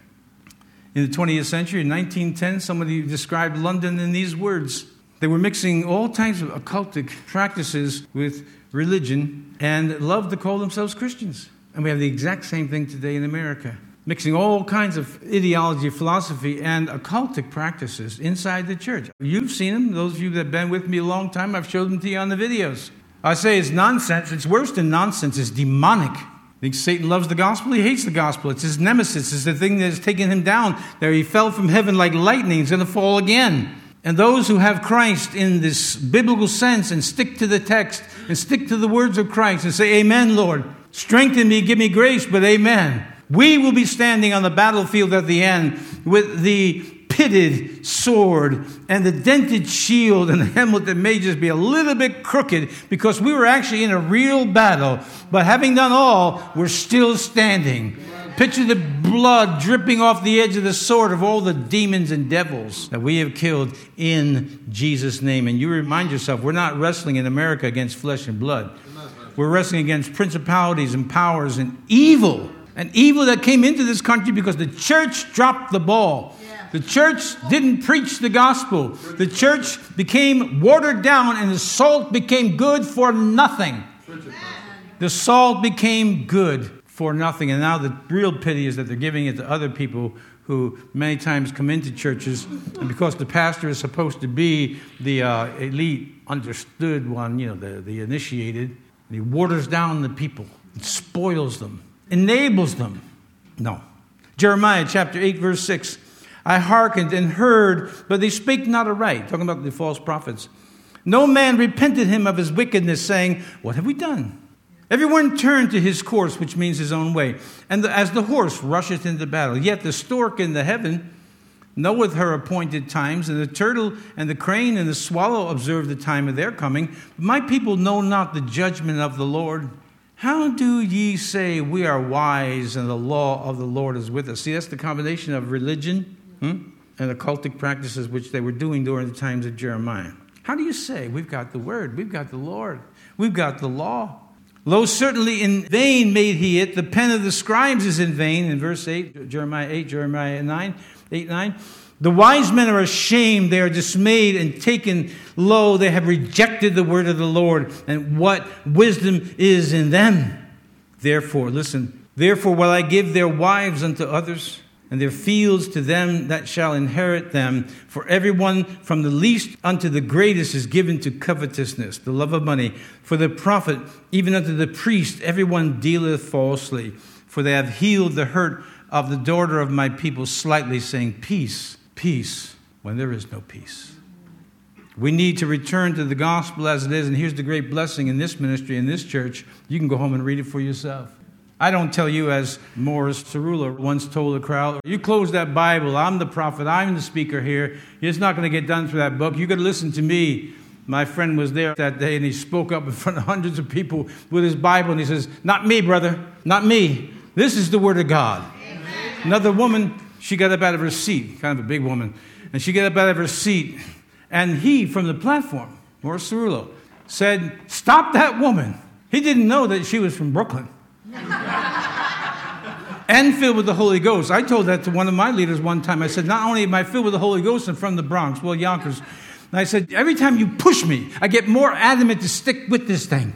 In 0.94 1.10
the 1.10 1.18
20th 1.18 1.46
century, 1.46 1.82
in 1.82 1.90
1910, 1.90 2.60
somebody 2.60 3.02
described 3.02 3.58
London 3.58 3.98
in 3.98 4.12
these 4.12 4.36
words 4.36 4.86
they 5.22 5.28
were 5.28 5.40
mixing 5.40 5.84
all 5.84 6.08
types 6.10 6.42
of 6.42 6.50
occultic 6.50 7.10
practices 7.26 8.06
with 8.14 8.48
religion 8.72 9.56
and 9.60 10.00
loved 10.00 10.30
to 10.30 10.38
call 10.38 10.60
themselves 10.60 10.94
Christians. 10.94 11.50
And 11.74 11.84
we 11.84 11.90
have 11.90 12.00
the 12.00 12.08
exact 12.08 12.46
same 12.46 12.70
thing 12.70 12.86
today 12.86 13.16
in 13.16 13.24
America. 13.24 13.76
Mixing 14.06 14.36
all 14.36 14.64
kinds 14.64 14.98
of 14.98 15.22
ideology, 15.24 15.90
philosophy, 15.90 16.62
and 16.62 16.88
occultic 16.88 17.50
practices 17.50 18.20
inside 18.20 18.68
the 18.68 18.76
church. 18.76 19.10
You've 19.20 19.52
seen 19.52 19.74
them, 19.74 19.92
those 19.94 20.14
of 20.14 20.22
you 20.22 20.30
that 20.30 20.38
have 20.38 20.52
been 20.52 20.70
with 20.70 20.88
me 20.88 21.00
a 21.00 21.04
long 21.04 21.32
time, 21.32 21.56
I've 21.56 21.70
showed 21.70 21.90
them 21.90 22.00
to 22.00 22.10
you 22.10 22.18
on 22.20 22.30
the 22.30 22.36
videos. 22.36 22.92
I 23.24 23.34
say 23.34 23.60
it's 23.60 23.70
nonsense. 23.70 24.32
It's 24.32 24.46
worse 24.46 24.72
than 24.72 24.90
nonsense, 24.90 25.38
it's 25.38 25.50
demonic. 25.50 26.12
I 26.60 26.62
think 26.62 26.76
Satan 26.76 27.08
loves 27.08 27.30
the 27.30 27.36
gospel? 27.36 27.72
He 27.72 27.82
hates 27.82 28.04
the 28.04 28.12
gospel. 28.12 28.52
It's 28.52 28.64
his 28.64 28.80
nemesis. 28.80 29.32
It's 29.32 29.46
the 29.46 29.54
thing 29.54 29.78
that 29.78 29.86
has 29.86 30.00
taken 30.00 30.30
him 30.30 30.44
down. 30.44 30.82
There 31.00 31.14
he 31.14 31.24
fell 31.24 31.52
from 31.52 31.70
heaven 31.70 31.98
like 31.98 32.14
lightning. 32.14 32.60
He's 32.60 32.70
going 32.70 32.82
to 32.82 32.86
fall 32.86 33.18
again. 33.18 33.74
And 34.04 34.18
those 34.18 34.50
who 34.50 34.58
have 34.58 34.82
Christ 34.82 35.36
in 35.36 35.62
this 35.62 35.96
biblical 35.96 36.50
sense 36.50 36.92
and 36.92 37.02
stick 37.02 37.38
to 37.38 37.48
the 37.48 37.62
text 37.62 38.04
and 38.28 38.38
stick 38.38 38.68
to 38.68 38.76
the 38.78 38.90
words 38.90 39.18
of 39.18 39.30
Christ 39.30 39.64
and 39.64 39.74
say, 39.74 40.00
Amen, 40.02 40.36
Lord. 40.36 40.66
Strengthen 40.92 41.48
me, 41.48 41.62
give 41.62 41.78
me 41.78 41.88
grace, 41.88 42.26
but 42.26 42.44
Amen. 42.44 43.06
We 43.30 43.58
will 43.58 43.72
be 43.72 43.86
standing 43.86 44.34
on 44.34 44.44
the 44.44 44.50
battlefield 44.50 45.14
at 45.14 45.28
the 45.28 45.44
end 45.44 45.80
with 46.04 46.42
the 46.42 46.99
pitted 47.20 47.86
sword 47.86 48.66
and 48.88 49.06
the 49.06 49.12
dented 49.12 49.68
shield 49.68 50.30
and 50.30 50.40
the 50.40 50.46
helmet 50.46 50.86
that 50.86 50.96
may 50.96 51.20
just 51.20 51.38
be 51.38 51.50
a 51.50 51.56
little 51.56 51.94
bit 51.94 52.24
crooked 52.24 52.70
because 52.88 53.20
we 53.20 53.34
were 53.34 53.46
actually 53.46 53.84
in 53.84 53.92
a 53.92 54.00
real 54.00 54.46
battle. 54.46 54.98
But 55.30 55.46
having 55.46 55.76
done 55.76 55.92
all, 55.92 56.42
we're 56.56 56.70
still 56.70 57.18
standing. 57.18 57.98
Picture 58.38 58.64
the 58.64 58.78
blood 58.78 59.60
dripping 59.60 60.00
off 60.00 60.24
the 60.24 60.40
edge 60.40 60.56
of 60.56 60.64
the 60.64 60.74
sword 60.74 61.12
of 61.12 61.22
all 61.22 61.42
the 61.42 61.54
demons 61.54 62.12
and 62.12 62.30
devils 62.30 62.88
that 62.88 63.02
we 63.02 63.18
have 63.18 63.36
killed 63.36 63.76
in 63.98 64.64
Jesus' 64.70 65.22
name. 65.22 65.50
And 65.50 65.60
you 65.60 65.70
remind 65.70 66.12
yourself, 66.12 66.42
we're 66.42 66.54
not 66.54 66.80
wrestling 66.80 67.18
in 67.18 67.26
America 67.26 67.66
against 67.66 67.98
flesh 67.98 68.30
and 68.30 68.40
blood. 68.40 68.72
We're 69.36 69.50
wrestling 69.50 69.82
against 69.82 70.14
principalities 70.14 70.94
and 70.94 71.10
powers 71.10 71.58
and 71.58 71.84
evil. 71.90 72.50
An 72.78 72.92
evil 72.94 73.26
that 73.26 73.44
came 73.44 73.66
into 73.66 73.84
this 73.84 74.00
country 74.00 74.32
because 74.32 74.56
the 74.56 74.68
church 74.68 75.34
dropped 75.34 75.74
the 75.74 75.82
ball. 75.82 76.38
The 76.72 76.80
church 76.80 77.36
didn't 77.50 77.84
preach 77.84 78.20
the 78.20 78.30
gospel. 78.30 78.90
The 78.90 79.28
church 79.28 79.78
became 79.96 80.62
watered 80.62 81.02
down 81.02 81.38
and 81.38 81.52
the 81.52 81.60
salt 81.60 82.14
became 82.14 82.58
good 82.58 82.86
for 82.86 83.12
nothing. 83.12 83.84
The 85.00 85.10
salt 85.10 85.64
became 85.64 86.26
good 86.26 86.70
for 86.86 87.14
nothing. 87.14 87.50
And 87.52 87.62
now 87.62 87.78
the 87.78 87.98
real 88.10 88.38
pity 88.38 88.68
is 88.68 88.76
that 88.76 88.84
they're 88.84 88.96
giving 88.96 89.26
it 89.26 89.38
to 89.38 89.50
other 89.50 89.70
people 89.70 90.14
who 90.44 90.80
many 90.96 91.16
times 91.16 91.52
come 91.52 91.70
into 91.70 91.92
churches, 91.92 92.46
and 92.46 92.88
because 92.88 93.16
the 93.16 93.26
pastor 93.26 93.70
is 93.70 93.78
supposed 93.78 94.20
to 94.20 94.28
be 94.28 94.80
the 95.00 95.22
uh, 95.22 95.46
elite, 95.58 96.12
understood 96.26 97.08
one, 97.08 97.38
you 97.38 97.46
know, 97.46 97.54
the, 97.54 97.82
the 97.82 98.02
initiated, 98.02 98.76
he 99.12 99.20
waters 99.20 99.68
down 99.68 100.02
the 100.02 100.10
people, 100.10 100.48
spoils 100.82 101.60
them, 101.60 101.84
enables 102.10 102.74
them. 102.74 103.00
No. 103.60 103.80
Jeremiah 104.38 104.88
chapter 104.90 105.20
8, 105.20 105.38
verse 105.38 105.62
6. 105.62 106.00
I 106.50 106.58
hearkened 106.58 107.14
and 107.14 107.34
heard, 107.34 107.92
but 108.08 108.22
they 108.22 108.32
spake 108.32 108.66
not 108.66 108.88
aright. 108.88 109.28
Talking 109.28 109.48
about 109.48 109.64
the 109.64 109.72
false 109.72 110.00
prophets. 110.00 110.50
No 111.06 111.28
man 111.28 111.58
repented 111.58 112.08
him 112.08 112.26
of 112.26 112.38
his 112.38 112.52
wickedness, 112.52 113.06
saying, 113.06 113.44
What 113.62 113.76
have 113.76 113.86
we 113.86 113.94
done? 113.94 114.42
Everyone 114.90 115.38
turned 115.38 115.70
to 115.72 115.80
his 115.80 116.02
course, 116.02 116.40
which 116.40 116.58
means 116.58 116.80
his 116.80 116.92
own 116.92 117.14
way. 117.14 117.36
And 117.70 117.84
the, 117.84 117.96
as 117.96 118.12
the 118.14 118.24
horse 118.24 118.64
rusheth 118.64 119.06
into 119.06 119.28
battle, 119.28 119.58
yet 119.58 119.82
the 119.82 119.94
stork 119.94 120.40
in 120.40 120.54
the 120.54 120.64
heaven 120.64 121.14
knoweth 121.76 122.16
her 122.16 122.34
appointed 122.34 122.90
times, 122.90 123.30
and 123.30 123.40
the 123.40 123.46
turtle 123.46 123.94
and 124.18 124.28
the 124.28 124.34
crane 124.34 124.76
and 124.76 124.90
the 124.90 124.96
swallow 124.96 125.50
observe 125.50 125.88
the 125.88 125.96
time 125.96 126.28
of 126.28 126.36
their 126.36 126.52
coming. 126.52 126.96
My 127.16 127.42
people 127.42 127.78
know 127.78 128.02
not 128.02 128.34
the 128.34 128.42
judgment 128.42 129.00
of 129.00 129.18
the 129.18 129.26
Lord. 129.26 129.70
How 130.16 130.50
do 130.50 130.82
ye 130.82 131.16
say 131.16 131.62
we 131.62 131.86
are 131.86 132.02
wise 132.02 132.76
and 132.76 132.90
the 132.90 132.98
law 132.98 133.48
of 133.48 133.60
the 133.60 133.66
Lord 133.66 133.96
is 133.96 134.10
with 134.10 134.28
us? 134.28 134.42
See, 134.42 134.54
that's 134.54 134.66
the 134.66 134.76
combination 134.76 135.36
of 135.36 135.52
religion 135.52 136.18
hmm, 136.40 136.70
and 136.98 137.18
occultic 137.18 137.58
practices 137.58 138.08
which 138.08 138.32
they 138.32 138.42
were 138.42 138.52
doing 138.52 138.84
during 138.84 139.10
the 139.10 139.16
times 139.16 139.46
of 139.46 139.56
Jeremiah. 139.56 140.12
How 140.44 140.56
do 140.56 140.64
you 140.64 140.74
say 140.74 141.08
we've 141.08 141.30
got 141.30 141.52
the 141.52 141.60
word, 141.60 141.98
we've 141.98 142.12
got 142.12 142.30
the 142.30 142.38
Lord, 142.38 142.82
we've 143.18 143.34
got 143.34 143.60
the 143.60 143.70
law? 143.70 144.22
Lo, 144.66 144.86
certainly 144.86 145.42
in 145.42 145.64
vain 145.64 146.14
made 146.14 146.36
he 146.36 146.60
it. 146.60 146.76
The 146.76 146.84
pen 146.84 147.12
of 147.12 147.24
the 147.24 147.32
scribes 147.32 147.86
is 147.86 148.00
in 148.00 148.14
vain. 148.14 148.52
In 148.52 148.60
verse 148.60 148.88
8, 148.88 149.30
Jeremiah 149.30 149.68
8, 149.70 149.88
Jeremiah 149.88 150.44
9, 150.44 150.76
8, 151.12 151.28
9. 151.28 151.56
The 152.02 152.12
wise 152.12 152.52
men 152.52 152.70
are 152.70 152.80
ashamed. 152.80 153.52
They 153.52 153.62
are 153.62 153.70
dismayed 153.70 154.36
and 154.36 154.62
taken 154.62 155.12
low. 155.36 155.78
They 155.78 155.90
have 155.90 156.08
rejected 156.08 156.76
the 156.76 156.84
word 156.84 157.08
of 157.08 157.18
the 157.18 157.26
Lord 157.26 157.74
and 157.88 158.18
what 158.18 158.48
wisdom 158.66 159.34
is 159.38 159.74
in 159.74 159.90
them. 159.90 160.48
Therefore, 161.02 161.50
listen, 161.50 162.08
therefore 162.16 162.56
will 162.56 162.70
I 162.70 162.82
give 162.82 163.14
their 163.14 163.28
wives 163.28 163.84
unto 163.84 164.06
others 164.06 164.60
and 164.92 165.00
their 165.00 165.12
fields 165.12 165.68
to 165.70 165.82
them 165.82 166.30
that 166.30 166.48
shall 166.48 166.74
inherit 166.74 167.32
them. 167.32 167.66
For 167.88 168.08
everyone 168.08 168.64
from 168.64 169.04
the 169.04 169.10
least 169.10 169.58
unto 169.64 169.88
the 169.88 170.02
greatest 170.02 170.56
is 170.56 170.66
given 170.66 171.00
to 171.02 171.12
covetousness, 171.12 172.00
the 172.00 172.12
love 172.12 172.34
of 172.34 172.44
money. 172.44 172.70
For 173.04 173.16
the 173.16 173.30
prophet, 173.30 173.80
even 174.12 174.34
unto 174.34 174.56
the 174.56 174.68
priest, 174.68 175.22
everyone 175.22 175.80
dealeth 175.80 176.24
falsely. 176.24 176.92
For 177.28 177.44
they 177.44 177.52
have 177.52 177.78
healed 177.78 178.14
the 178.14 178.26
hurt 178.26 178.64
of 178.90 179.12
the 179.12 179.18
daughter 179.18 179.60
of 179.60 179.70
my 179.70 179.90
people 179.90 180.26
slightly, 180.26 180.80
saying, 180.80 181.22
Peace, 181.22 181.78
peace, 181.94 182.56
when 182.82 182.98
there 182.98 183.12
is 183.12 183.32
no 183.32 183.42
peace. 183.42 183.94
We 184.98 185.12
need 185.12 185.38
to 185.38 185.46
return 185.46 185.94
to 185.96 186.04
the 186.04 186.16
gospel 186.16 186.68
as 186.68 186.86
it 186.86 186.92
is, 186.92 187.08
and 187.08 187.16
here's 187.16 187.36
the 187.36 187.44
great 187.44 187.70
blessing 187.70 188.08
in 188.08 188.18
this 188.18 188.40
ministry, 188.40 188.76
in 188.76 188.88
this 188.88 189.04
church. 189.04 189.46
You 189.68 189.78
can 189.78 189.88
go 189.88 189.98
home 189.98 190.14
and 190.14 190.26
read 190.26 190.40
it 190.40 190.46
for 190.46 190.60
yourself. 190.60 191.19
I 191.60 191.72
don't 191.72 191.94
tell 191.94 192.08
you 192.08 192.32
as 192.32 192.58
Morris 192.76 193.22
Cerullo 193.22 193.78
once 193.78 194.08
told 194.08 194.42
the 194.42 194.46
crowd, 194.46 194.80
you 194.86 194.98
close 194.98 195.32
that 195.32 195.54
Bible, 195.54 195.98
I'm 195.98 196.18
the 196.18 196.26
prophet, 196.26 196.68
I'm 196.68 196.96
the 196.96 197.02
speaker 197.02 197.42
here. 197.42 197.80
It's 198.00 198.18
not 198.18 198.38
going 198.38 198.50
to 198.50 198.50
get 198.50 198.66
done 198.66 198.88
through 198.88 199.00
that 199.00 199.18
book. 199.18 199.36
you 199.36 199.46
got 199.46 199.56
to 199.56 199.62
listen 199.62 199.92
to 199.94 200.02
me. 200.02 200.54
My 200.88 201.04
friend 201.04 201.38
was 201.38 201.52
there 201.52 201.76
that 201.76 202.00
day 202.00 202.16
and 202.16 202.24
he 202.24 202.32
spoke 202.32 202.72
up 202.72 202.86
in 202.86 202.92
front 202.92 203.18
of 203.18 203.26
hundreds 203.26 203.60
of 203.60 203.68
people 203.68 204.08
with 204.32 204.44
his 204.44 204.56
Bible 204.56 204.92
and 204.92 205.00
he 205.00 205.06
says, 205.06 205.28
Not 205.44 205.68
me, 205.68 205.82
brother, 205.82 206.26
not 206.46 206.66
me. 206.66 207.12
This 207.36 207.58
is 207.58 207.70
the 207.70 207.78
Word 207.78 207.98
of 207.98 208.08
God. 208.08 208.44
Amen. 208.66 208.84
Another 209.26 209.52
woman, 209.52 209.94
she 210.20 210.38
got 210.38 210.52
up 210.52 210.62
out 210.62 210.74
of 210.74 210.80
her 210.80 210.90
seat, 210.90 211.42
kind 211.42 211.60
of 211.60 211.66
a 211.66 211.68
big 211.68 211.84
woman, 211.84 212.14
and 212.54 212.62
she 212.62 212.72
got 212.72 212.90
up 212.90 212.98
out 212.98 213.10
of 213.10 213.18
her 213.18 213.28
seat 213.28 213.80
and 214.32 214.60
he, 214.60 214.86
from 214.86 215.08
the 215.08 215.14
platform, 215.14 215.78
Morris 216.02 216.32
Cerullo, 216.32 216.70
said, 217.08 217.60
Stop 217.68 218.14
that 218.14 218.40
woman. 218.40 218.80
He 219.12 219.20
didn't 219.22 219.48
know 219.48 219.68
that 219.68 219.86
she 219.86 220.00
was 220.00 220.16
from 220.16 220.32
Brooklyn. 220.32 220.70
and 223.10 223.36
filled 223.36 223.58
with 223.58 223.66
the 223.66 223.74
Holy 223.74 224.00
Ghost. 224.00 224.32
I 224.32 224.42
told 224.42 224.68
that 224.68 224.84
to 224.84 224.92
one 224.92 225.08
of 225.08 225.14
my 225.14 225.32
leaders 225.32 225.60
one 225.60 225.82
time. 225.82 226.02
I 226.04 226.08
said, 226.08 226.26
Not 226.26 226.48
only 226.48 226.64
am 226.64 226.74
I 226.74 226.84
filled 226.84 227.06
with 227.06 227.14
the 227.14 227.20
Holy 227.20 227.42
Ghost 227.42 227.68
and 227.68 227.78
from 227.78 227.96
the 227.96 228.04
Bronx, 228.04 228.44
well, 228.44 228.56
Yonkers, 228.56 229.00
and 229.52 229.60
I 229.60 229.64
said, 229.64 229.92
Every 229.94 230.16
time 230.16 230.38
you 230.38 230.48
push 230.48 230.86
me, 230.86 231.12
I 231.22 231.28
get 231.28 231.48
more 231.48 231.72
adamant 231.72 232.22
to 232.22 232.30
stick 232.30 232.68
with 232.70 232.88
this 232.88 233.06
thing. 233.06 233.34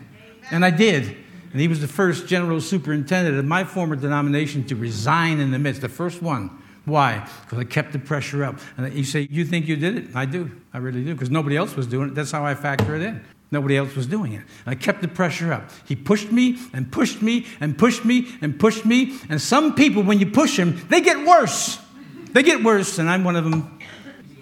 And 0.52 0.64
I 0.64 0.70
did. 0.70 1.18
And 1.52 1.62
he 1.62 1.68
was 1.68 1.82
the 1.82 1.88
first 1.88 2.28
general 2.28 2.62
superintendent 2.62 3.38
of 3.38 3.46
my 3.46 3.64
former 3.64 3.96
denomination 3.96 4.66
to 4.66 4.76
resign 4.76 5.40
in 5.40 5.52
the 5.52 5.60
midst, 5.60 5.82
the 5.82 5.90
first 5.90 6.22
one. 6.22 6.50
Why? 6.86 7.28
Because 7.44 7.60
I 7.60 7.64
kept 7.64 7.94
the 7.94 8.00
pressure 8.00 8.44
up. 8.44 8.60
And 8.78 8.94
you 8.94 9.04
say, 9.04 9.28
You 9.32 9.46
think 9.46 9.68
you 9.68 9.76
did 9.76 9.98
it? 9.98 10.16
I 10.16 10.26
do. 10.26 10.52
I 10.74 10.80
really 10.80 11.04
do. 11.04 11.14
Because 11.14 11.32
nobody 11.32 11.56
else 11.56 11.76
was 11.76 11.88
doing 11.88 12.10
it. 12.10 12.16
That's 12.16 12.32
how 12.32 12.46
I 12.46 12.56
factor 12.56 12.96
it 12.96 13.02
in. 13.02 13.24
Nobody 13.54 13.78
else 13.78 13.96
was 13.96 14.08
doing 14.08 14.34
it. 14.34 14.42
I 14.66 14.74
kept 14.74 15.04
the 15.04 15.08
pressure 15.08 15.54
up. 15.54 15.70
He 15.86 15.96
pushed 15.96 16.32
me 16.32 16.58
and 16.74 16.92
pushed 16.92 17.22
me 17.22 17.46
and 17.62 17.78
pushed 17.78 18.04
me 18.04 18.28
and 18.42 18.60
pushed 18.60 18.84
me. 18.84 19.14
And 19.30 19.40
some 19.40 19.76
people, 19.76 20.02
when 20.02 20.20
you 20.20 20.26
push 20.26 20.58
them, 20.58 20.82
they 20.90 21.02
get 21.02 21.24
worse. 21.24 21.78
They 22.32 22.42
get 22.42 22.64
worse, 22.64 22.98
and 22.98 23.08
I'm 23.08 23.24
one 23.24 23.36
of 23.36 23.44
them. 23.44 23.80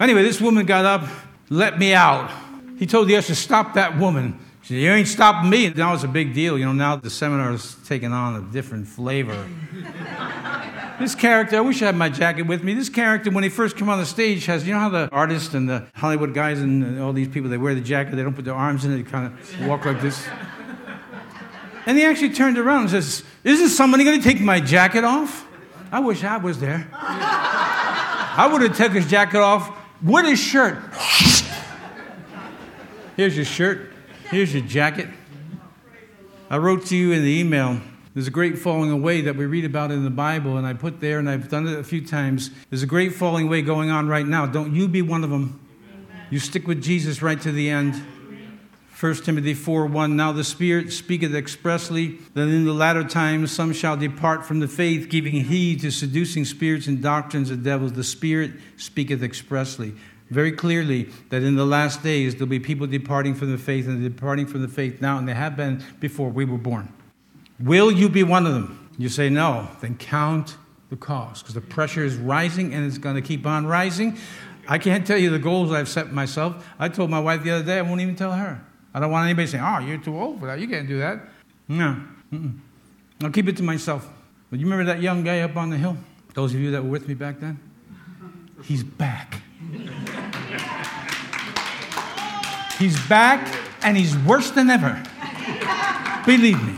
Anyway, 0.00 0.22
this 0.22 0.40
woman 0.40 0.64
got 0.64 0.86
up, 0.86 1.06
let 1.50 1.78
me 1.78 1.92
out. 1.92 2.30
He 2.78 2.86
told 2.86 3.06
the 3.06 3.16
usher, 3.16 3.34
Stop 3.34 3.74
that 3.74 3.98
woman. 3.98 4.38
Said, 4.62 4.76
You 4.76 4.92
ain't 4.92 5.08
stopping 5.08 5.50
me. 5.50 5.70
Now 5.70 5.94
it's 5.94 6.04
a 6.04 6.08
big 6.08 6.34
deal. 6.34 6.56
You 6.56 6.66
know, 6.66 6.72
now 6.72 6.96
the 6.96 7.10
seminar 7.10 7.52
is 7.52 7.76
taking 7.84 8.12
on 8.12 8.36
a 8.36 8.52
different 8.52 8.86
flavor. 8.86 9.48
this 11.00 11.16
character, 11.16 11.56
I 11.56 11.60
wish 11.60 11.82
I 11.82 11.86
had 11.86 11.96
my 11.96 12.08
jacket 12.08 12.42
with 12.42 12.62
me. 12.62 12.74
This 12.74 12.88
character, 12.88 13.30
when 13.30 13.42
he 13.42 13.50
first 13.50 13.76
came 13.76 13.88
on 13.88 13.98
the 13.98 14.06
stage, 14.06 14.46
has, 14.46 14.66
you 14.66 14.72
know 14.72 14.78
how 14.78 14.88
the 14.88 15.08
artists 15.10 15.54
and 15.54 15.68
the 15.68 15.86
Hollywood 15.94 16.32
guys 16.32 16.60
and 16.60 17.00
all 17.00 17.12
these 17.12 17.28
people, 17.28 17.50
they 17.50 17.58
wear 17.58 17.74
the 17.74 17.80
jacket, 17.80 18.14
they 18.14 18.22
don't 18.22 18.34
put 18.34 18.44
their 18.44 18.54
arms 18.54 18.84
in 18.84 18.92
it, 18.92 19.02
they 19.02 19.10
kind 19.10 19.26
of 19.26 19.66
walk 19.66 19.84
like 19.84 20.00
this. 20.00 20.24
And 21.86 21.98
he 21.98 22.04
actually 22.04 22.32
turned 22.32 22.56
around 22.56 22.82
and 22.82 22.90
says, 22.90 23.24
Isn't 23.42 23.70
somebody 23.70 24.04
going 24.04 24.20
to 24.20 24.24
take 24.24 24.40
my 24.40 24.60
jacket 24.60 25.02
off? 25.02 25.44
I 25.90 25.98
wish 25.98 26.22
I 26.22 26.36
was 26.36 26.60
there. 26.60 26.88
I 26.92 28.48
would 28.50 28.62
have 28.62 28.76
taken 28.76 28.96
his 28.96 29.10
jacket 29.10 29.40
off 29.40 29.76
with 30.02 30.24
his 30.24 30.38
shirt. 30.38 30.78
Here's 33.16 33.36
your 33.36 33.44
shirt. 33.44 33.91
Here's 34.32 34.54
your 34.54 34.62
jacket. 34.62 35.10
I 36.48 36.56
wrote 36.56 36.86
to 36.86 36.96
you 36.96 37.12
in 37.12 37.22
the 37.22 37.38
email. 37.38 37.78
There's 38.14 38.28
a 38.28 38.30
great 38.30 38.58
falling 38.58 38.90
away 38.90 39.20
that 39.20 39.36
we 39.36 39.44
read 39.44 39.66
about 39.66 39.90
in 39.90 40.04
the 40.04 40.10
Bible, 40.10 40.56
and 40.56 40.66
I 40.66 40.72
put 40.72 41.00
there, 41.00 41.18
and 41.18 41.28
I've 41.28 41.50
done 41.50 41.68
it 41.68 41.78
a 41.78 41.84
few 41.84 42.02
times. 42.02 42.50
There's 42.70 42.82
a 42.82 42.86
great 42.86 43.12
falling 43.12 43.48
away 43.48 43.60
going 43.60 43.90
on 43.90 44.08
right 44.08 44.26
now. 44.26 44.46
Don't 44.46 44.74
you 44.74 44.88
be 44.88 45.02
one 45.02 45.22
of 45.22 45.28
them. 45.28 45.60
You 46.30 46.38
stick 46.38 46.66
with 46.66 46.82
Jesus 46.82 47.20
right 47.20 47.38
to 47.42 47.52
the 47.52 47.68
end. 47.68 48.02
1 48.98 49.14
Timothy 49.16 49.52
4 49.52 49.84
1 49.84 50.16
Now 50.16 50.32
the 50.32 50.44
Spirit 50.44 50.92
speaketh 50.92 51.34
expressly 51.34 52.18
that 52.32 52.48
in 52.48 52.64
the 52.64 52.72
latter 52.72 53.04
times 53.04 53.52
some 53.52 53.74
shall 53.74 53.98
depart 53.98 54.46
from 54.46 54.60
the 54.60 54.68
faith, 54.68 55.10
giving 55.10 55.44
heed 55.44 55.80
to 55.80 55.90
seducing 55.90 56.46
spirits 56.46 56.86
and 56.86 57.02
doctrines 57.02 57.50
of 57.50 57.62
devils. 57.62 57.92
The 57.92 58.04
Spirit 58.04 58.52
speaketh 58.78 59.22
expressly 59.22 59.92
very 60.32 60.52
clearly 60.52 61.08
that 61.28 61.42
in 61.42 61.56
the 61.56 61.66
last 61.66 62.02
days 62.02 62.34
there'll 62.34 62.46
be 62.46 62.58
people 62.58 62.86
departing 62.86 63.34
from 63.34 63.52
the 63.52 63.58
faith 63.58 63.86
and 63.86 64.02
departing 64.02 64.46
from 64.46 64.62
the 64.62 64.68
faith 64.68 65.00
now, 65.00 65.18
and 65.18 65.28
they 65.28 65.34
have 65.34 65.56
been 65.56 65.82
before 66.00 66.30
we 66.30 66.44
were 66.44 66.58
born. 66.58 66.92
Will 67.60 67.92
you 67.92 68.08
be 68.08 68.22
one 68.22 68.46
of 68.46 68.54
them? 68.54 68.90
You 68.98 69.08
say 69.08 69.28
no, 69.28 69.68
then 69.80 69.96
count 69.96 70.56
the 70.90 70.96
cost 70.96 71.42
because 71.42 71.54
the 71.54 71.60
pressure 71.60 72.04
is 72.04 72.16
rising 72.16 72.74
and 72.74 72.84
it's 72.84 72.98
going 72.98 73.14
to 73.14 73.22
keep 73.22 73.46
on 73.46 73.66
rising. 73.66 74.18
I 74.68 74.78
can't 74.78 75.06
tell 75.06 75.18
you 75.18 75.30
the 75.30 75.38
goals 75.38 75.72
I've 75.72 75.88
set 75.88 76.12
myself. 76.12 76.66
I 76.78 76.88
told 76.88 77.10
my 77.10 77.20
wife 77.20 77.42
the 77.42 77.50
other 77.50 77.64
day 77.64 77.78
I 77.78 77.82
won't 77.82 78.00
even 78.00 78.16
tell 78.16 78.32
her. 78.32 78.60
I 78.94 79.00
don't 79.00 79.10
want 79.10 79.24
anybody 79.24 79.46
saying, 79.46 79.64
"Oh, 79.64 79.78
you're 79.78 79.98
too 79.98 80.18
old 80.18 80.40
for 80.40 80.46
that. 80.46 80.60
You 80.60 80.68
can't 80.68 80.86
do 80.86 80.98
that." 80.98 81.28
No, 81.68 82.02
Mm-mm. 82.32 82.58
I'll 83.22 83.30
keep 83.30 83.48
it 83.48 83.56
to 83.58 83.62
myself. 83.62 84.08
But 84.50 84.60
you 84.60 84.66
remember 84.66 84.84
that 84.92 85.02
young 85.02 85.24
guy 85.24 85.40
up 85.40 85.56
on 85.56 85.70
the 85.70 85.78
hill? 85.78 85.96
Those 86.34 86.54
of 86.54 86.60
you 86.60 86.70
that 86.72 86.84
were 86.84 86.90
with 86.90 87.08
me 87.08 87.14
back 87.14 87.40
then, 87.40 87.58
he's 88.62 88.84
back. 88.84 89.42
He's 92.82 93.00
back 93.06 93.46
and 93.84 93.96
he's 93.96 94.18
worse 94.18 94.50
than 94.50 94.68
ever. 94.68 95.00
Believe 96.26 96.60
me. 96.66 96.76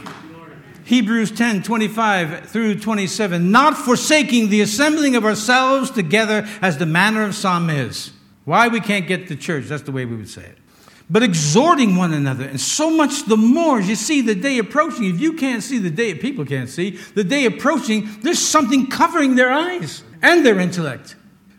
Hebrews 0.85 1.31
10 1.31 1.63
25 1.63 2.51
through 2.51 2.81
27. 2.81 3.51
Not 3.51 3.75
forsaking 3.75 4.51
the 4.51 4.61
assembling 4.61 5.17
of 5.17 5.25
ourselves 5.25 5.91
together 5.91 6.47
as 6.61 6.77
the 6.77 6.85
manner 6.85 7.23
of 7.23 7.35
some 7.35 7.71
is. 7.71 8.13
Why 8.45 8.69
we 8.69 8.81
can't 8.81 9.07
get 9.07 9.29
to 9.29 9.37
church, 9.37 9.65
that's 9.65 9.85
the 9.85 9.93
way 9.93 10.05
we 10.05 10.15
would 10.15 10.29
say 10.29 10.43
it. 10.43 10.59
But 11.09 11.23
exhorting 11.23 11.97
one 11.97 12.13
another, 12.13 12.45
and 12.45 12.61
so 12.61 12.91
much 12.91 13.25
the 13.25 13.39
more 13.39 13.79
as 13.79 13.89
you 13.89 13.95
see 13.95 14.21
the 14.21 14.35
day 14.35 14.59
approaching. 14.59 15.05
If 15.05 15.23
you 15.23 15.33
can't 15.33 15.63
see 15.63 15.79
the 15.79 15.89
day, 15.89 16.15
people 16.15 16.45
can't 16.45 16.69
see 16.69 16.99
the 17.15 17.25
day 17.25 17.47
approaching, 17.47 18.11
there's 18.21 18.39
something 18.39 18.89
covering 18.89 19.37
their 19.37 19.51
eyes 19.51 20.05
and 20.21 20.45
their 20.45 20.61
intellect 20.61 21.17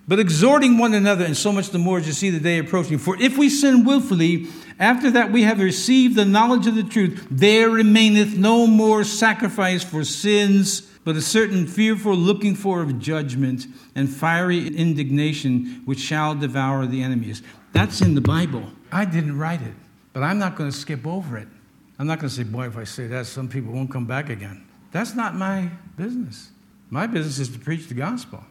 but 0.08 0.20
exhorting 0.20 0.78
one 0.78 0.94
another, 0.94 1.26
and 1.26 1.36
so 1.36 1.52
much 1.52 1.70
the 1.70 1.80
more 1.80 1.98
as 1.98 2.08
you 2.08 2.14
see 2.14 2.30
the 2.30 2.40
day 2.40 2.60
approaching. 2.60 2.98
For 2.98 3.20
if 3.20 3.38
we 3.38 3.50
sin 3.50 3.86
willfully, 3.86 4.48
after 4.80 5.10
that 5.12 5.32
we 5.32 5.44
have 5.44 5.60
received 5.60 6.16
the 6.16 6.26
knowledge 6.26 6.68
of 6.68 6.76
the 6.76 6.84
truth, 6.84 7.26
there 7.32 7.70
remaineth 7.70 8.38
no 8.38 8.68
more 8.68 9.04
sacrifice 9.04 9.84
for 9.84 10.04
sins, 10.04 10.82
but 11.04 11.16
a 11.16 11.22
certain 11.22 11.66
fearful 11.66 12.16
looking 12.16 12.56
for 12.56 12.82
of 12.82 13.00
judgment 13.00 13.68
and 13.96 14.10
fiery 14.10 14.68
indignation 14.68 15.82
which 15.86 16.00
shall 16.00 16.36
devour 16.36 16.86
the 16.86 17.02
enemies. 17.02 17.42
That's 17.74 18.02
in 18.02 18.16
the 18.16 18.22
Bible. 18.22 18.72
I 18.92 19.06
didn't 19.06 19.38
write 19.38 19.62
it, 19.62 19.76
but 20.14 20.24
I'm 20.24 20.40
not 20.40 20.56
going 20.56 20.70
to 20.70 20.76
skip 20.76 21.06
over 21.06 21.38
it. 21.38 21.48
I'm 21.98 22.08
not 22.08 22.20
going 22.20 22.30
to 22.30 22.36
say, 22.36 22.44
boy, 22.44 22.68
if 22.68 22.78
I 22.78 22.84
say 22.84 23.08
that, 23.08 23.26
some 23.26 23.48
people 23.48 23.72
won't 23.72 23.90
come 23.90 24.06
back 24.06 24.30
again. 24.30 24.68
That's 24.92 25.16
not 25.16 25.36
my 25.36 25.70
business. 25.98 26.52
My 26.90 27.08
business 27.08 27.40
is 27.40 27.50
to 27.50 27.60
preach 27.60 27.88
the 27.88 27.94
gospel. 27.94 28.44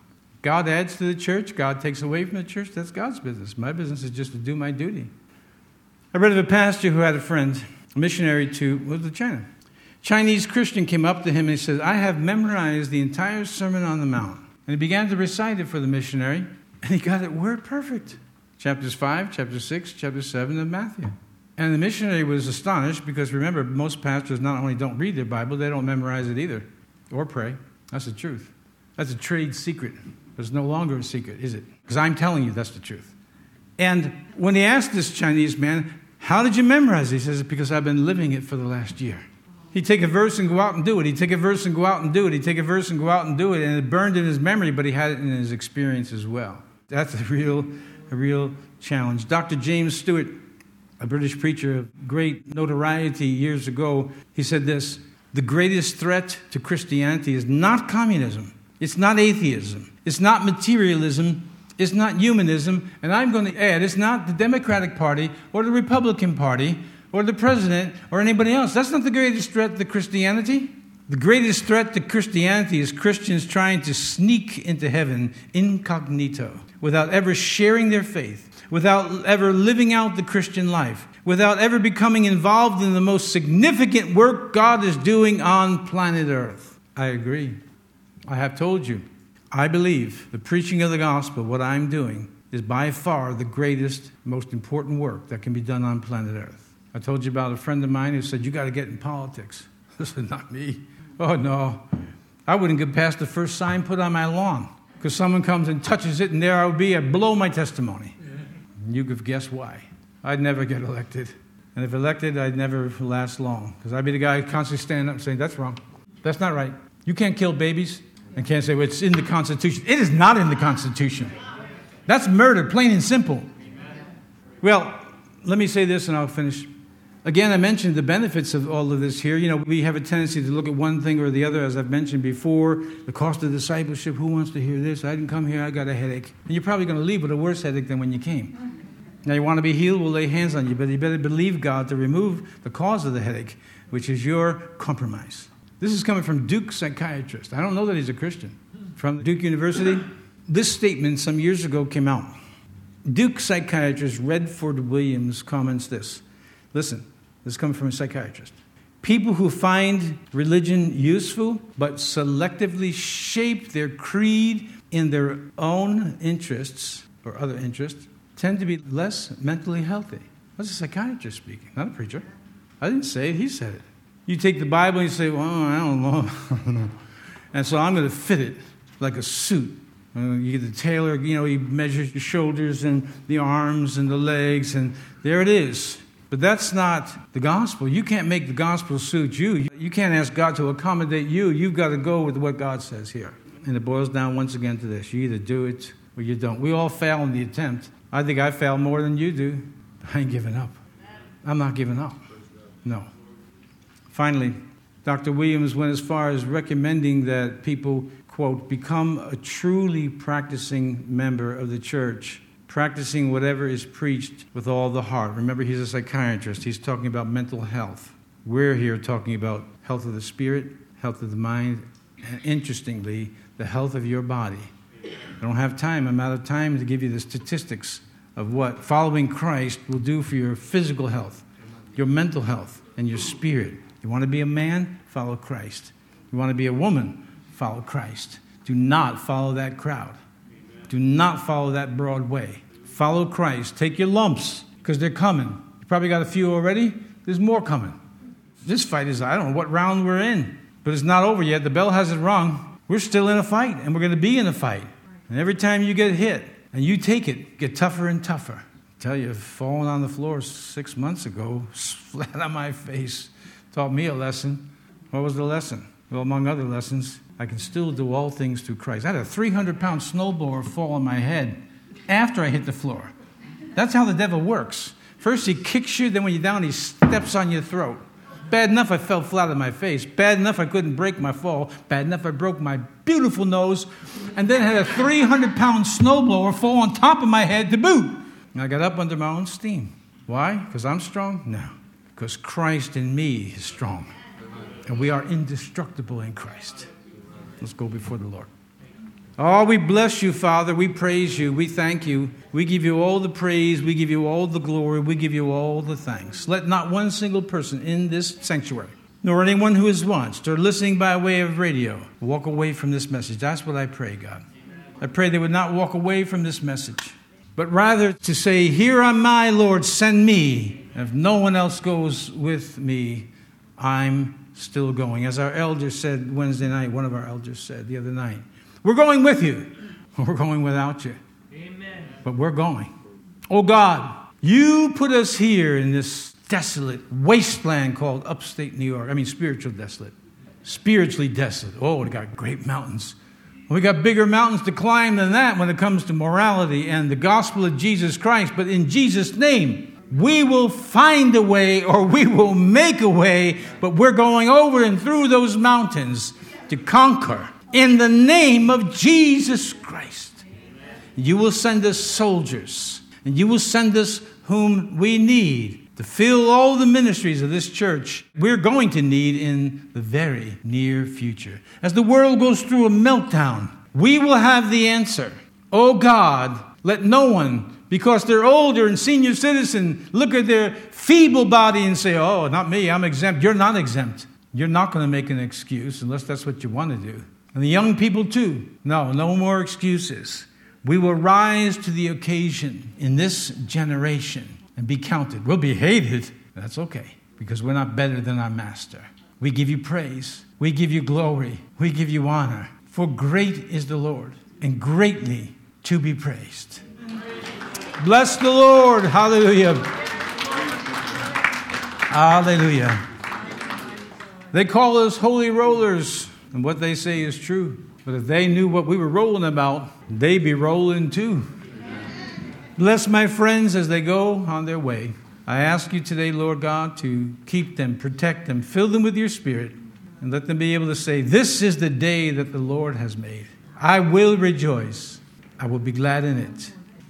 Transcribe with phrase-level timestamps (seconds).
[0.44, 2.72] God adds to the church, God takes away from the church.
[2.72, 3.56] That's God's business.
[3.56, 5.08] My business is just to do my duty.
[6.12, 7.64] I read of a pastor who had a friend,
[7.96, 9.46] a missionary to was to China.
[10.02, 13.84] Chinese Christian came up to him and he said, I have memorized the entire Sermon
[13.84, 14.36] on the Mount.
[14.66, 16.44] And he began to recite it for the missionary,
[16.82, 18.18] and he got it word perfect.
[18.58, 21.10] Chapters 5, chapter 6, chapter 7 of Matthew.
[21.56, 25.56] And the missionary was astonished because remember, most pastors not only don't read their Bible,
[25.56, 26.64] they don't memorize it either
[27.10, 27.56] or pray.
[27.90, 28.52] That's the truth.
[28.96, 29.94] That's a trade secret.
[30.38, 31.64] It's no longer a secret, is it?
[31.82, 33.14] Because I'm telling you that's the truth.
[33.78, 37.16] And when he asked this Chinese man, How did you memorize it?
[37.16, 39.20] He says, Because I've been living it for the last year.
[39.72, 41.06] He'd take a verse and go out and do it.
[41.06, 42.32] He'd take a verse and go out and do it.
[42.32, 43.62] He'd take a verse and go out and do it.
[43.62, 46.62] And it burned in his memory, but he had it in his experience as well.
[46.88, 47.64] That's a real,
[48.12, 49.26] a real challenge.
[49.26, 49.56] Dr.
[49.56, 50.28] James Stewart,
[51.00, 55.00] a British preacher of great notoriety years ago, he said this
[55.32, 61.50] The greatest threat to Christianity is not communism, it's not atheism, it's not materialism.
[61.78, 62.92] It's not humanism.
[63.02, 66.78] And I'm going to add, it's not the Democratic Party or the Republican Party
[67.12, 68.74] or the president or anybody else.
[68.74, 70.70] That's not the greatest threat to Christianity.
[71.08, 77.34] The greatest threat to Christianity is Christians trying to sneak into heaven incognito without ever
[77.34, 82.94] sharing their faith, without ever living out the Christian life, without ever becoming involved in
[82.94, 86.78] the most significant work God is doing on planet Earth.
[86.96, 87.58] I agree.
[88.26, 89.02] I have told you
[89.56, 94.10] I believe the preaching of the gospel, what I'm doing, is by far the greatest,
[94.24, 96.74] most important work that can be done on planet Earth.
[96.92, 98.98] I told you about a friend of mine who said, You got to get in
[98.98, 99.68] politics.
[100.00, 100.80] I said, Not me.
[101.20, 101.80] Oh, no.
[102.48, 105.84] I wouldn't get past the first sign put on my lawn because someone comes and
[105.84, 106.96] touches it, and there I would be.
[106.96, 108.16] I'd blow my testimony.
[108.90, 109.84] You could guess why.
[110.24, 111.28] I'd never get elected.
[111.76, 115.14] And if elected, I'd never last long because I'd be the guy constantly standing up
[115.14, 115.78] and saying, That's wrong.
[116.24, 116.72] That's not right.
[117.04, 118.02] You can't kill babies.
[118.36, 119.84] And can't say, well, it's in the Constitution.
[119.86, 121.30] It is not in the Constitution.
[122.06, 123.42] That's murder, plain and simple.
[124.60, 124.92] Well,
[125.44, 126.66] let me say this and I'll finish.
[127.26, 129.36] Again, I mentioned the benefits of all of this here.
[129.36, 131.76] You know, we have a tendency to look at one thing or the other, as
[131.76, 132.82] I've mentioned before.
[133.06, 134.16] The cost of discipleship.
[134.16, 135.04] Who wants to hear this?
[135.04, 135.62] I didn't come here.
[135.62, 136.34] I got a headache.
[136.44, 138.82] And you're probably going to leave with a worse headache than when you came.
[139.24, 140.02] Now, you want to be healed?
[140.02, 143.14] We'll lay hands on you, but you better believe God to remove the cause of
[143.14, 143.56] the headache,
[143.88, 145.48] which is your compromise.
[145.84, 147.52] This is coming from Duke psychiatrist.
[147.52, 148.58] I don't know that he's a Christian.
[148.94, 150.02] From Duke University.
[150.48, 152.24] This statement some years ago came out.
[153.12, 156.22] Duke psychiatrist Redford Williams comments this.
[156.72, 157.04] Listen,
[157.44, 158.54] this is coming from a psychiatrist.
[159.02, 167.36] People who find religion useful but selectively shape their creed in their own interests or
[167.36, 170.20] other interests tend to be less mentally healthy.
[170.56, 172.22] That's a psychiatrist speaking, not a preacher.
[172.80, 173.82] I didn't say it, he said it.
[174.26, 176.90] You take the Bible and you say, well, I don't know.
[177.54, 178.56] and so I'm going to fit it
[179.00, 179.78] like a suit.
[180.16, 184.08] Uh, you get the tailor, you know, he measures your shoulders and the arms and
[184.08, 184.94] the legs, and
[185.24, 185.98] there it is.
[186.30, 187.88] But that's not the gospel.
[187.88, 189.68] You can't make the gospel suit you.
[189.76, 191.50] You can't ask God to accommodate you.
[191.50, 193.34] You've got to go with what God says here.
[193.66, 196.60] And it boils down once again to this you either do it or you don't.
[196.60, 197.88] We all fail in the attempt.
[198.12, 199.62] I think I fail more than you do.
[200.12, 200.70] I ain't giving up.
[201.46, 202.14] I'm not giving up.
[202.84, 203.04] No.
[204.14, 204.54] Finally,
[205.02, 205.32] Dr.
[205.32, 211.68] Williams went as far as recommending that people, quote, become a truly practicing member of
[211.68, 212.40] the church
[212.74, 215.32] practicing whatever is preached with all the heart.
[215.34, 216.64] Remember, he's a psychiatrist.
[216.64, 218.12] He's talking about mental health.
[218.44, 220.66] We're here talking about health of the spirit,
[221.00, 221.88] health of the mind,
[222.26, 224.58] and interestingly, the health of your body.
[225.04, 226.08] I don't have time.
[226.08, 228.00] I'm out of time to give you the statistics
[228.34, 231.44] of what following Christ will do for your physical health,
[231.94, 233.74] your mental health, and your spirit.
[234.04, 235.00] You want to be a man?
[235.06, 235.92] Follow Christ.
[236.30, 237.26] You want to be a woman?
[237.52, 238.38] Follow Christ.
[238.66, 240.14] Do not follow that crowd.
[240.90, 242.62] Do not follow that broad way.
[242.84, 243.78] Follow Christ.
[243.78, 245.46] Take your lumps because they're coming.
[245.80, 246.92] You probably got a few already.
[247.24, 247.98] There's more coming.
[248.66, 251.64] This fight is, I don't know what round we're in, but it's not over yet.
[251.64, 252.78] The bell hasn't rung.
[252.88, 254.84] We're still in a fight, and we're going to be in a fight.
[255.30, 256.42] And every time you get hit
[256.74, 258.62] and you take it, get tougher and tougher.
[258.62, 263.30] I tell you, falling on the floor six months ago, flat on my face,
[263.74, 264.70] taught me a lesson.
[265.10, 265.86] What was the lesson?
[266.10, 269.04] Well, among other lessons, I can still do all things through Christ.
[269.04, 271.56] I had a 300 pound snowblower fall on my head
[272.08, 273.10] after I hit the floor.
[273.74, 274.94] That's how the devil works.
[275.18, 277.98] First, he kicks you, then, when you're down, he steps on your throat.
[278.50, 280.04] Bad enough I fell flat on my face.
[280.04, 281.70] Bad enough I couldn't break my fall.
[281.88, 283.86] Bad enough I broke my beautiful nose.
[284.36, 288.04] And then had a 300 pound snowblower fall on top of my head to boot.
[288.52, 289.94] And I got up under my own steam.
[290.26, 290.56] Why?
[290.56, 291.42] Because I'm strong?
[291.46, 291.68] No.
[292.14, 294.06] Because Christ in me is strong.
[294.86, 296.86] And we are indestructible in Christ.
[297.60, 298.46] Let's go before the Lord.
[299.36, 300.74] Oh, we bless you, Father.
[300.76, 301.52] We praise you.
[301.52, 302.30] We thank you.
[302.52, 303.82] We give you all the praise.
[303.82, 305.00] We give you all the glory.
[305.00, 306.46] We give you all the thanks.
[306.46, 308.90] Let not one single person in this sanctuary,
[309.24, 313.10] nor anyone who is watched or listening by way of radio, walk away from this
[313.10, 313.38] message.
[313.38, 314.44] That's what I pray, God.
[315.00, 317.12] I pray they would not walk away from this message,
[317.56, 320.83] but rather to say, Here am I, Lord, send me.
[320.94, 323.28] If no one else goes with me,
[323.76, 325.26] I'm still going.
[325.26, 328.38] As our elder said Wednesday night, one of our elders said the other night,
[328.82, 329.74] we're going with you.
[330.16, 331.16] We're going without you.
[331.52, 332.04] Amen.
[332.22, 332.94] But we're going.
[333.50, 339.10] Oh God, you put us here in this desolate wasteland called upstate New York.
[339.10, 340.12] I mean, spiritual desolate.
[340.62, 341.74] Spiritually desolate.
[341.80, 343.16] Oh, we got great mountains.
[343.68, 347.16] We got bigger mountains to climb than that when it comes to morality and the
[347.16, 348.52] gospel of Jesus Christ.
[348.56, 353.58] But in Jesus' name, we will find a way or we will make a way,
[353.80, 356.32] but we're going over and through those mountains
[356.68, 360.44] to conquer in the name of Jesus Christ.
[361.16, 366.50] You will send us soldiers, and you will send us whom we need to fill
[366.50, 371.60] all the ministries of this church we're going to need in the very near future.
[371.82, 375.32] As the world goes through a meltdown, we will have the answer.
[375.72, 381.44] Oh God, let no one, because they're older and senior citizen, look at their feeble
[381.44, 383.40] body and say, Oh, not me, I'm exempt.
[383.40, 384.26] You're not exempt.
[384.52, 387.22] You're not going to make an excuse unless that's what you want to do.
[387.54, 388.68] And the young people, too.
[388.82, 390.44] No, no more excuses.
[390.84, 395.46] We will rise to the occasion in this generation and be counted.
[395.46, 396.28] We'll be hated.
[396.56, 399.04] That's okay, because we're not better than our master.
[399.38, 400.44] We give you praise.
[400.58, 401.60] We give you glory.
[401.78, 402.70] We give you honor.
[402.86, 406.80] For great is the Lord, and greatly to be praised.
[408.04, 409.04] Bless the Lord.
[409.04, 409.74] Hallelujah.
[412.12, 413.08] Hallelujah.
[414.52, 416.28] They call us holy rollers.
[416.52, 417.82] And what they say is true.
[418.04, 421.44] But if they knew what we were rolling about, they'd be rolling too.
[422.76, 425.14] Bless my friends as they go on their way.
[425.46, 429.30] I ask you today, Lord God, to keep them, protect them, fill them with your
[429.30, 429.72] spirit,
[430.20, 433.16] and let them be able to say, This is the day that the Lord has
[433.16, 433.46] made.
[433.80, 435.20] I will rejoice.
[435.58, 436.72] I will be glad in it.